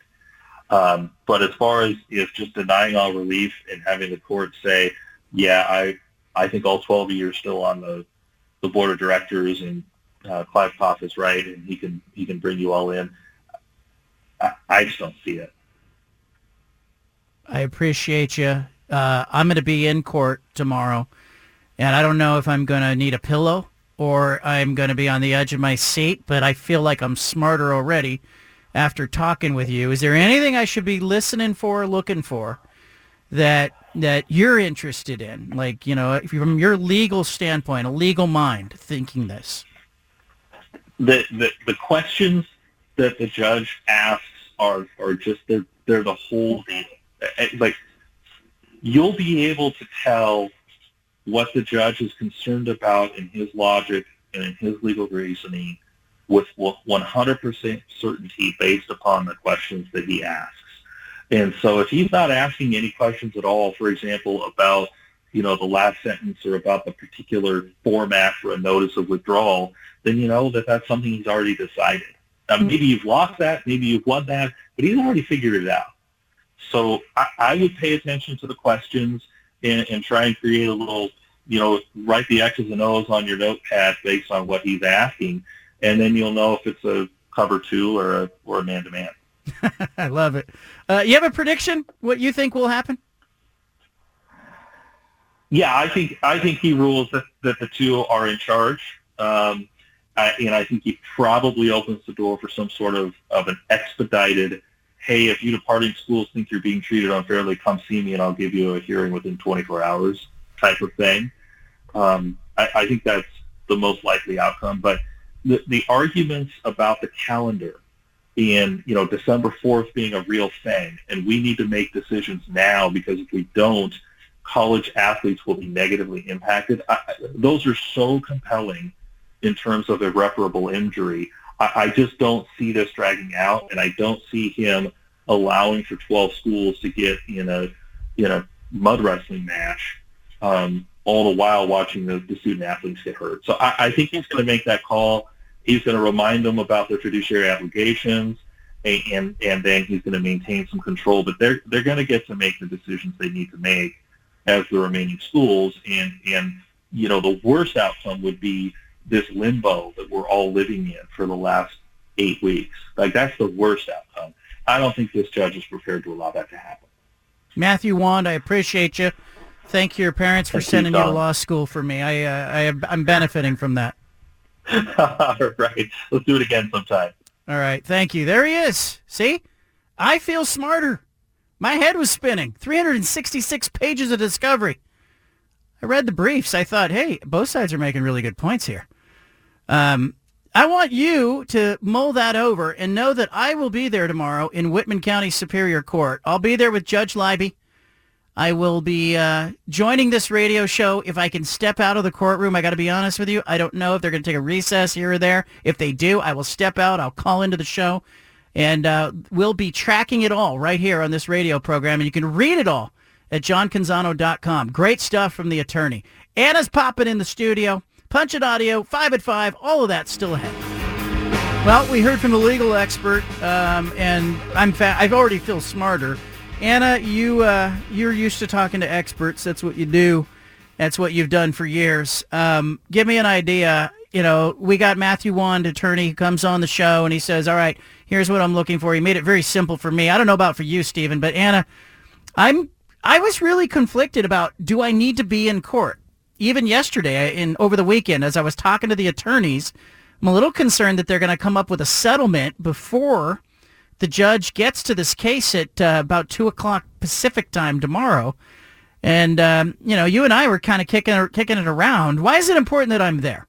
[0.70, 4.92] Um, but as far as if just denying all relief and having the court say,
[5.32, 5.98] yeah, I
[6.34, 8.04] I think all 12 of you are still on the
[8.62, 9.84] the board of directors and
[10.24, 13.10] uh, Kliavkoff is right, and he can he can bring you all in.
[14.40, 15.52] I, I just don't see it.
[17.46, 18.64] I appreciate you.
[18.90, 21.06] Uh, I'm going to be in court tomorrow,
[21.78, 23.68] and I don't know if I'm going to need a pillow
[23.98, 27.02] or I'm going to be on the edge of my seat, but I feel like
[27.02, 28.20] I'm smarter already
[28.74, 29.90] after talking with you.
[29.90, 32.58] Is there anything I should be listening for, looking for,
[33.30, 35.50] that that you're interested in?
[35.50, 39.64] Like, you know, from your legal standpoint, a legal mind, thinking this.
[41.02, 42.44] The, the the questions
[42.96, 44.24] that the judge asks
[44.58, 46.84] are are just they're they're the whole deal.
[47.38, 47.74] Eh, like
[48.82, 50.48] you'll be able to tell
[51.24, 54.04] what the judge is concerned about in his logic
[54.34, 55.76] and in his legal reasoning
[56.28, 60.56] with 100% certainty based upon the questions that he asks.
[61.30, 64.88] And so if he's not asking any questions at all, for example, about
[65.32, 69.72] you know the last sentence or about the particular format for a notice of withdrawal,
[70.02, 72.14] then you know that that's something he's already decided.
[72.48, 72.66] Now, hmm.
[72.66, 75.86] maybe you've lost that, maybe you've won that, but he's already figured it out.
[76.70, 79.26] So I, I would pay attention to the questions
[79.62, 81.10] and, and try and create a little,
[81.46, 85.44] you know, write the X's and O's on your notepad based on what he's asking,
[85.82, 88.90] and then you'll know if it's a cover two or a or a man to
[88.90, 89.10] man.
[89.98, 90.48] I love it.
[90.88, 91.84] Uh, you have a prediction?
[92.00, 92.98] What you think will happen?
[95.50, 98.80] Yeah, I think I think he rules that, that the two are in charge,
[99.18, 99.68] um,
[100.16, 103.58] I, and I think he probably opens the door for some sort of, of an
[103.70, 104.62] expedited.
[104.98, 108.32] Hey, if you departing schools think you're being treated unfairly, come see me, and I'll
[108.32, 110.28] give you a hearing within 24 hours,
[110.60, 111.30] type of thing.
[111.94, 113.26] Um, I, I think that's
[113.68, 114.80] the most likely outcome.
[114.80, 115.00] But
[115.44, 117.80] the, the arguments about the calendar
[118.36, 122.42] and you know December 4th being a real thing, and we need to make decisions
[122.48, 123.94] now because if we don't,
[124.44, 126.82] college athletes will be negatively impacted.
[126.88, 126.98] I,
[127.34, 128.92] those are so compelling
[129.42, 131.30] in terms of irreparable injury.
[131.60, 134.90] I, I just don't see this dragging out, and I don't see him
[135.28, 137.68] allowing for 12 schools to get in a
[138.16, 139.98] in a mud wrestling match,
[140.40, 143.44] um, all the while watching the, the student athletes get hurt.
[143.44, 145.28] So I, I think he's going to make that call.
[145.64, 148.38] He's going to remind them about their fiduciary obligations,
[148.84, 151.22] and, and and then he's going to maintain some control.
[151.22, 153.94] But they're they're going to get to make the decisions they need to make
[154.46, 155.78] as the remaining schools.
[155.88, 156.54] And and
[156.92, 158.74] you know the worst outcome would be
[159.06, 161.74] this limbo that we're all living in for the last
[162.18, 162.76] eight weeks.
[162.96, 164.34] Like that's the worst outcome.
[164.66, 166.88] I don't think this judge is prepared to allow that to happen.
[167.56, 169.10] Matthew Wand, I appreciate you.
[169.66, 172.02] Thank your parents for Thank sending you, you, to law school for me.
[172.02, 173.96] I, uh, I I'm benefiting from that.
[174.98, 175.90] All right.
[176.10, 177.12] Let's do it again sometime.
[177.48, 177.84] All right.
[177.84, 178.24] Thank you.
[178.24, 179.00] There he is.
[179.06, 179.42] See?
[179.98, 181.02] I feel smarter.
[181.58, 182.54] My head was spinning.
[182.58, 184.80] 366 pages of discovery.
[185.82, 186.54] I read the briefs.
[186.54, 188.86] I thought, hey, both sides are making really good points here.
[189.72, 190.16] Um,
[190.54, 194.48] I want you to mull that over and know that I will be there tomorrow
[194.48, 196.20] in Whitman County Superior Court.
[196.26, 197.54] I'll be there with Judge Libey.
[198.36, 201.02] I will be uh, joining this radio show.
[201.06, 203.42] If I can step out of the courtroom, I got to be honest with you.
[203.46, 205.46] I don't know if they're going to take a recess here or there.
[205.64, 207.00] If they do, I will step out.
[207.00, 208.02] I'll call into the show,
[208.54, 212.00] and uh, we'll be tracking it all right here on this radio program.
[212.00, 212.92] And you can read it all
[213.30, 214.70] at johncanzano.com.
[214.70, 216.04] Great stuff from the attorney.
[216.36, 217.82] Anna's popping in the studio.
[218.12, 220.54] Punch it audio, 5 at 5, all of that still ahead.
[221.66, 226.16] Well, we heard from the legal expert, um, and I'm fa- I've already feel smarter
[226.62, 229.42] Anna, you uh, you're used to talking to experts.
[229.42, 230.28] That's what you do.
[230.76, 232.24] That's what you've done for years.
[232.30, 233.90] Um, give me an idea.
[234.12, 237.48] You know, we got Matthew Wand, attorney, who comes on the show and he says,
[237.48, 237.76] "All right,
[238.06, 240.08] here's what I'm looking for." He made it very simple for me.
[240.08, 241.66] I don't know about for you, Stephen, but Anna,
[242.36, 242.68] I'm
[243.02, 245.98] I was really conflicted about do I need to be in court.
[246.42, 249.72] Even yesterday, in over the weekend, as I was talking to the attorneys,
[250.20, 253.40] I'm a little concerned that they're going to come up with a settlement before
[254.00, 258.34] the judge gets to this case at uh, about 2 o'clock Pacific time tomorrow.
[259.04, 262.18] And, um, you know, you and I were kind of kicking, kicking it around.
[262.18, 263.46] Why is it important that I'm there?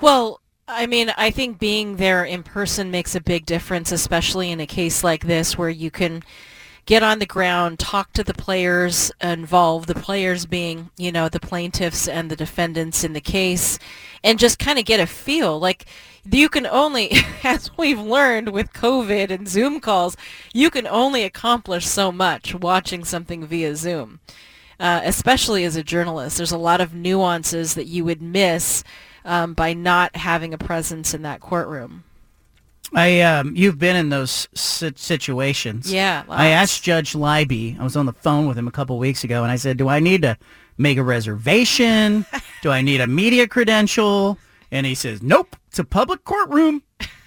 [0.00, 4.58] Well, I mean, I think being there in person makes a big difference, especially in
[4.58, 6.22] a case like this where you can
[6.86, 11.40] get on the ground, talk to the players involved, the players being, you know, the
[11.40, 13.78] plaintiffs and the defendants in the case,
[14.22, 15.58] and just kind of get a feel.
[15.58, 15.86] Like,
[16.30, 17.12] you can only,
[17.44, 20.16] as we've learned with COVID and Zoom calls,
[20.52, 24.20] you can only accomplish so much watching something via Zoom.
[24.80, 28.82] Uh, especially as a journalist, there's a lot of nuances that you would miss
[29.24, 32.02] um, by not having a presence in that courtroom.
[32.94, 35.92] I um, you've been in those situations.
[35.92, 36.24] Yeah.
[36.28, 36.40] Lots.
[36.40, 37.78] I asked Judge Libey.
[37.78, 39.88] I was on the phone with him a couple weeks ago, and I said, "Do
[39.88, 40.36] I need to
[40.78, 42.26] make a reservation?
[42.62, 44.38] Do I need a media credential?"
[44.70, 45.56] And he says, "Nope.
[45.68, 46.82] It's a public courtroom.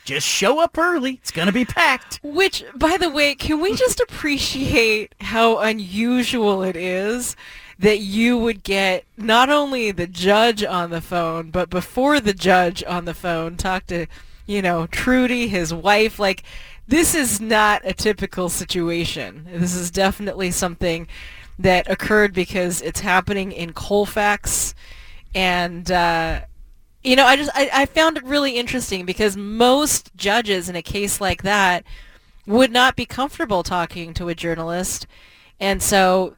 [0.06, 1.16] Just show up early.
[1.16, 6.64] It's going to be packed." Which, by the way, can we just appreciate how unusual
[6.64, 7.36] it is?
[7.80, 12.84] that you would get not only the judge on the phone, but before the judge
[12.88, 14.08] on the phone, talk to
[14.48, 16.18] you know, Trudy, his wife.
[16.18, 16.44] Like,
[16.88, 19.46] this is not a typical situation.
[19.52, 21.08] This is definitely something
[21.60, 24.74] that occurred because it's happening in Colfax,
[25.36, 26.42] and uh,
[27.04, 30.82] you know, I just I, I found it really interesting because most judges in a
[30.82, 31.84] case like that
[32.46, 35.08] would not be comfortable talking to a journalist,
[35.60, 36.36] and so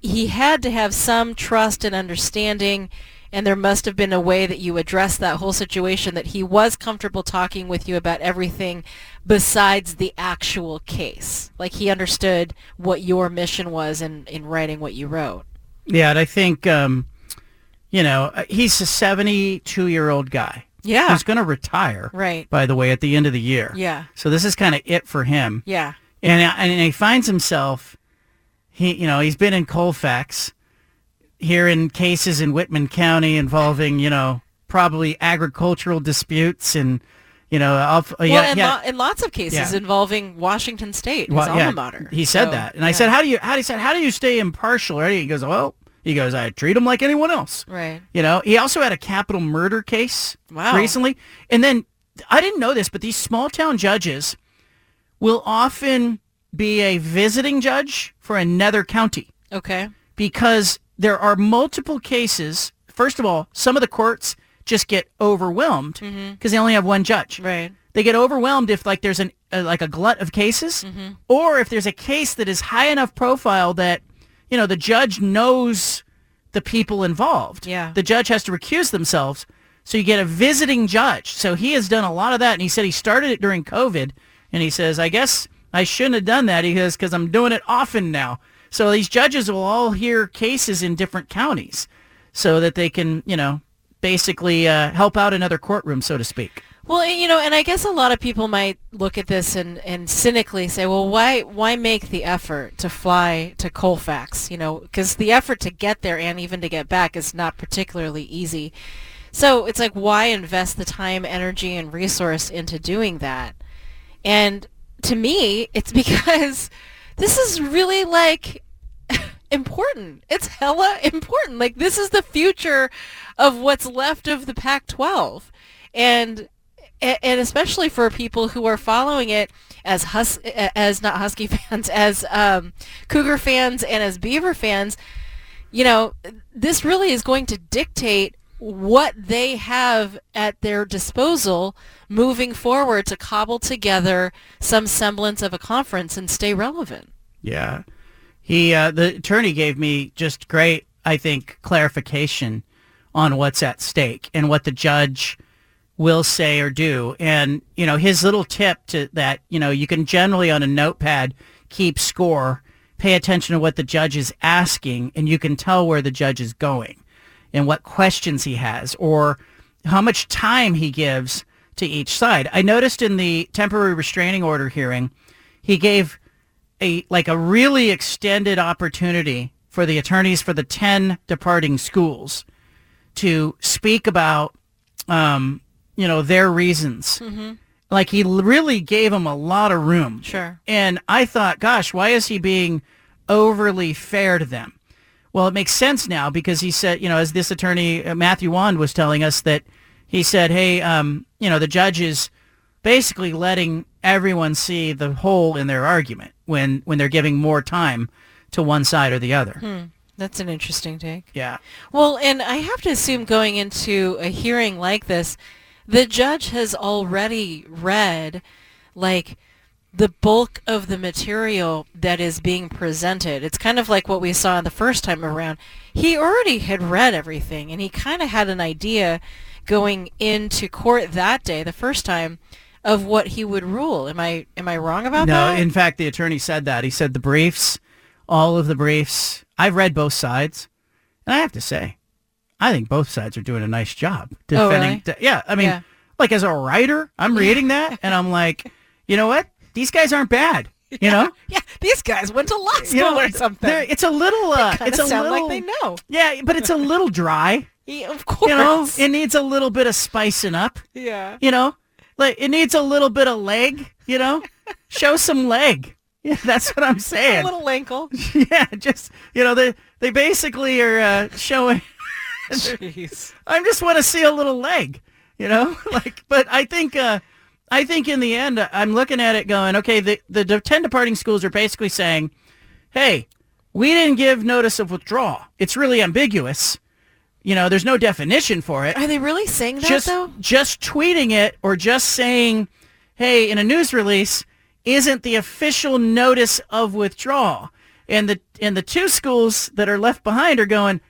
[0.00, 2.88] he had to have some trust and understanding
[3.32, 6.42] and there must have been a way that you addressed that whole situation that he
[6.42, 8.82] was comfortable talking with you about everything
[9.26, 11.50] besides the actual case.
[11.58, 15.44] Like he understood what your mission was in, in writing what you wrote.
[15.86, 17.06] Yeah, and I think, um,
[17.90, 20.64] you know, uh, he's a 72-year-old guy.
[20.82, 21.10] Yeah.
[21.10, 22.48] He's going to retire, Right.
[22.48, 23.72] by the way, at the end of the year.
[23.76, 24.04] Yeah.
[24.14, 25.62] So this is kind of it for him.
[25.66, 25.94] Yeah.
[26.22, 27.96] And, uh, and he finds himself,
[28.70, 30.52] he, you know, he's been in Colfax,
[31.40, 37.00] hearing cases in Whitman County involving, you know, probably agricultural disputes and,
[37.50, 38.74] you know, off, uh, Well, yeah, in, yeah.
[38.76, 39.78] lo- in lots of cases Yeah.
[39.78, 42.08] involving Washington State, his Well, alma mater.
[42.12, 43.92] He said So, that, and I said, "How do you?" How do you said, "How
[43.92, 45.12] do you stay impartial?" Right?
[45.18, 48.00] He goes, "Well," he goes, "I treat him like anyone else." Right.
[48.14, 48.42] You know.
[48.44, 50.76] He also had a capital murder case Wow.
[50.76, 51.16] recently,
[51.50, 51.84] and then
[52.30, 54.36] I didn't know this, but these small town judges
[55.18, 56.20] will often
[56.54, 59.88] be a visiting judge for another county Okay.
[60.16, 62.72] because there are multiple cases.
[62.86, 64.36] First of all, some of the courts
[64.66, 66.50] just get overwhelmed because Mhm.
[66.52, 67.40] they only have one judge.
[67.40, 67.72] Right.
[67.94, 71.08] They get overwhelmed if like there's an uh, like a glut of cases, Mm-hmm.
[71.26, 74.00] or if there's a case that is high enough profile that
[74.50, 76.04] you know the judge knows
[76.52, 77.66] the people involved.
[77.66, 77.90] Yeah.
[77.94, 79.46] The judge has to recuse themselves.
[79.84, 81.32] So you get a visiting judge.
[81.32, 83.64] So he has done a lot of that, and he said he started it during
[83.64, 84.10] COVID,
[84.52, 86.64] and he says, I guess I shouldn't have done that.
[86.64, 88.38] He goes, because I'm doing it often now.
[88.70, 91.88] So these judges will all hear cases in different counties,
[92.32, 93.60] so that they can, you know,
[94.00, 96.62] basically uh, help out another courtroom, so to speak.
[96.86, 99.78] Well, you know, and I guess a lot of people might look at this and,
[99.80, 104.50] and cynically say, well, why why make the effort to fly to Colfax?
[104.50, 107.58] You know, because the effort to get there and even to get back is not
[107.58, 108.72] particularly easy.
[109.30, 113.54] So it's like, why invest the time, energy, and resource into doing that?
[114.24, 114.66] And
[115.02, 116.70] to me, it's because
[117.16, 118.62] this is really like
[119.50, 120.24] important.
[120.28, 121.58] It's hella important.
[121.58, 122.90] Like this is the future
[123.38, 125.44] of what's left of the Pac-12,
[125.94, 126.48] and
[127.02, 129.50] and especially for people who are following it
[129.84, 132.72] as hus as not Husky fans, as um,
[133.08, 134.96] Cougar fans and as Beaver fans,
[135.70, 136.14] you know,
[136.54, 141.74] this really is going to dictate what they have at their disposal
[142.10, 147.10] moving forward to cobble together some semblance of a conference and stay relevant.
[147.40, 147.84] Yeah.
[148.42, 152.64] He uh, the attorney gave me just great, I think, clarification
[153.14, 155.38] on what's at stake and what the judge
[155.96, 157.14] will say or do.
[157.20, 160.66] And, you know, his little tip to that, you know, you can generally on a
[160.66, 161.34] notepad
[161.68, 162.62] keep score,
[162.98, 166.40] pay attention to what the judge is asking, and you can tell where the judge
[166.40, 167.02] is going
[167.52, 169.38] and what questions he has or
[169.84, 171.44] how much time he gives
[171.76, 172.48] to each side.
[172.52, 175.10] I noticed in the temporary restraining order hearing,
[175.62, 176.18] he gave
[176.82, 182.44] a like a really extended opportunity for the attorneys for the 10 departing schools
[183.16, 184.54] to speak about
[185.08, 185.60] um,
[185.96, 187.52] you know their reasons Mm-hmm.
[187.90, 190.60] like he really gave them a lot of room Sure.
[190.66, 192.80] and i thought gosh why is he being
[193.28, 194.72] overly fair to them
[195.32, 198.50] well it makes sense now because he said you know as this attorney uh, matthew
[198.50, 199.62] wand was telling us that
[200.06, 202.30] he said hey um, you know the judge is
[202.82, 208.08] basically letting everyone see the hole in their argument when when they're giving more time
[208.52, 209.82] to one side or the other Hmm.
[210.16, 211.24] That's an interesting take.
[211.32, 211.56] yeah
[211.92, 215.38] Well, and I have to assume going into a hearing like this,
[215.88, 218.42] the judge has already read
[218.94, 219.38] like
[219.92, 223.42] the bulk of the material that is being presented.
[223.42, 225.58] It's kind of like what we saw the first time around.
[225.92, 229.20] He already had read everything and he kind of had an idea
[229.70, 232.40] going into court that day, the first time,
[232.82, 234.08] of what he would rule.
[234.08, 235.54] Am I am I wrong about no that?
[235.54, 237.78] No, in fact the attorney said that he said the briefs
[238.28, 240.68] all of the briefs i've read both sides
[241.26, 241.96] and i have to say
[242.60, 244.58] i think both sides are doing a nice job defending.
[244.66, 245.24] Oh, defending really?
[245.24, 245.80] yeah i mean Yeah.
[246.16, 248.70] like as a writer i'm reading that and i'm like
[249.08, 250.68] you know what these guys aren't bad
[251.00, 253.86] you know yeah, these guys went to law school You know, or something.
[253.90, 255.96] it's a little uh, it's a sound little like they know.
[256.08, 257.66] yeah but it's a little dry
[258.00, 258.50] Yeah, of course.
[258.50, 261.38] you know it needs a little bit of spicing up Yeah.
[261.40, 261.74] you know
[262.18, 264.42] like it needs a little bit of leg you know
[264.88, 268.08] show some leg yeah that's what i'm saying A little ankle.
[268.34, 271.82] yeah, just you know they they basically are uh, showing.
[272.50, 273.32] Jeez.
[273.46, 275.00] I just want to see a little leg,
[275.38, 276.24] you know, like.
[276.28, 277.20] But I think uh,
[277.70, 281.14] I think in the end, I'm looking at it going, okay, the the ten departing
[281.14, 282.30] schools are basically saying,
[282.90, 283.28] hey,
[283.72, 285.42] we didn't give notice of withdrawal.
[285.58, 286.78] It's really ambiguous.
[287.42, 288.96] You know, there's no definition for it.
[288.96, 290.30] Are they really saying that just though?
[290.40, 292.68] just tweeting it or just saying,
[293.14, 294.44] "Hey, in a news release,
[294.84, 297.70] isn't the official notice of withdrawal."
[298.08, 301.00] And the and the two schools that are left behind are going,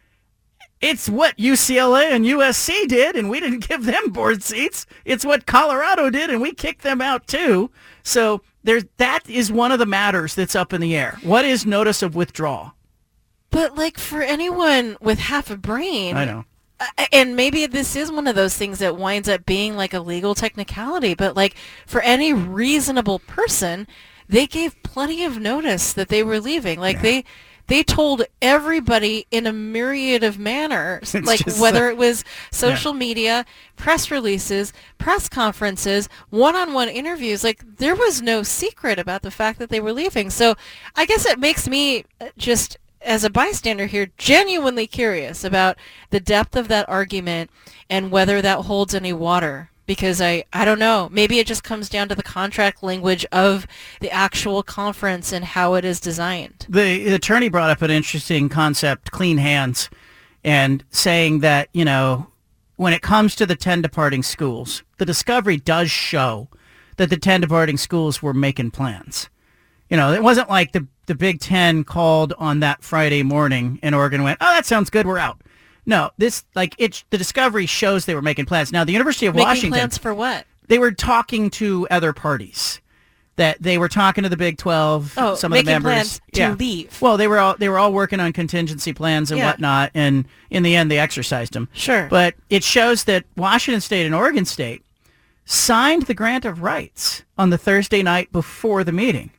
[0.80, 4.86] "It's what UCLA and USC did, and we didn't give them board seats.
[5.04, 7.70] It's what Colorado did, and we kicked them out too."
[8.04, 11.18] So there's that is one of the matters that's up in the air.
[11.22, 12.74] What is notice of withdrawal?
[13.50, 16.44] But like for anyone with half a brain, I know.
[16.78, 20.00] Uh, and maybe this is one of those things that winds up being like a
[20.00, 21.54] legal technicality, but like
[21.86, 23.86] for any reasonable person,
[24.28, 26.78] they gave plenty of notice that they were leaving.
[26.78, 27.02] Like yeah.
[27.02, 27.24] they
[27.66, 32.92] they told everybody in a myriad of manners, it's like whether like, it was social
[32.92, 32.98] yeah.
[32.98, 33.46] media,
[33.76, 39.68] press releases, press conferences, one-on-one interviews, like there was no secret about the fact that
[39.68, 40.30] they were leaving.
[40.30, 40.56] So
[40.96, 45.76] I guess it makes me uh, just as a bystander here, genuinely curious about
[46.10, 47.50] the depth of that argument
[47.88, 49.70] and whether that holds any water.
[49.86, 51.08] Because I, I don't know.
[51.10, 53.66] Maybe it just comes down to the contract language of
[54.00, 56.66] the actual conference and how it is designed.
[56.68, 59.90] The, attorney brought up an interesting concept, clean hands,
[60.44, 62.28] and saying that, you know,
[62.76, 66.48] when it comes to the 10 departing schools, the discovery does show
[66.96, 69.28] that the 10 departing schools were making plans.
[69.88, 73.96] You know, it wasn't like the the Big Ten called on that Friday morning and
[73.96, 75.08] Oregon went, oh, that sounds good.
[75.08, 75.40] We're out.
[75.84, 77.02] No, this like it.
[77.10, 78.70] The discovery shows they were making plans.
[78.70, 80.46] Now the University of making Washington plans for what?
[80.68, 82.80] They were talking to other parties.
[83.34, 85.12] That they were talking to the Big Twelve.
[85.16, 86.52] Oh, some of the members plans to yeah.
[86.52, 87.02] leave.
[87.02, 89.46] Well, they were all they were all working on contingency plans and Yeah.
[89.46, 91.68] whatnot, and in the end, they exercised them.
[91.72, 92.06] Sure.
[92.08, 94.84] But it shows that Washington State and Oregon State
[95.44, 99.32] signed the grant of rights on the Thursday night before the meeting.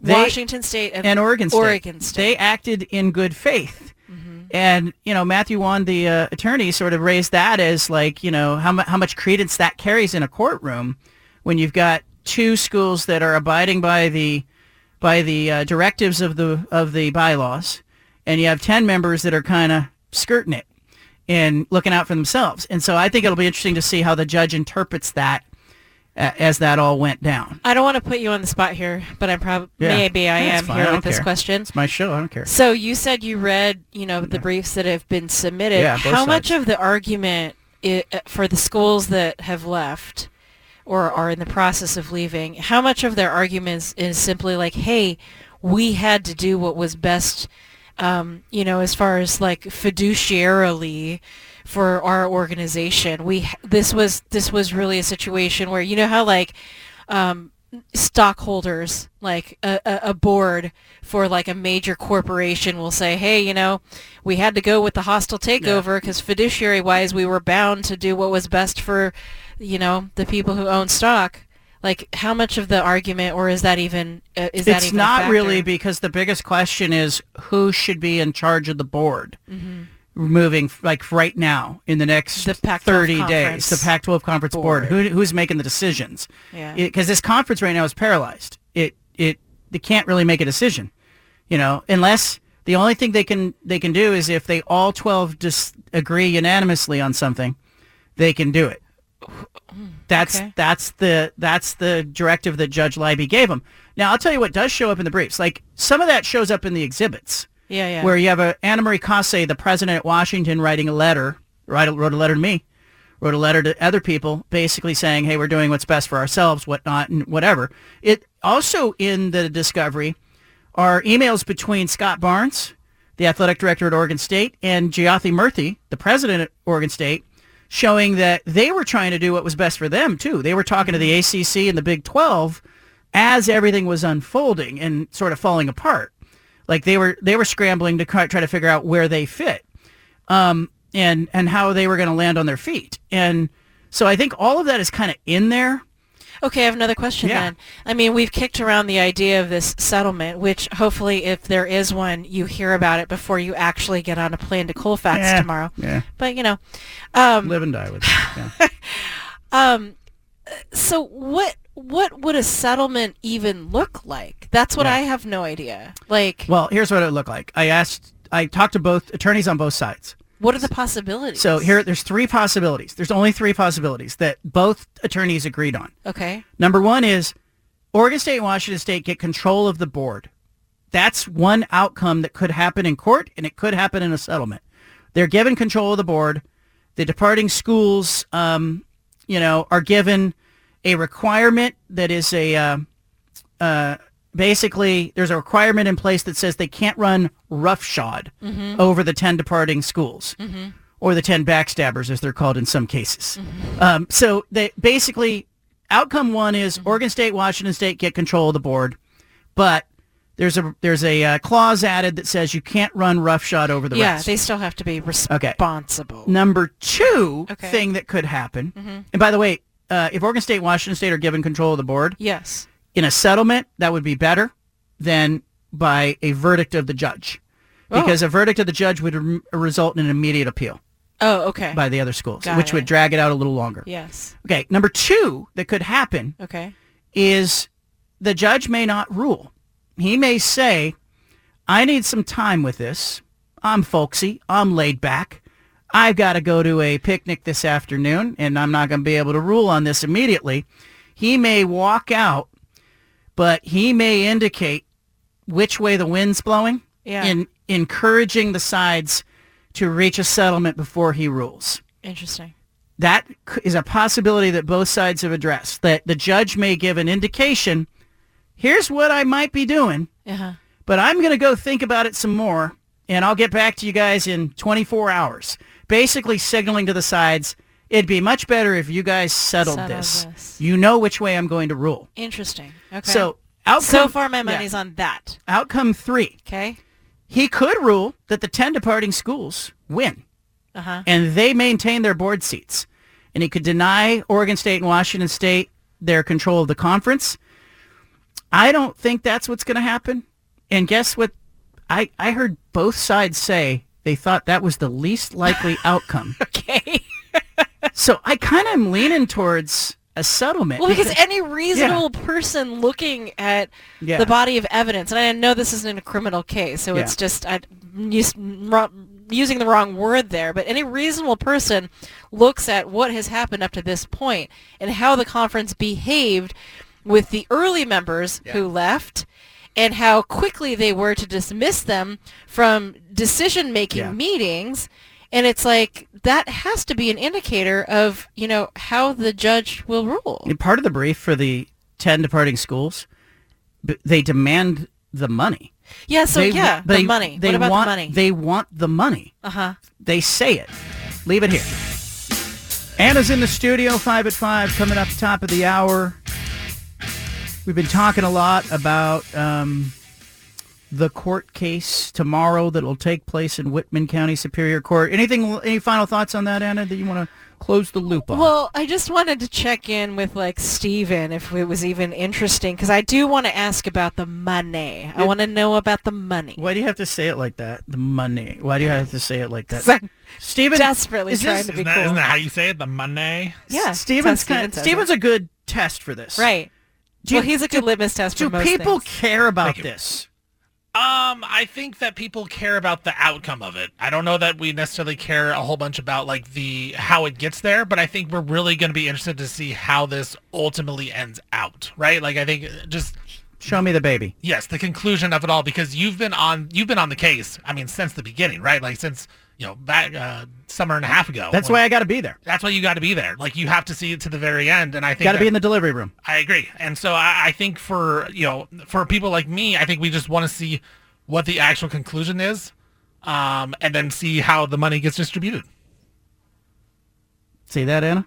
[0.00, 1.58] They- Washington State and, and Oregon State.
[1.58, 2.22] Oregon State.
[2.22, 3.92] They acted in good faith.
[4.50, 8.30] And, you know, Matthew Wand, the uh, attorney, sort of raised that as like, you
[8.30, 10.96] know, how, mu- how much credence that carries in a courtroom
[11.42, 14.44] when you've got two schools that are abiding by the
[15.00, 17.82] by the uh, directives of the of the bylaws,
[18.24, 20.66] and you have ten members that are kind of skirting it
[21.28, 22.64] and looking out for themselves.
[22.70, 25.44] And so I think it'll be interesting to see how the judge interprets that
[26.18, 27.60] as that all went down.
[27.64, 29.96] I don't want to put you on the spot here, but I'm probably Yeah.
[29.96, 30.76] maybe I That's am fine.
[30.78, 31.62] here I with don't this question.
[31.62, 32.12] It's my show.
[32.12, 32.44] I don't care.
[32.44, 35.80] So you said you read, you know, the briefs that have been submitted.
[35.80, 37.54] Yeah, both How much of the argument
[37.84, 40.28] i- uh, for the schools that have left
[40.84, 44.74] or are in the process of leaving, how much of their arguments is simply like,
[44.74, 45.18] hey,
[45.62, 47.46] we had to do what was best,
[47.98, 51.20] um, you know, as far as like fiduciarily
[51.68, 53.24] for our organization.
[53.24, 56.54] We this was this was really a situation where you know how like
[57.10, 57.52] um,
[57.92, 60.72] stockholders, like a, a, board
[61.02, 63.82] for like a major corporation will say, hey, you know,
[64.24, 67.98] we had to go with the hostile takeover because fiduciary wise we were bound to
[67.98, 69.12] do what was best for,
[69.58, 71.40] you know, the people who own stock.
[71.82, 74.96] Like how much of the argument or is that even, uh, is that it's even
[74.96, 79.36] not really because the biggest question is who should be in charge of the board
[79.48, 79.86] Mhm.
[80.18, 85.06] Moving like right now in the next Pac-12 30 days the Pac-12 conference board, board.
[85.06, 86.74] Who, who's making the decisions Yeah.
[86.74, 89.38] because this conference right now is paralyzed it it
[89.70, 90.90] they can't really make a decision
[91.48, 94.92] you know unless the only thing they can they can do is if they all
[94.92, 97.54] 12 just agree unanimously on something
[98.16, 98.82] they can do it
[100.08, 100.52] that's Okay.
[100.56, 103.62] that's the that's the directive that Judge Libey gave them.
[103.96, 105.38] Now I'll tell you what does show up in the briefs.
[105.38, 107.46] Like some of that shows up in the exhibits.
[107.68, 108.04] Yeah, yeah.
[108.04, 111.36] Where you have a Ana Mari Cauce, the president at Washington, writing a letter.
[111.66, 112.64] Write, wrote a letter to me.
[113.20, 116.66] Wrote a letter to other people, basically saying, "Hey, we're doing what's best for ourselves,
[116.66, 117.70] whatnot, and whatever."
[118.00, 120.14] It also in the discovery
[120.76, 122.74] are emails between Scott Barnes,
[123.16, 127.24] the athletic director at Oregon State, and Jayathi Murthy, the president at Oregon State,
[127.68, 130.40] showing that they were trying to do what was best for them too.
[130.40, 132.62] They were talking to the ACC and the Big 12
[133.12, 136.12] as everything was unfolding and sort of falling apart.
[136.68, 139.64] Like they were they were scrambling to try to figure out where they fit.
[140.28, 142.98] Um and and how they were going to land on their feet.
[143.10, 143.48] And
[143.90, 145.82] so I think all of that is kind of in there.
[146.40, 147.40] Okay, I have another question Yeah.
[147.40, 147.56] then.
[147.84, 151.92] I mean, we've kicked around the idea of this settlement, which hopefully, if there is
[151.92, 155.40] one, you hear about it before you actually get on a plane to Colfax Yeah,
[155.40, 155.70] tomorrow.
[155.76, 156.02] yeah.
[156.16, 156.58] But you know,
[157.14, 158.48] um, Live and die with it.
[158.60, 158.68] Yeah.
[159.52, 159.96] um,
[160.72, 164.48] so what what would a settlement even look like?
[164.50, 164.94] That's what Yeah.
[164.94, 165.94] I have no idea.
[166.08, 167.52] Like, well, here's what it looked like.
[167.54, 170.14] I asked I talked to both attorneys on both sides.
[170.40, 171.40] what are the possibilities?
[171.40, 172.94] So here there's three possibilities.
[172.94, 175.92] There's only three possibilities that both attorneys agreed on.
[176.06, 177.32] okay, Number one is
[177.92, 180.30] Oregon State and Washington State get control of the board.
[180.90, 184.62] That's one outcome that could happen in court and it could happen in a settlement.
[185.14, 186.42] They're given control of the board.
[186.96, 188.84] The departing schools, um,
[189.26, 190.34] you know, are given
[190.84, 192.78] a requirement that is a uh,
[193.60, 193.96] uh,
[194.34, 198.78] basically there's a requirement in place that says they can't run roughshod Mhm.
[198.78, 200.74] over the 10 departing schools Mhm.
[201.00, 203.38] or the 10 backstabbers as they're called in some cases.
[203.80, 205.46] Um, so they basically
[205.90, 208.96] outcome one is Oregon State, Washington State get control of the board,
[209.54, 209.86] but
[210.36, 213.96] there's a there's a uh, clause added that says you can't run roughshod over the
[213.96, 214.26] yeah, rest.
[214.26, 216.22] they still have to be responsible.
[216.28, 217.70] Number two Okay.
[217.70, 219.04] thing that could happen, Mhm.
[219.12, 219.60] and by the way,
[219.90, 222.68] uh, if Oregon State, Washington State are given control of the board, Yes.
[222.94, 224.52] in a settlement, that would be better
[225.00, 225.42] than
[225.72, 227.40] by a verdict of the judge,
[227.90, 228.00] Oh.
[228.00, 230.80] because a verdict of the judge would rem- result in an immediate appeal
[231.20, 231.72] Oh, okay.
[231.74, 232.74] by the other schools, Got which it.
[232.74, 233.82] would drag it out a little longer.
[233.86, 234.34] Yes.
[234.46, 236.74] Okay, number two that could happen Okay.
[237.14, 237.68] is
[238.20, 239.52] the judge may not rule.
[239.96, 240.94] He may say,
[241.66, 243.20] I need some time with this.
[243.62, 244.40] I'm folksy.
[244.48, 245.42] I'm laid back.
[245.92, 249.16] I've got to go to a picnic this afternoon, and I'm not going to be
[249.16, 250.64] able to rule on this immediately.
[251.14, 252.48] He may walk out,
[253.36, 254.84] but he may indicate
[255.46, 257.24] which way the wind's blowing Yeah.
[257.24, 259.24] in encouraging the sides
[259.74, 262.54] to reach a settlement before he rules Interesting.
[262.98, 263.26] That
[263.64, 265.82] is a possibility that both sides have addressed.
[265.82, 267.86] That the judge may give an indication,
[268.56, 270.52] here's what I might be doing, Uh-huh.
[270.86, 272.74] but I'm going to go think about it some more,
[273.08, 275.58] and I'll get back to you guys in 24 hours.
[275.88, 277.56] Basically signaling to the sides,
[277.90, 280.24] it'd be much better if you guys settled Settle this.
[280.24, 280.60] this.
[280.60, 282.08] You know which way I'm going to rule.
[282.16, 282.72] Interesting.
[282.92, 283.10] Okay.
[283.10, 284.42] So outcome, so far, my yeah.
[284.44, 285.38] money's on that.
[285.48, 286.36] Outcome three.
[286.46, 286.76] Okay.
[287.26, 290.24] He could rule that the 10 departing schools win
[290.74, 291.02] Uh huh.
[291.06, 292.86] and they maintain their board seats.
[293.34, 295.70] And he could deny Oregon State and Washington State
[296.00, 297.36] their control of the conference.
[298.52, 300.24] I don't think that's what's going to happen.
[300.70, 301.32] And guess what?
[301.90, 306.36] I, I heard both sides say they thought that was the least likely outcome.
[306.42, 307.00] okay.
[307.92, 310.80] so I kind of am leaning towards a settlement.
[310.80, 312.20] Well, because any reasonable Yeah.
[312.24, 313.70] person looking at
[314.00, 314.18] Yeah.
[314.18, 317.46] the body of evidence, and I know this isn't a criminal case, so it's just
[317.46, 317.60] I,
[319.30, 321.88] using the wrong word there, but any reasonable person
[322.32, 324.50] looks at what has happened up to this point
[324.80, 326.52] and how the conference behaved
[327.04, 329.24] with the early members who left
[329.78, 334.12] and how quickly they were to dismiss them from decision-making Yeah.
[334.12, 334.88] meetings
[335.30, 339.84] and it's like that has to be an indicator of you know how the judge
[339.86, 341.68] will rule And part of the brief for the
[341.98, 343.06] 10 departing schools,
[344.04, 345.72] they demand the money.
[346.06, 347.38] Yeah, so They- yeah, the they- money.
[347.40, 348.10] They What about the money?
[348.12, 349.34] They want the money.
[349.42, 350.68] uh-huh They say it.
[351.26, 351.64] Leave it here.
[352.98, 356.14] Anna's in the studio, 5 at 5, coming up top of the hour.
[357.68, 359.92] We've been talking a lot about um,
[360.90, 365.12] the court case tomorrow that will take place in Whitman County Superior Court.
[365.12, 365.60] Anything?
[365.62, 368.38] Any final thoughts on that, Anna, that you want to close the loop on?
[368.38, 372.76] well i just wanted to check in with like steven if it was even interesting
[372.76, 376.12] because i do want to ask about the money i want to know about the
[376.12, 377.82] money Why do you have to say it like that?
[377.88, 378.58] The money.
[378.60, 379.88] Why do you have to say it like that?
[379.88, 380.08] I'm
[380.38, 382.68] Steven, desperately is trying this- to be Isn't that, cool isn't that how you say
[382.68, 382.78] it?
[382.78, 383.54] The money?
[383.68, 385.14] yeah Steven's, that's kind Steven Steven's it.
[385.14, 386.38] a good test for this.
[386.38, 386.70] right
[387.28, 389.18] Do well you- he's a good litmus test Do for most people things.
[389.18, 390.28] care about this?
[390.94, 393.90] Um, I think that people care about the outcome of it.
[394.00, 397.38] I don't know that we necessarily care a whole bunch about like the how it
[397.38, 400.34] gets there, but I think we're really going to be interested to see how this
[400.52, 402.20] ultimately ends out, right?
[402.20, 403.14] Like I think just
[403.60, 404.34] Show me the baby.
[404.40, 407.58] yes, the conclusion of it all because you've been on you've been on the case.
[407.64, 408.80] I mean, since the beginning, right?
[408.82, 409.28] Like since
[409.58, 411.50] you know back uh, summer and a half ago.
[411.52, 412.38] That's when- why I got to be there.
[412.44, 413.36] That's why you got to be there.
[413.38, 415.38] Like you have to see it to the very end, and I think Got to
[415.38, 416.12] be in the delivery room.
[416.26, 416.68] I agree.
[416.78, 420.10] And so I, I think for you know for people like me, I think we
[420.10, 420.80] just want to see
[421.26, 422.72] what the actual conclusion is,
[423.24, 425.62] um, and then see how the money gets distributed.
[427.66, 428.24] See that, Anna?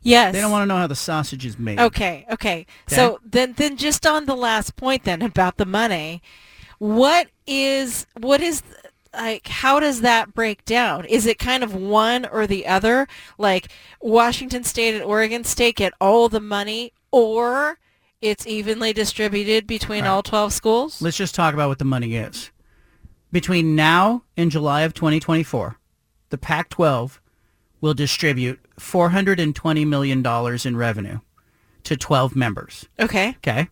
[0.00, 1.78] yes They don't want to know how the sausage is made.
[1.78, 2.64] Okay, okay.
[2.86, 6.22] So then then just on the last point then about the money,
[6.78, 8.62] what is what is
[9.14, 11.04] like how does that break down?
[11.06, 13.06] Is it kind of one or the other?
[13.38, 13.68] Like
[14.00, 17.78] Washington State and Oregon State get all the money or
[18.20, 20.14] it's evenly distributed between All right.
[20.16, 21.02] all 12 schools?
[21.02, 22.50] Let's just talk about what the money is.
[23.30, 25.78] Between now and July of 2024,
[26.30, 27.20] the Pac-12
[27.80, 31.20] will distribute 420 million dollars in revenue
[31.84, 32.88] to 12 members.
[32.98, 33.30] Okay.
[33.38, 33.68] Okay.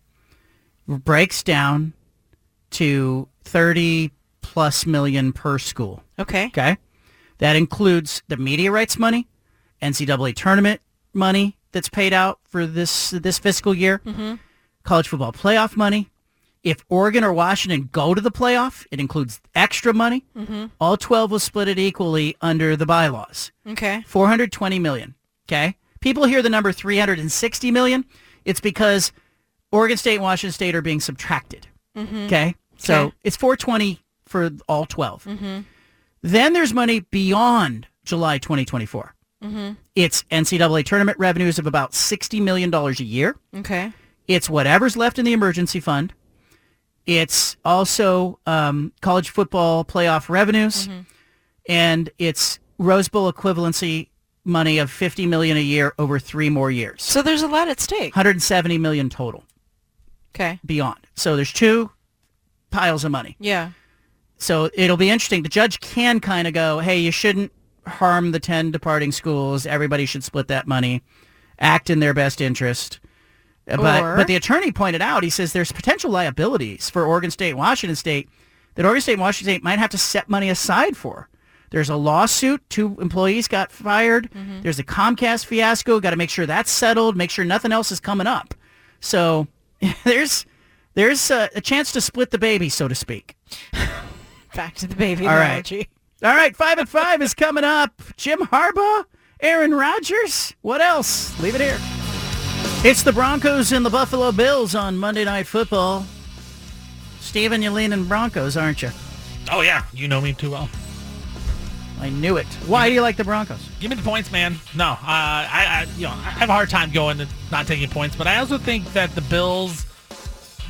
[0.87, 1.93] Breaks down
[2.71, 4.11] to 30
[4.57, 6.01] plus million per school.
[6.17, 6.47] Okay.
[6.47, 6.77] Okay.
[7.37, 9.27] That includes the media rights money,
[9.83, 10.81] NCAA tournament
[11.13, 14.39] money that's paid out for this this fiscal year, Mhm.
[14.83, 16.09] college football playoff money.
[16.63, 20.25] If Oregon or Washington go to the playoff, it includes extra money.
[20.35, 20.71] Mhm.
[20.81, 23.51] All 12 will split it equally under the bylaws.
[23.67, 24.03] Okay.
[24.07, 25.13] 420 million.
[25.47, 25.75] Okay.
[25.99, 28.05] People hear the number 360 million.
[28.43, 29.11] It's because
[29.71, 31.67] Oregon State and Washington State are being subtracted.
[31.95, 32.25] Mhm.
[32.25, 32.55] Okay.
[32.79, 33.15] So Okay.
[33.23, 35.23] it's 420 for all 12.
[35.25, 35.65] Mhm.
[36.21, 39.13] Then there's money beyond July 2024.
[39.43, 39.77] Mhm.
[39.95, 43.37] It's NCAA tournament revenues of about $60 million a year.
[43.55, 43.93] Okay.
[44.27, 46.13] It's whatever's left in the emergency fund.
[47.05, 50.99] It's also um, college football playoff revenues, Mm-hmm.
[51.69, 54.09] and it's Rose Bowl equivalency
[54.43, 57.03] money of 50 million a year over three more years.
[57.03, 58.15] So there's a lot at stake.
[58.15, 59.43] 170 million total
[60.35, 60.59] Okay.
[60.65, 60.99] beyond.
[61.15, 61.91] So there's two
[62.71, 63.35] piles of money.
[63.39, 63.71] Yeah.
[64.37, 65.43] So it'll be interesting.
[65.43, 67.51] The judge can kind of go, hey, you shouldn't
[67.85, 69.65] harm the 10 departing schools.
[69.65, 71.01] Everybody should split that money,
[71.59, 72.99] act in their best interest.
[73.69, 77.31] Uh, But, Or- but the attorney pointed out, he says there's potential liabilities for Oregon
[77.31, 78.29] State and Washington State
[78.75, 81.29] that Oregon State and Washington State might have to set money aside for.
[81.71, 82.61] There's a lawsuit.
[82.69, 84.29] Two employees got fired.
[84.61, 85.99] There's a Comcast fiasco.
[85.99, 87.17] Got to make sure that's settled.
[87.17, 88.53] Make sure nothing else is coming up.
[89.01, 89.47] So
[90.05, 90.45] there's
[90.93, 93.35] there's a, a chance to split the baby, so to speak.
[94.55, 95.45] Back to the baby All right.
[95.45, 95.89] analogy.
[96.23, 98.01] All right, five at five is coming up.
[98.15, 99.05] Jim Harbaugh,
[99.39, 100.55] Aaron Rodgers.
[100.61, 101.39] What else?
[101.39, 101.77] Leave it here.
[102.83, 106.05] It's the Broncos and the Buffalo Bills on Monday Night Football.
[107.19, 108.89] Steven, you're leaning Broncos, aren't you?
[109.51, 110.69] Oh yeah, you know me too well.
[111.99, 112.45] I knew it.
[112.67, 113.67] Why do you like the Broncos?
[113.79, 114.55] Give me the points, man.
[114.75, 117.89] No, uh, I, I, you know, I have a hard time going and not taking
[117.89, 119.85] points, but I also think that the Bills,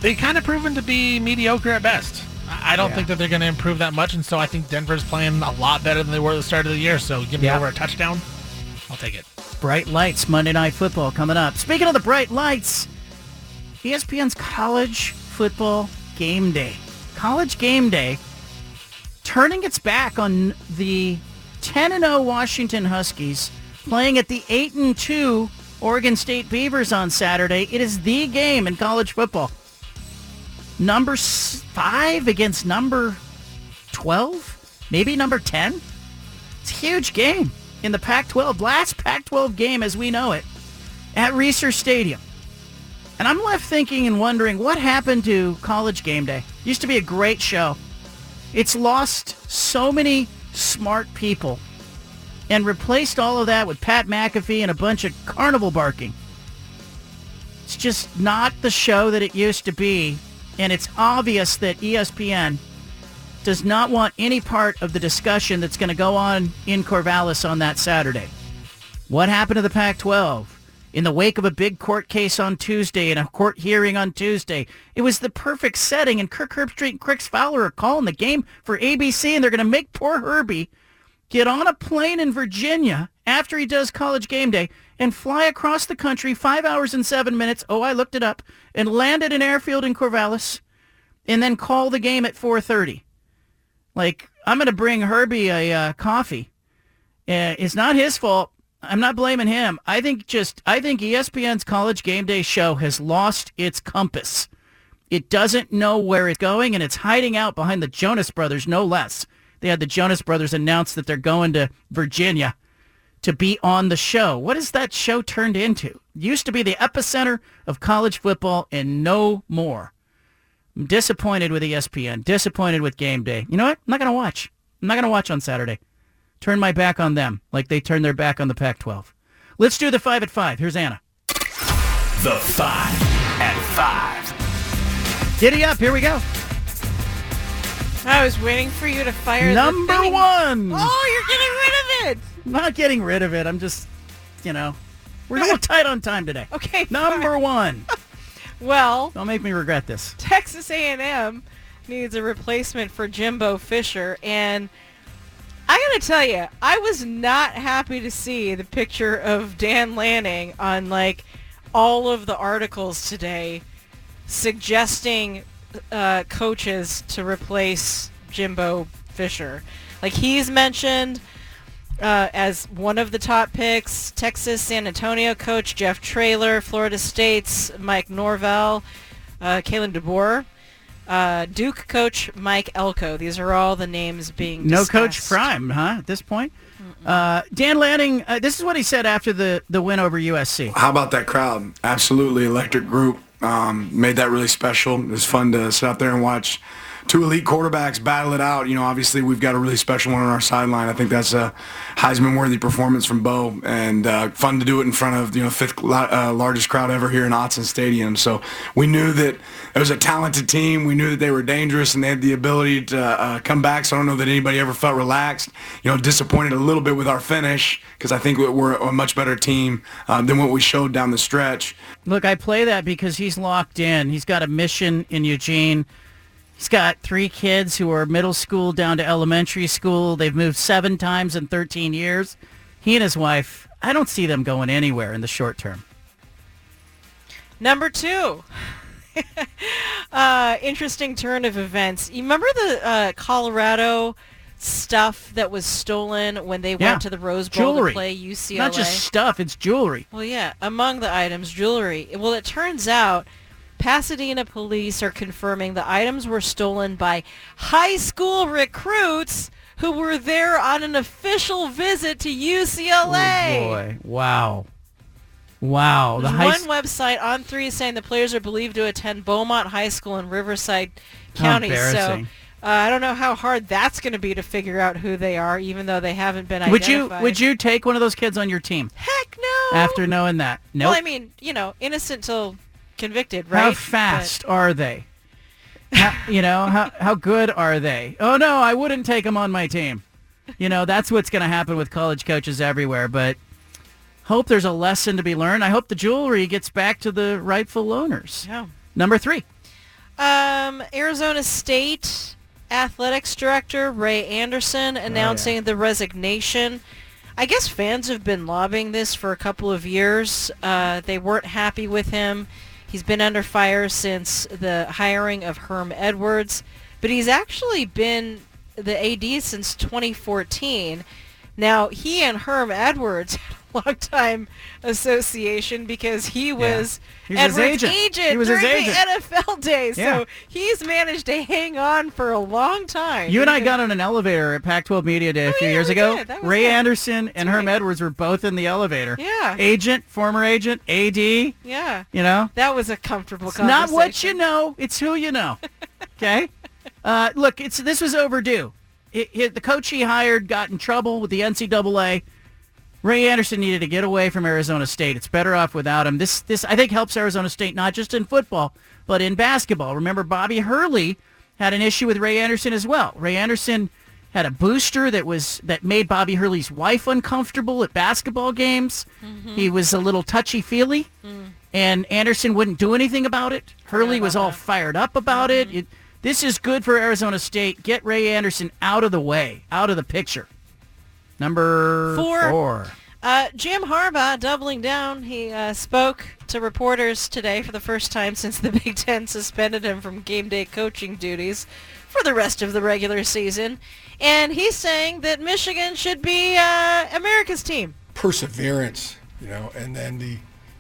[0.02, 2.24] they kind of proven to be mediocre at best.
[2.50, 2.96] I don't Yeah.
[2.96, 5.52] think that they're going to improve that much, and so I think Denver's playing a
[5.52, 6.98] lot better than they were at the start of the year.
[7.00, 7.58] So give me Yeah.
[7.58, 8.22] over a touchdown.
[8.90, 9.26] I'll take it.
[9.60, 11.58] Bright Lights Monday Night Football coming up.
[11.58, 12.88] Speaking of the bright lights,
[13.84, 16.76] ESPN's College Football Game Day.
[17.16, 18.18] College Game Day
[19.24, 21.18] turning its back on the
[21.62, 23.52] 10 and 0 Washington Huskies
[23.90, 25.50] playing at the 8 and 2
[25.82, 27.68] Oregon State Beavers on Saturday.
[27.72, 29.52] It is the game in college football.
[30.80, 33.18] Number 5 against number
[33.94, 35.82] 12, maybe number 10.
[36.62, 37.52] It's a huge game
[37.82, 40.46] in the Pac-12, last Pac-12 game as we know it,
[41.16, 42.22] at Reser Stadium.
[43.18, 46.44] And I'm left thinking and wondering what happened to College Game Day.
[46.64, 47.76] Used to be a great show.
[48.54, 51.60] It's lost so many smart people
[52.50, 56.14] and replaced all of that with Pat McAfee and a bunch of carnival barking.
[57.64, 60.18] It's just not the show that it used to be,
[60.60, 62.58] and it's obvious that ESPN
[63.44, 67.50] does not want any part of the discussion that's going to go on in Corvallis
[67.50, 68.28] on that Saturday.
[69.08, 70.48] What happened to the Pac-12?
[70.94, 74.14] In the wake of a big court case on Tuesday and a court hearing on
[74.14, 74.66] Tuesday,
[74.96, 78.46] it was the perfect setting, and Kirk Herbstreit and Chris Fowler are calling the game
[78.64, 80.70] for ABC, and they're going to make poor Herbie
[81.30, 84.70] get on a plane in Virginia after he does college game day
[85.00, 87.64] and fly across the country five hours and seven minutes.
[87.70, 88.42] Oh, I looked it up
[88.74, 90.62] and land at an airfield in Corvallis
[91.26, 93.04] and then call the game at 4.30.
[93.96, 96.52] Like, I'm going to bring Herbie a uh, coffee.
[97.28, 98.52] Uh, it's not his fault.
[98.82, 99.80] I'm not blaming him.
[99.86, 104.48] I think just, I think ESPN's college game day show has lost its compass.
[105.10, 108.86] It doesn't know where it's going, and it's hiding out behind the Jonas Brothers, no
[108.86, 109.26] less.
[109.60, 112.56] They had the Jonas Brothers announce that they're going to Virginia
[113.22, 114.38] to be on the show.
[114.38, 115.88] What has that show turned into?
[115.88, 119.94] It used to be the epicenter of college football, and no more.
[120.76, 122.24] I'm disappointed with ESPN.
[122.24, 123.46] Disappointed with Game Day.
[123.50, 123.80] You know what?
[123.80, 124.52] I'm not going to watch.
[124.82, 125.80] I'm not going to watch on Saturday.
[126.40, 129.14] Turn my back on them like they turned their back on the Pac-12.
[129.58, 130.60] Let's do the five at five.
[130.60, 131.02] Here's Anna.
[131.28, 133.02] The five
[133.42, 135.40] at five.
[135.40, 135.78] Giddy up.
[135.78, 136.20] Here we go.
[138.08, 140.14] I was waiting for you to fire Number the thing.
[140.14, 140.72] one.
[140.74, 142.50] Oh, you're getting rid of it.
[142.50, 143.46] Not getting rid of it.
[143.46, 143.88] I'm just,
[144.44, 144.76] you know,
[145.28, 146.48] we're a little tight on time today.
[146.54, 146.88] Okay.
[146.90, 147.86] Number one.
[148.60, 150.16] Well, Don't make me regret this.
[150.18, 151.44] Texas A&M
[151.88, 154.68] needs a replacement for Jimbo Fisher, and
[155.70, 160.56] I gotta tell you, I was not happy to see the picture of Dan Lanning
[160.58, 161.24] on like
[161.72, 163.62] all of the articles today
[164.26, 165.44] suggesting
[165.92, 169.64] uh, coaches to replace Jimbo Fisher.
[170.02, 171.20] Like he's mentioned
[172.02, 174.12] uh, as one of the top picks.
[174.12, 178.84] Texas San Antonio coach Jeff Traylor, Florida State's Mike Norvell,
[179.42, 180.46] uh, Kalen DeBoer,
[181.08, 183.18] uh, Duke coach Mike Elko.
[183.18, 184.86] These are all the names being No.
[184.86, 185.96] Coach Prime, huh?
[186.00, 186.52] At this point,
[187.06, 188.24] uh, Dan Lanning.
[188.28, 190.72] Uh, this is what he said after the the win over USC.
[190.76, 191.74] How about that crowd?
[191.84, 193.20] Absolutely electric group.
[193.42, 195.00] Um, made that really special.
[195.00, 196.60] It was fun to sit out there and watch
[197.08, 198.68] two elite quarterbacks battle it out.
[198.68, 200.90] You know, obviously we've got a really special one on our sideline.
[200.90, 201.54] I think that's a
[201.96, 205.50] Heisman-worthy performance from Bo, and uh, fun to do it in front of you know
[205.50, 208.16] fifth uh, largest crowd ever here in Autzen Stadium.
[208.16, 208.42] So
[208.76, 209.36] we knew that
[209.76, 210.86] it was a talented team.
[210.86, 213.86] We knew that they were dangerous and they had the ability to uh, come back.
[213.86, 215.50] So I don't know that anybody ever felt relaxed.
[215.84, 219.16] You know, disappointed a little bit with our finish because I think we're a much
[219.16, 221.76] better team uh, than what we showed down the stretch.
[222.06, 224.10] Look, I play that because he's locked in.
[224.10, 225.86] He's got a mission in Eugene.
[226.58, 230.16] He's got three kids who are middle school down to elementary school.
[230.16, 232.36] They've moved seven times in 13 years.
[232.80, 235.84] He and his wife, I don't see them going anywhere in the short term.
[237.60, 238.44] Number two.
[240.12, 242.10] uh, interesting turn of events.
[242.12, 244.16] You remember the uh, Colorado
[244.60, 246.92] stuff that was stolen when they Yeah.
[246.92, 247.92] went to the Rose Bowl Jewelry.
[247.92, 248.58] to play UCLA?
[248.58, 250.08] Not just stuff, it's jewelry.
[250.12, 252.10] Well, yeah, among the items, jewelry.
[252.18, 253.28] Well, it turns out
[253.78, 257.24] Pasadena police are confirming the items were stolen by
[257.58, 263.58] high school recruits who were there on an official visit to UCLA.
[263.58, 263.98] Oh, boy.
[264.04, 264.66] Wow.
[265.62, 266.20] Wow.
[266.22, 269.90] The one website on three is saying the players are believed to attend Beaumont High
[269.90, 270.92] School in Riverside
[271.36, 271.70] County.
[271.76, 272.26] So
[272.62, 275.38] uh, I don't know how hard that's going to be to figure out who they
[275.38, 277.24] are, even though they haven't been would you identified.
[277.24, 278.90] would you take one of those kids on your team?
[278.96, 279.78] Heck no.
[279.78, 280.90] After knowing that, nope.
[280.90, 282.56] Well, I mean, you know, innocent till
[282.98, 283.62] convicted, right?
[283.62, 285.06] How But- fast are they?
[285.94, 288.18] How, you know, how how good are they?
[288.20, 290.04] Oh no, I wouldn't take them on my team.
[290.58, 293.08] You know, that's what's going to happen with college coaches everywhere.
[293.08, 293.38] But
[294.24, 295.64] hope there's a lesson to be learned.
[295.64, 298.46] I hope the jewelry gets back to the rightful owners.
[298.50, 298.66] Yeah.
[298.96, 299.44] Number three.
[300.18, 302.36] Um, Arizona State
[302.70, 306.82] athletics director Ray Anderson announcing the resignation.
[307.38, 310.52] I guess fans have been lobbying this for a couple of years.
[310.64, 312.48] Uh, they weren't happy with him.
[312.88, 316.64] He's been under fire since the hiring of Herm Edwards,
[317.02, 318.42] but he's actually been
[318.76, 321.04] the AD since 2014.
[321.58, 323.38] Now, he and Herm Edwards
[323.78, 324.48] had a long time
[324.84, 328.32] association because he was He was Edwards' agent.
[328.32, 328.96] He was his during agent.
[328.96, 329.98] the NFL days.
[329.98, 330.20] Yeah.
[330.20, 333.30] So he's managed to hang on for a long time.
[333.32, 335.92] You and I got on an elevator at Pac-12 Media Day a few years Oh,
[335.94, 336.16] ago.
[336.18, 336.28] did.
[336.28, 336.70] That was Ray it.
[336.70, 339.16] Anderson and Herm Edwards were both in the elevator.
[339.20, 339.56] Yeah.
[339.60, 341.18] Agent, former agent, AD.
[341.64, 342.04] Yeah.
[342.12, 342.50] You know?
[342.56, 345.58] That was a comfortable It's not what you know, it's who you know.
[346.18, 346.50] Okay?
[347.04, 348.74] uh, look, it's this was overdue.
[349.12, 352.24] It, it- the coach he hired got in trouble with the NCAA.
[353.04, 355.16] Ray Anderson needed to get away from Arizona State.
[355.16, 356.18] It's better off without him.
[356.18, 358.74] This, this I think, helps Arizona State not just in football,
[359.06, 359.96] but in basketball.
[359.96, 361.18] Remember, Bobby Hurley
[361.60, 363.14] had an issue with Ray Anderson as well.
[363.16, 363.90] Ray Anderson
[364.34, 369.06] had a booster that was that made Bobby Hurley's wife uncomfortable at basketball games.
[369.56, 371.08] He was a little touchy feely,
[371.74, 373.74] and Anderson wouldn't do anything about it.
[373.86, 375.74] Hurley was all fired up about it.
[375.74, 375.88] it.
[376.24, 377.84] This is good for Arizona State.
[377.84, 380.48] Get Ray Anderson out of the way, out of the picture.
[381.40, 382.50] Number Four.
[382.50, 382.88] four.
[383.24, 385.24] Uh, Jim Harbaugh doubling down.
[385.24, 389.84] He uh, spoke to reporters today for the first time since the Big Ten suspended
[389.84, 391.66] him from game day coaching duties
[392.08, 393.80] for the rest of the regular season.
[394.20, 397.96] And he's saying that Michigan should be uh, America's team.
[398.14, 400.38] perseverance, you know, and then the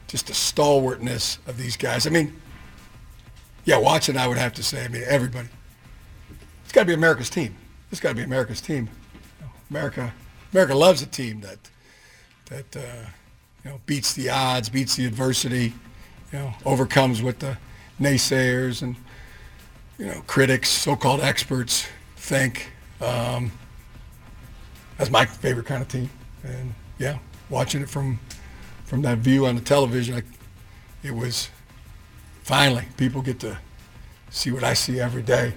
[0.07, 2.07] just the stalwartness of these guys.
[2.07, 2.33] I mean,
[3.65, 5.49] yeah, watching, I would have to say, I mean, everybody.
[6.63, 7.55] It's got to be America's team.
[7.91, 8.89] It's got to be America's team.
[9.69, 10.13] America,
[10.51, 11.57] America loves a team that
[12.49, 13.07] that uh,
[13.63, 15.73] you know beats the odds, beats the adversity,
[16.31, 17.57] you know, overcomes what the
[17.99, 18.95] naysayers and
[19.97, 22.71] you know critics, so-called experts think.
[23.01, 23.51] Um,
[24.97, 26.09] that's my favorite kind of team,
[26.43, 27.19] and yeah,
[27.49, 28.19] watching it from
[28.85, 30.23] from that view on the television, I,
[31.03, 31.49] it was
[32.43, 33.57] finally people get to
[34.29, 35.53] see what I see every day,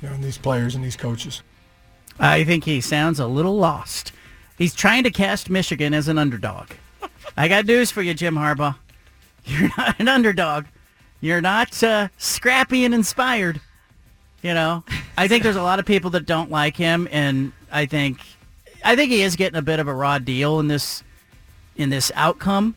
[0.00, 1.42] you know, in these players and these coaches.
[2.18, 4.12] I think he sounds a little lost.
[4.62, 6.68] He's trying to cast Michigan as an underdog.
[7.36, 8.76] I got news for you, Jim Harbaugh.
[9.44, 10.66] You're not an underdog.
[11.20, 13.60] You're not uh, scrappy and inspired.
[14.40, 14.84] You know,
[15.18, 18.20] I think there's a lot of people that don't like him, and I think,
[18.84, 21.02] I think he is getting a bit of a raw deal in this,
[21.74, 22.76] in this outcome.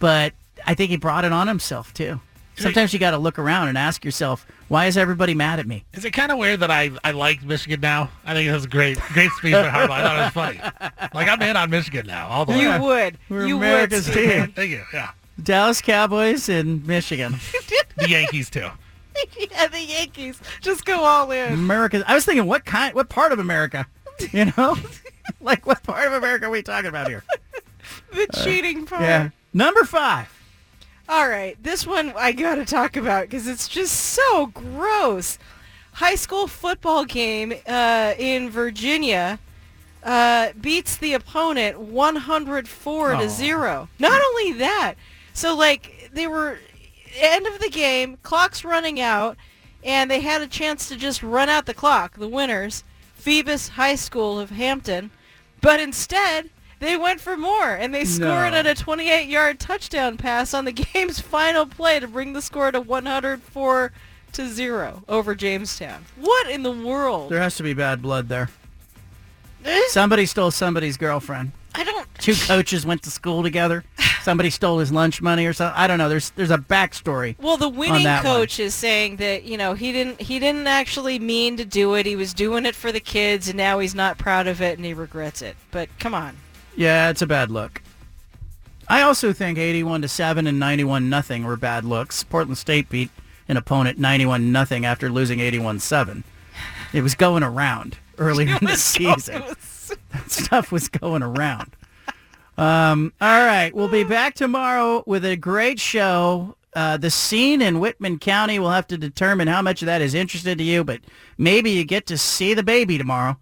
[0.00, 0.32] But
[0.66, 2.20] I think he brought it on himself too.
[2.56, 5.84] Sometimes you got to look around and ask yourself, why is everybody mad at me?
[5.94, 8.08] Is it kind of weird that I I like Michigan now?
[8.24, 9.90] I think it was a great great speech by Harbaugh.
[9.90, 11.10] I thought it was funny.
[11.12, 12.28] Like I'm in on Michigan now.
[12.28, 12.62] All the way.
[12.62, 13.18] You would.
[13.28, 14.14] We're you America's would.
[14.14, 14.52] team.
[14.52, 14.84] Thank you.
[14.94, 15.10] Yeah.
[15.42, 17.36] Dallas Cowboys and Michigan.
[17.96, 18.60] The Yankees too.
[19.38, 20.40] yeah, the Yankees.
[20.62, 21.52] Just go all in.
[21.52, 22.02] America.
[22.06, 23.86] I was thinking, what kind, what part of America?
[24.32, 24.78] You know,
[25.42, 27.24] like what part of America are we talking about here?
[28.12, 29.02] The cheating part.
[29.02, 29.30] Yeah.
[29.52, 30.28] Number five.
[31.10, 35.38] All right, this one I got to talk about because it's just so gross.
[35.94, 39.40] High school football game uh, in Virginia
[40.04, 43.18] uh, beats the opponent 104 Oh.
[43.20, 43.88] to zero.
[43.98, 44.94] Not only that,
[45.32, 46.58] so like they were
[47.16, 49.36] end of the game, clock's running out,
[49.82, 52.18] and they had a chance to just run out the clock.
[52.18, 52.84] The winners,
[53.14, 55.10] Phoebus High School of Hampton,
[55.60, 56.50] but instead
[56.80, 58.58] they went for more and they scored No.
[58.58, 62.80] at a 28-yard touchdown pass on the game's final play to bring the score to
[62.80, 63.92] 104
[64.32, 66.04] to zero over Jamestown.
[66.16, 67.30] What in the world?
[67.30, 68.48] There has to be bad blood there.
[69.64, 69.82] Eh?
[69.88, 71.52] Somebody stole somebody's girlfriend.
[71.74, 72.08] I don't.
[72.18, 73.84] Two coaches went to school together.
[74.22, 75.78] Somebody stole his lunch money or something.
[75.80, 76.08] I don't know.
[76.08, 77.38] There's there's a backstory.
[77.38, 78.34] Well, the on winning that one.
[78.34, 82.04] coach is saying that you know he didn't he didn't actually mean to do it.
[82.06, 84.84] He was doing it for the kids, and now he's not proud of it and
[84.84, 85.56] he regrets it.
[85.70, 86.36] But come on,
[86.80, 87.82] Yeah, it's a bad look.
[88.88, 92.24] I also think 81 to 7 and 91 nothing were bad looks.
[92.24, 93.10] Portland State beat
[93.48, 96.22] an opponent 91 nothing after losing 81-7.
[96.94, 99.42] It was going around earlier in the season.
[100.10, 101.76] that stuff was going around.
[102.56, 106.56] Um, all right, we'll be back tomorrow with a great show.
[106.72, 110.14] Uh, the scene in Whitman County will have to determine how much of that is
[110.14, 111.02] interested to you, but
[111.36, 113.36] maybe you get to see the baby tomorrow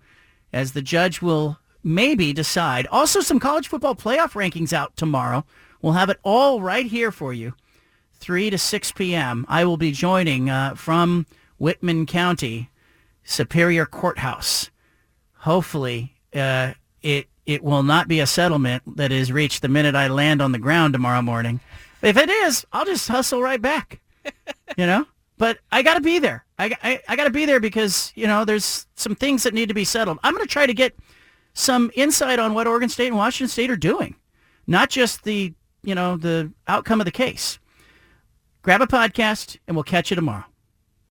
[0.52, 2.86] as the judge will maybe decide.
[2.88, 5.44] Also, some college football playoff rankings out tomorrow.
[5.80, 7.54] We'll have it all right here for you,
[8.14, 9.46] 3 to 6 p.m.
[9.48, 11.26] I will be joining uh, from
[11.58, 12.70] Whitman County,
[13.24, 14.70] Superior Courthouse.
[15.38, 20.08] Hopefully, uh, it it will not be a settlement that is reached the minute I
[20.08, 21.60] land on the ground tomorrow morning.
[22.02, 24.00] If it is, I'll just hustle right back.
[24.76, 25.06] you know,
[25.38, 26.44] but I got to be there.
[26.58, 29.68] I, I, I got to be there because you know there's some things that need
[29.68, 30.18] to be settled.
[30.22, 30.94] I'm going to try to get
[31.58, 34.14] some insight on what Oregon State and Washington State are doing,
[34.66, 35.52] not just the
[35.82, 37.58] you know the outcome of the case.
[38.62, 40.44] Grab a podcast and we'll catch you tomorrow.